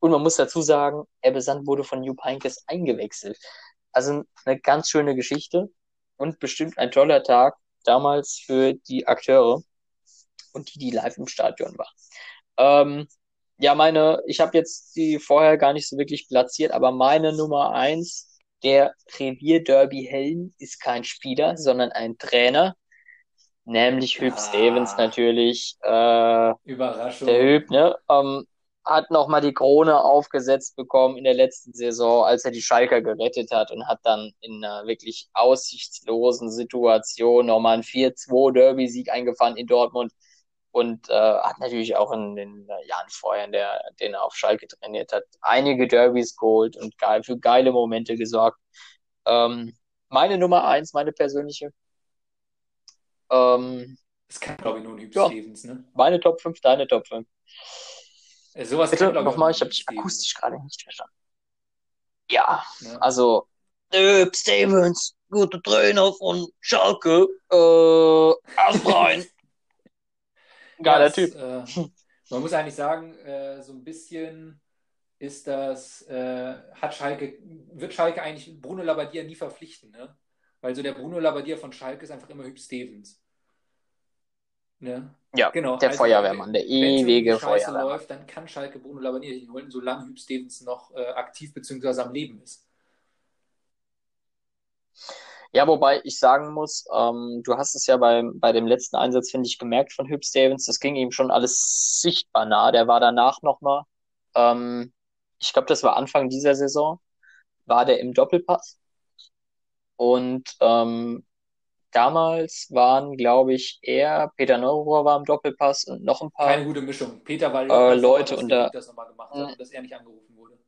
und 0.00 0.10
man 0.10 0.22
muss 0.22 0.36
dazu 0.36 0.62
sagen, 0.62 1.04
Ebbe 1.22 1.40
Sand 1.40 1.66
wurde 1.66 1.84
von 1.84 2.02
Jupp 2.04 2.22
Heynckes 2.24 2.64
eingewechselt. 2.66 3.38
Also 3.92 4.24
eine 4.44 4.60
ganz 4.60 4.90
schöne 4.90 5.14
Geschichte 5.14 5.70
und 6.16 6.38
bestimmt 6.40 6.78
ein 6.78 6.90
toller 6.90 7.22
Tag 7.22 7.56
damals 7.84 8.42
für 8.44 8.74
die 8.74 9.06
Akteure 9.06 9.62
und 10.52 10.74
die, 10.74 10.78
die 10.78 10.90
live 10.90 11.16
im 11.18 11.26
Stadion 11.26 11.76
waren. 11.78 11.94
Ähm, 12.56 13.08
ja, 13.58 13.74
meine, 13.74 14.20
ich 14.26 14.40
habe 14.40 14.56
jetzt 14.58 14.96
die 14.96 15.18
vorher 15.18 15.56
gar 15.58 15.72
nicht 15.72 15.88
so 15.88 15.96
wirklich 15.96 16.28
platziert, 16.28 16.72
aber 16.72 16.92
meine 16.92 17.32
Nummer 17.32 17.72
eins, 17.72 18.38
der 18.62 18.94
Revier 19.18 19.62
Derby 19.62 20.04
Helm, 20.10 20.54
ist 20.58 20.80
kein 20.80 21.04
Spieler, 21.04 21.56
sondern 21.56 21.92
ein 21.92 22.16
Trainer, 22.18 22.74
nämlich 23.64 24.20
Hüb 24.20 24.34
Ah. 24.36 24.38
Stevens 24.38 24.96
natürlich. 24.96 25.76
Äh, 25.82 26.52
Überraschung. 26.64 27.26
der 27.28 27.42
Hüb, 27.42 27.70
ne? 27.70 27.96
Ähm, 28.10 28.46
hat 28.84 29.10
nochmal 29.10 29.40
die 29.40 29.54
Krone 29.54 29.98
aufgesetzt 30.02 30.76
bekommen 30.76 31.16
in 31.16 31.24
der 31.24 31.32
letzten 31.34 31.72
Saison, 31.72 32.24
als 32.24 32.44
er 32.44 32.50
die 32.50 32.60
Schalker 32.60 33.00
gerettet 33.00 33.50
hat 33.50 33.70
und 33.70 33.86
hat 33.86 34.00
dann 34.02 34.32
in 34.40 34.62
einer 34.62 34.86
wirklich 34.86 35.28
aussichtslosen 35.32 36.50
Situation 36.50 37.46
nochmal 37.46 37.74
einen 37.74 37.82
4-2 37.82 38.52
Derby-Sieg 38.52 39.10
eingefahren 39.10 39.56
in 39.56 39.66
Dortmund 39.66 40.12
und 40.74 41.08
äh, 41.08 41.12
hat 41.14 41.60
natürlich 41.60 41.94
auch 41.94 42.10
in 42.10 42.34
den 42.34 42.66
Jahren 42.86 43.08
vorher, 43.08 43.44
in 43.44 43.52
der, 43.52 43.80
den 44.00 44.12
er 44.14 44.24
auf 44.24 44.34
Schalke 44.34 44.66
trainiert 44.66 45.12
hat, 45.12 45.22
einige 45.40 45.86
Derbys 45.86 46.34
geholt 46.36 46.76
und 46.76 46.98
geil, 46.98 47.22
für 47.22 47.38
geile 47.38 47.70
Momente 47.70 48.16
gesorgt. 48.16 48.58
Ähm, 49.24 49.76
meine 50.08 50.36
Nummer 50.36 50.64
eins, 50.66 50.92
meine 50.92 51.12
persönliche. 51.12 51.72
Ähm, 53.30 53.96
Das 54.26 54.40
kann, 54.40 54.56
glaube 54.56 54.78
ich, 54.78 54.84
nur 54.84 54.94
ein 54.94 54.98
Hüb 54.98 55.14
Ja. 55.14 55.26
Stevens, 55.26 55.62
ne? 55.62 55.84
meine 55.94 56.18
Top 56.18 56.40
5, 56.40 56.60
deine 56.60 56.88
Top 56.88 57.06
5. 57.06 57.24
Äh, 58.54 58.64
Sowas 58.64 58.90
Bitte 58.90 59.04
kann, 59.04 59.12
glaube 59.12 59.30
nochmal, 59.30 59.52
ich 59.52 59.60
habe 59.60 59.70
dich 59.70 59.84
Hüb 59.88 59.96
akustisch 60.00 60.34
gerade 60.34 60.60
nicht 60.60 60.82
verstanden. 60.82 61.14
Ja, 62.28 62.64
ne? 62.80 63.00
also 63.00 63.46
äh, 63.92 64.26
Stevens, 64.34 65.14
guter 65.30 65.62
Trainer 65.62 66.12
von 66.14 66.48
Schalke, 66.58 67.28
äh, 67.52 68.60
erst 68.60 68.86
rein. 68.92 69.24
Geiler 70.84 71.00
Ja, 71.00 71.06
es, 71.06 71.14
Typ. 71.14 71.34
Äh, 71.34 71.64
man 72.30 72.40
muss 72.40 72.52
eigentlich 72.52 72.74
sagen, 72.74 73.14
äh, 73.18 73.62
so 73.62 73.72
ein 73.72 73.84
bisschen 73.84 74.60
ist 75.18 75.46
das, 75.46 76.02
äh, 76.08 76.54
hat 76.74 76.94
Schalke, 76.94 77.38
wird 77.72 77.94
Schalke 77.94 78.22
eigentlich 78.22 78.60
Bruno 78.60 78.82
Labbadia 78.82 79.22
nie 79.24 79.34
verpflichten, 79.36 79.90
ne? 79.90 80.16
Weil 80.60 80.74
so 80.74 80.82
der 80.82 80.92
Bruno 80.92 81.18
Labbadia 81.18 81.56
von 81.56 81.72
Schalke 81.72 82.04
ist 82.04 82.10
einfach 82.10 82.30
immer 82.30 82.44
Hüb 82.44 82.58
Stevens. 82.58 83.22
Ne? 84.80 85.14
Ja, 85.34 85.50
Genau, 85.50 85.76
der 85.78 85.90
also, 85.90 85.98
Feuerwehrmann, 85.98 86.52
der 86.52 86.62
Wenn 86.62 86.70
ewige 86.70 87.38
scheiße 87.38 87.66
Feuerwehrmann. 87.66 87.82
läuft, 87.88 88.10
dann 88.10 88.26
kann 88.26 88.48
Schalke 88.48 88.78
Bruno 88.78 89.00
Labbadia 89.00 89.30
nicht 89.34 89.48
holen, 89.50 89.70
solange 89.70 90.06
Hüb 90.08 90.18
Stevens 90.18 90.60
noch 90.62 90.90
äh, 90.94 91.06
aktiv 91.14 91.52
bzw. 91.54 92.00
am 92.02 92.12
Leben 92.12 92.40
ist. 92.42 92.63
Ja, 95.54 95.68
wobei 95.68 96.00
ich 96.02 96.18
sagen 96.18 96.52
muss, 96.52 96.84
ähm, 96.92 97.42
du 97.44 97.56
hast 97.56 97.76
es 97.76 97.86
ja 97.86 97.96
beim, 97.96 98.40
bei 98.40 98.50
dem 98.52 98.66
letzten 98.66 98.96
Einsatz, 98.96 99.30
finde 99.30 99.46
ich, 99.46 99.56
gemerkt 99.58 99.92
von 99.92 100.08
Hüb 100.08 100.24
Stevens, 100.24 100.64
das 100.66 100.80
ging 100.80 100.96
ihm 100.96 101.12
schon 101.12 101.30
alles 101.30 102.00
sichtbar 102.00 102.44
nah. 102.44 102.72
Der 102.72 102.88
war 102.88 102.98
danach 102.98 103.40
nochmal, 103.42 103.82
ähm, 104.34 104.92
ich 105.38 105.52
glaube, 105.52 105.66
das 105.66 105.84
war 105.84 105.96
Anfang 105.96 106.28
dieser 106.28 106.56
Saison, 106.56 106.98
war 107.66 107.84
der 107.84 108.00
im 108.00 108.14
Doppelpass. 108.14 108.80
Und 109.94 110.56
ähm, 110.60 111.24
damals 111.92 112.66
waren, 112.70 113.16
glaube 113.16 113.54
ich, 113.54 113.78
er, 113.82 114.32
Peter 114.36 114.58
Neururer 114.58 115.04
war 115.04 115.18
im 115.18 115.24
Doppelpass 115.24 115.84
und 115.84 116.02
noch 116.02 116.20
ein 116.20 116.32
paar. 116.32 116.48
Keine 116.48 116.64
gute 116.64 116.82
Mischung. 116.82 117.22
Peter 117.22 117.52
war 117.52 117.62
Äh, 117.64 117.94
Leute, 117.94 118.36
und 118.36 118.48
da- 118.48 118.70
das 118.70 118.88
nochmal 118.88 119.06
gemacht 119.06 119.30
hat 119.32 119.52
und 119.52 119.60
dass 119.60 119.70
er 119.70 119.82
nicht 119.82 119.94
angerufen 119.94 120.36
wurde. 120.36 120.58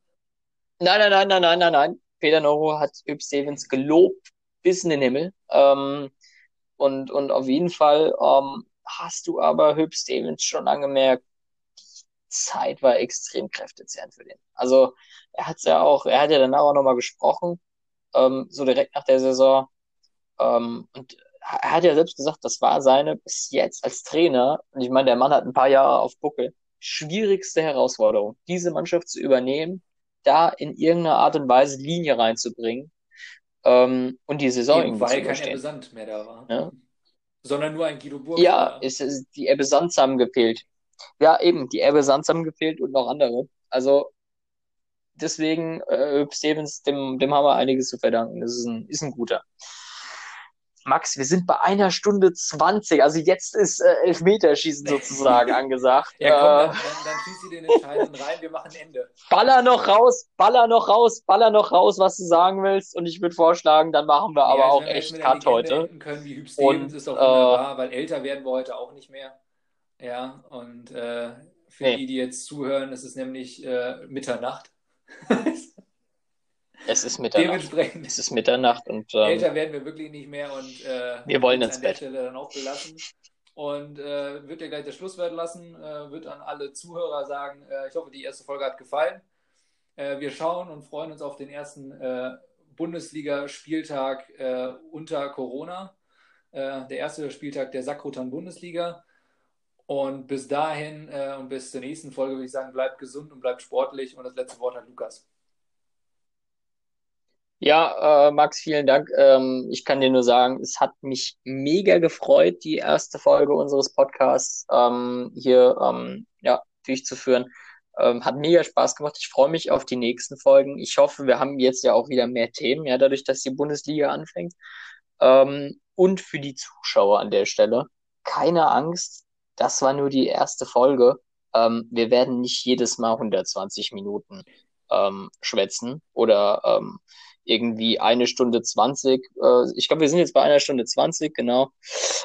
Nein, 0.79 0.99
nein, 0.99 1.09
nein, 1.11 1.27
nein, 1.27 1.41
nein, 1.41 1.59
nein, 1.59 1.73
nein. 1.73 2.01
Peter 2.19 2.39
Neururer 2.39 2.79
hat 2.79 2.91
Hüb 3.05 3.21
Stevens 3.21 3.67
gelobt 3.67 4.31
bis 4.67 4.83
in 4.83 4.89
den 4.89 5.01
Himmel. 5.01 5.33
Ähm, 5.49 6.11
und, 6.75 7.09
und 7.09 7.31
auf 7.31 7.47
jeden 7.47 7.69
Fall 7.69 8.13
ähm, 8.21 8.65
hast 8.85 9.27
du 9.27 9.39
aber 9.39 9.77
Hüb 9.77 9.93
Stevens 9.95 10.43
schon 10.43 10.67
angemerkt, 10.67 11.23
die 11.79 12.03
Zeit 12.27 12.81
war 12.81 12.97
extrem 12.99 13.49
kräftezehrend 13.49 14.13
für 14.13 14.25
den. 14.25 14.37
Also 14.55 14.93
er 15.31 15.47
hat's 15.47 15.63
ja 15.63 15.81
auch, 15.81 16.05
er 16.05 16.19
hat 16.21 16.31
ja 16.31 16.39
danach 16.39 16.61
auch 16.61 16.73
nochmal 16.73 16.95
gesprochen, 16.95 17.61
ähm, 18.13 18.47
so 18.49 18.65
direkt 18.65 18.93
nach 18.95 19.05
der 19.05 19.21
Saison. 19.21 19.67
Ähm, 20.39 20.89
und 20.93 21.17
er 21.41 21.71
hat 21.71 21.85
ja 21.85 21.95
selbst 21.95 22.17
gesagt, 22.17 22.39
das 22.43 22.59
war 22.59 22.81
seine 22.81 23.15
bis 23.15 23.49
jetzt 23.51 23.85
als 23.85 24.03
Trainer, 24.03 24.59
und 24.71 24.81
ich 24.81 24.89
meine, 24.89 25.05
der 25.05 25.15
Mann 25.15 25.31
hat 25.31 25.45
ein 25.45 25.53
paar 25.53 25.69
Jahre 25.69 25.99
auf 26.01 26.17
Buckel, 26.19 26.53
schwierigste 26.79 27.61
Herausforderung, 27.61 28.37
diese 28.49 28.71
Mannschaft 28.71 29.07
zu 29.07 29.21
übernehmen, 29.21 29.81
da 30.23 30.49
in 30.49 30.75
irgendeiner 30.75 31.19
Art 31.19 31.37
und 31.37 31.47
Weise 31.47 31.77
Linie 31.77 32.17
reinzubringen 32.17 32.91
ähm, 33.63 34.17
und 34.25 34.41
die 34.41 34.49
Saison 34.49 34.83
Eben, 34.83 34.99
weil 34.99 35.23
kein. 35.23 35.47
Ebbe 35.47 35.59
Sand 35.59 35.93
mehr 35.93 36.05
da 36.05 36.25
war. 36.25 36.45
Ja. 36.49 36.71
Sondern 37.43 37.73
nur 37.73 37.85
ein 37.85 37.99
Guido 37.99 38.19
Burg. 38.19 38.39
Ja, 38.39 38.77
es 38.81 38.99
ist 38.99 39.27
die 39.35 39.47
Ebbe 39.47 39.63
Sands 39.63 39.97
haben 39.97 40.17
gefehlt. 40.17 40.63
Ja, 41.19 41.39
eben, 41.39 41.69
die 41.69 41.81
Ebbe 41.81 42.03
Sands 42.03 42.29
haben 42.29 42.43
gefehlt 42.43 42.81
und 42.81 42.91
noch 42.91 43.07
andere. 43.07 43.47
Also 43.69 44.11
deswegen, 45.15 45.81
äh, 45.81 46.25
Stevens, 46.31 46.83
dem, 46.83 47.19
dem 47.19 47.33
haben 47.33 47.45
wir 47.45 47.55
einiges 47.55 47.89
zu 47.89 47.97
verdanken. 47.97 48.41
Das 48.41 48.51
ist 48.51 48.65
ein, 48.65 48.87
ist 48.87 49.01
ein 49.01 49.11
guter. 49.11 49.43
Max, 50.87 51.17
wir 51.17 51.25
sind 51.25 51.45
bei 51.45 51.59
einer 51.59 51.91
Stunde 51.91 52.31
20, 52.31 53.03
also 53.03 53.19
jetzt 53.19 53.55
ist 53.55 53.81
äh, 53.81 53.93
Elfmeterschießen 54.05 54.87
sozusagen 54.87 55.51
angesagt. 55.51 56.15
Ja, 56.19 56.39
komm, 56.39 56.47
Äh, 56.47 56.57
dann, 56.57 56.67
dann, 56.67 56.77
dann 57.05 57.19
schieß 57.25 57.41
sie 57.41 57.49
den 57.49 57.65
Entscheidenden 57.65 58.15
rein, 58.15 58.37
wir 58.39 58.49
machen 58.49 58.71
Ende. 58.81 59.11
baller 59.29 59.61
noch 59.61 59.87
raus, 59.87 60.29
baller 60.37 60.67
noch 60.67 60.87
raus, 60.87 61.21
baller 61.23 61.49
noch 61.49 61.73
raus, 61.73 61.99
was 61.99 62.15
du 62.15 62.23
sagen 62.23 62.63
willst. 62.63 62.95
Und 62.95 63.05
ich 63.05 63.21
würde 63.21 63.35
vorschlagen, 63.35 63.91
dann 63.91 64.05
machen 64.05 64.33
wir 64.33 64.45
aber 64.45 64.59
Ja, 64.59 64.65
also 64.71 64.77
auch 64.85 64.87
echt 64.87 65.19
Cut 65.19 65.45
heute. 65.45 65.89
können, 65.99 66.23
wie 66.23 66.35
Hüb 66.35 66.49
Stevens, 66.49 66.93
Und, 66.93 66.93
ist 66.93 67.07
auch 67.09 67.15
äh, 67.17 67.19
wunderbar, 67.19 67.77
weil 67.77 67.91
älter 67.91 68.23
werden 68.23 68.45
wir 68.45 68.51
heute 68.51 68.75
auch 68.77 68.93
nicht 68.93 69.09
mehr. 69.09 69.37
Ja, 70.01 70.45
und 70.49 70.91
äh, 70.91 71.31
für 71.67 71.83
Nee. 71.83 71.97
die, 71.97 72.05
die 72.05 72.15
jetzt 72.15 72.45
zuhören, 72.45 72.93
es 72.93 73.03
ist 73.03 73.17
nämlich 73.17 73.65
äh, 73.65 73.97
Mitternacht. 74.07 74.71
es 76.87 77.03
ist 77.03 77.19
Mitternacht. 77.19 77.49
Dementsprechend. 77.49 78.07
Es 78.07 78.17
ist 78.17 78.31
Mitternacht 78.31 78.87
und 78.87 79.13
ähm, 79.13 79.21
älter 79.21 79.53
werden 79.53 79.73
wir 79.73 79.85
wirklich 79.85 80.11
nicht 80.11 80.27
mehr 80.27 80.51
und 80.53 80.85
äh, 80.85 81.17
wir 81.25 81.41
wollen 81.41 81.61
ins 81.61 81.75
an 81.75 81.81
Bett. 81.81 81.89
der 81.91 81.95
Stelle 81.95 82.23
dann 82.23 82.35
auch 82.35 82.51
belassen. 82.53 82.97
Und 83.57 83.97
äh, 83.97 84.47
wird 84.47 84.61
dir 84.61 84.69
gleich 84.69 84.85
das 84.85 84.95
Schlusswort 84.95 85.33
lassen, 85.33 85.73
äh, 85.73 86.11
wird 86.11 86.27
an 86.27 86.41
alle 86.41 86.73
Zuhörer 86.73 87.25
sagen, 87.25 87.63
äh, 87.63 87.87
ich 87.87 87.95
hoffe, 87.95 88.11
die 88.11 88.23
erste 88.23 88.43
Folge 88.43 88.63
hat 88.63 88.77
gefallen. 88.77 89.19
Äh, 89.95 90.19
wir 90.19 90.29
schauen 90.29 90.69
und 90.69 90.83
freuen 90.83 91.11
uns 91.11 91.23
auf 91.23 91.37
den 91.37 91.49
ersten 91.49 91.91
äh, 91.91 92.37
Bundesliga-Spieltag 92.75 94.31
unter 94.91 95.29
Corona. 95.29 95.97
der 96.53 96.91
erste 96.91 97.31
Spieltag 97.31 97.71
der 97.71 97.81
Sakrotan 97.81 98.29
Bundesliga. 98.29 99.03
Und 99.87 100.27
bis 100.27 100.47
dahin 100.47 101.09
und 101.39 101.49
bis 101.49 101.71
zur 101.71 101.81
nächsten 101.81 102.11
Folge 102.11 102.35
würde 102.35 102.45
ich 102.45 102.51
sagen, 102.51 102.71
bleibt 102.73 102.99
gesund 102.99 103.31
und 103.31 103.39
bleibt 103.39 103.63
sportlich. 103.63 104.15
Und 104.15 104.25
das 104.25 104.35
letzte 104.35 104.59
Wort 104.59 104.75
hat 104.75 104.87
Lukas. 104.87 105.27
Ja, 107.59 108.27
äh, 108.27 108.31
Max, 108.31 108.59
vielen 108.59 108.85
Dank. 108.85 109.09
Ähm, 109.17 109.67
ich 109.71 109.83
kann 109.83 109.99
dir 109.99 110.11
nur 110.11 110.23
sagen, 110.23 110.59
es 110.61 110.79
hat 110.79 110.91
mich 111.01 111.37
mega 111.43 111.97
gefreut, 111.97 112.63
die 112.63 112.75
erste 112.75 113.17
Folge 113.17 113.53
unseres 113.53 113.93
Podcasts 113.93 114.65
ähm, 114.71 115.31
hier 115.33 115.75
ähm, 115.81 116.27
ja, 116.41 116.61
durchzuführen. 116.85 117.45
Ähm, 117.99 118.23
hat 118.23 118.35
mega 118.37 118.63
Spaß 118.63 118.95
gemacht. 118.95 119.17
Ich 119.19 119.29
freue 119.29 119.49
mich 119.49 119.71
auf 119.71 119.85
die 119.85 119.95
nächsten 119.95 120.37
Folgen. 120.37 120.77
Ich 120.77 120.97
hoffe, 120.97 121.25
wir 121.25 121.39
haben 121.39 121.57
jetzt 121.57 121.83
ja 121.83 121.93
auch 121.93 122.09
wieder 122.09 122.27
mehr 122.27 122.51
Themen, 122.51 122.85
ja, 122.85 122.97
dadurch, 122.99 123.23
dass 123.23 123.41
die 123.41 123.49
Bundesliga 123.49 124.09
anfängt. 124.11 124.53
Ähm, 125.19 125.79
und 125.95 126.21
für 126.21 126.39
die 126.39 126.53
Zuschauer 126.55 127.19
an 127.19 127.31
der 127.31 127.45
Stelle, 127.47 127.85
keine 128.23 128.69
Angst, 128.69 129.25
das 129.55 129.81
war 129.81 129.93
nur 129.93 130.09
die 130.09 130.27
erste 130.27 130.67
Folge. 130.67 131.15
Ähm, 131.55 131.87
wir 131.91 132.11
werden 132.11 132.41
nicht 132.41 132.63
jedes 132.65 132.99
Mal 132.99 133.13
120 133.13 133.93
Minuten 133.93 134.43
ähm, 134.91 135.29
schwätzen 135.41 136.03
oder 136.13 136.61
ähm, 136.65 136.99
irgendwie 137.47 137.99
eine 137.99 138.27
Stunde 138.27 138.61
zwanzig. 138.61 139.27
Äh, 139.41 139.71
ich 139.75 139.87
glaube, 139.87 140.01
wir 140.01 140.09
sind 140.09 140.19
jetzt 140.19 140.33
bei 140.33 140.41
einer 140.41 140.59
Stunde 140.59 140.85
zwanzig, 140.85 141.33
genau. 141.33 141.69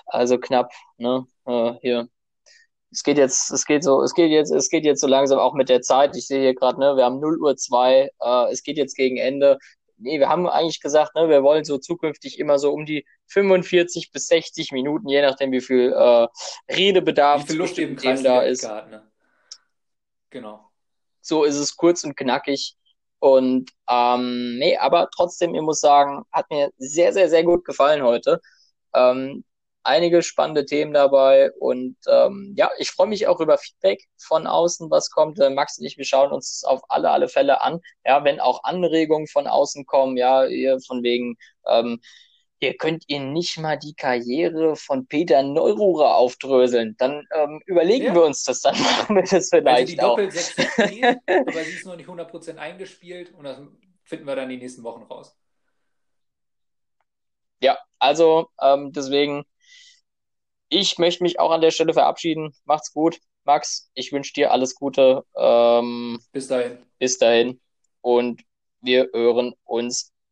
Also 0.07 0.39
knapp, 0.39 0.73
ne? 0.99 1.27
Äh, 1.47 1.73
hier. 1.81 2.09
Es 2.91 3.03
geht 3.03 3.17
jetzt, 3.17 3.51
es 3.51 3.65
geht 3.65 3.83
so, 3.85 4.03
es 4.03 4.13
geht 4.13 4.31
jetzt, 4.31 4.51
es 4.51 4.69
geht 4.69 4.85
jetzt 4.85 5.01
so 5.01 5.07
langsam 5.07 5.39
auch 5.39 5.55
mit 5.55 5.71
der 5.71 5.81
Zeit. 5.81 6.15
Ich 6.15 6.27
sehe 6.27 6.43
hier 6.43 6.55
gerade, 6.55 6.79
ne, 6.79 6.95
wir 6.95 7.05
haben 7.05 7.21
0 7.21 7.39
Uhr 7.41 7.57
2, 7.57 8.11
äh, 8.21 8.53
es 8.53 8.63
geht 8.63 8.77
jetzt 8.77 8.97
gegen 8.97 9.17
Ende. 9.17 9.59
Nee, 9.97 10.19
wir 10.19 10.29
haben 10.29 10.47
eigentlich 10.47 10.81
gesagt, 10.81 11.15
ne, 11.15 11.29
wir 11.29 11.43
wollen 11.43 11.65
so 11.65 11.79
zukünftig 11.79 12.39
immer 12.39 12.59
so 12.59 12.71
um 12.71 12.85
die 12.85 13.07
45 13.29 14.13
bis 14.13 14.27
60 14.27 14.73
Minuten, 14.73 15.09
je 15.09 15.23
nachdem, 15.23 15.53
wie 15.53 15.63
viel 15.63 15.93
äh, 15.93 16.27
Redebedarf 16.71 17.45
wie 17.45 17.47
viel 17.53 17.57
Luft 17.57 17.79
eben 17.79 17.97
da 17.97 18.43
ist. 18.43 18.69
Hat, 18.69 18.91
ne? 18.91 19.11
Genau. 20.29 20.69
So 21.23 21.45
ist 21.45 21.57
es 21.57 21.77
kurz 21.77 22.05
und 22.05 22.17
knackig. 22.17 22.77
Und 23.23 23.71
ähm, 23.89 24.59
nee, 24.59 24.77
aber 24.79 25.09
trotzdem, 25.15 25.55
ich 25.55 25.61
muss 25.63 25.79
sagen, 25.79 26.25
hat 26.33 26.51
mir 26.51 26.73
sehr, 26.79 27.13
sehr, 27.13 27.29
sehr 27.29 27.45
gut 27.45 27.65
gefallen 27.65 28.03
heute. 28.03 28.41
Ähm, 28.95 29.45
einige 29.85 30.23
spannende 30.25 30.65
Themen 30.67 30.93
dabei 30.93 31.53
und 31.61 31.97
ähm, 32.09 32.53
ja, 32.57 32.73
ich 32.79 32.91
freue 32.91 33.07
mich 33.07 33.29
auch 33.29 33.39
über 33.39 33.59
Feedback 33.59 34.09
von 34.19 34.49
außen, 34.49 34.91
was 34.91 35.11
kommt. 35.11 35.39
Äh, 35.39 35.51
Max 35.51 35.79
und 35.79 35.85
ich, 35.87 35.99
wir 35.99 36.05
schauen 36.05 36.33
uns 36.33 36.61
das 36.63 36.69
auf 36.69 36.83
alle, 36.89 37.11
alle 37.11 37.29
Fälle 37.29 37.61
an. 37.61 37.81
Ja, 38.05 38.25
wenn 38.25 38.41
auch 38.41 38.65
Anregungen 38.65 39.29
von 39.29 39.47
außen 39.47 39.87
kommen, 39.87 40.17
ja, 40.17 40.43
hier 40.45 40.81
von 40.81 41.05
wegen, 41.05 41.37
ähm, 41.69 42.01
ihr 42.63 42.77
könnt 42.77 43.05
ihr 43.09 43.21
nicht 43.21 43.59
mal 43.59 43.77
die 43.77 43.95
Karriere 43.95 44.77
von 44.77 45.07
Peter 45.07 45.43
Neururer 45.43 46.17
aufdröseln, 46.17 46.95
dann 46.99 47.27
ähm, 47.35 47.61
überlegen 47.67 48.07
ja. 48.07 48.15
wir 48.15 48.25
uns 48.25 48.45
das, 48.45 48.61
dann 48.61 48.75
machen 48.81 49.17
wir 49.17 49.25
das 49.25 49.49
vielleicht 49.49 49.69
also 49.69 49.93
die 49.93 50.01
auch. 50.01 50.17
Doppel 50.17 50.31
6 50.31 50.57
geht, 50.91 51.05
aber 51.27 51.65
sie 51.65 51.73
ist 51.73 51.87
noch 51.87 51.97
nicht 51.97 52.09
100% 52.09 52.57
eingespielt 52.57 53.35
und 53.35 53.45
das 53.45 53.61
finden 54.05 54.27
wir 54.27 54.37
dann 54.37 54.49
die 54.49 54.57
nächsten 54.57 54.85
Wochen 54.85 55.03
raus. 55.03 55.37
Ja, 57.61 57.79
also 57.99 58.49
ähm, 58.61 58.93
deswegen, 58.93 59.45
ich 60.69 60.99
möchte 60.99 61.23
mich 61.23 61.41
auch 61.41 61.51
an 61.51 61.61
der 61.61 61.71
Stelle 61.71 61.93
verabschieden. 61.93 62.55
Macht's 62.65 62.93
gut. 62.93 63.19
Max, 63.45 63.91
ich 63.95 64.13
wünsche 64.13 64.33
dir 64.33 64.53
alles 64.53 64.75
Gute. 64.75 65.25
Ähm, 65.37 66.21
bis 66.33 66.49
dahin. 66.49 66.79
Bis 66.99 67.19
dahin. 67.19 67.61
Und 68.01 68.43
wir 68.81 69.09
hören 69.13 69.55
uns 69.65 70.13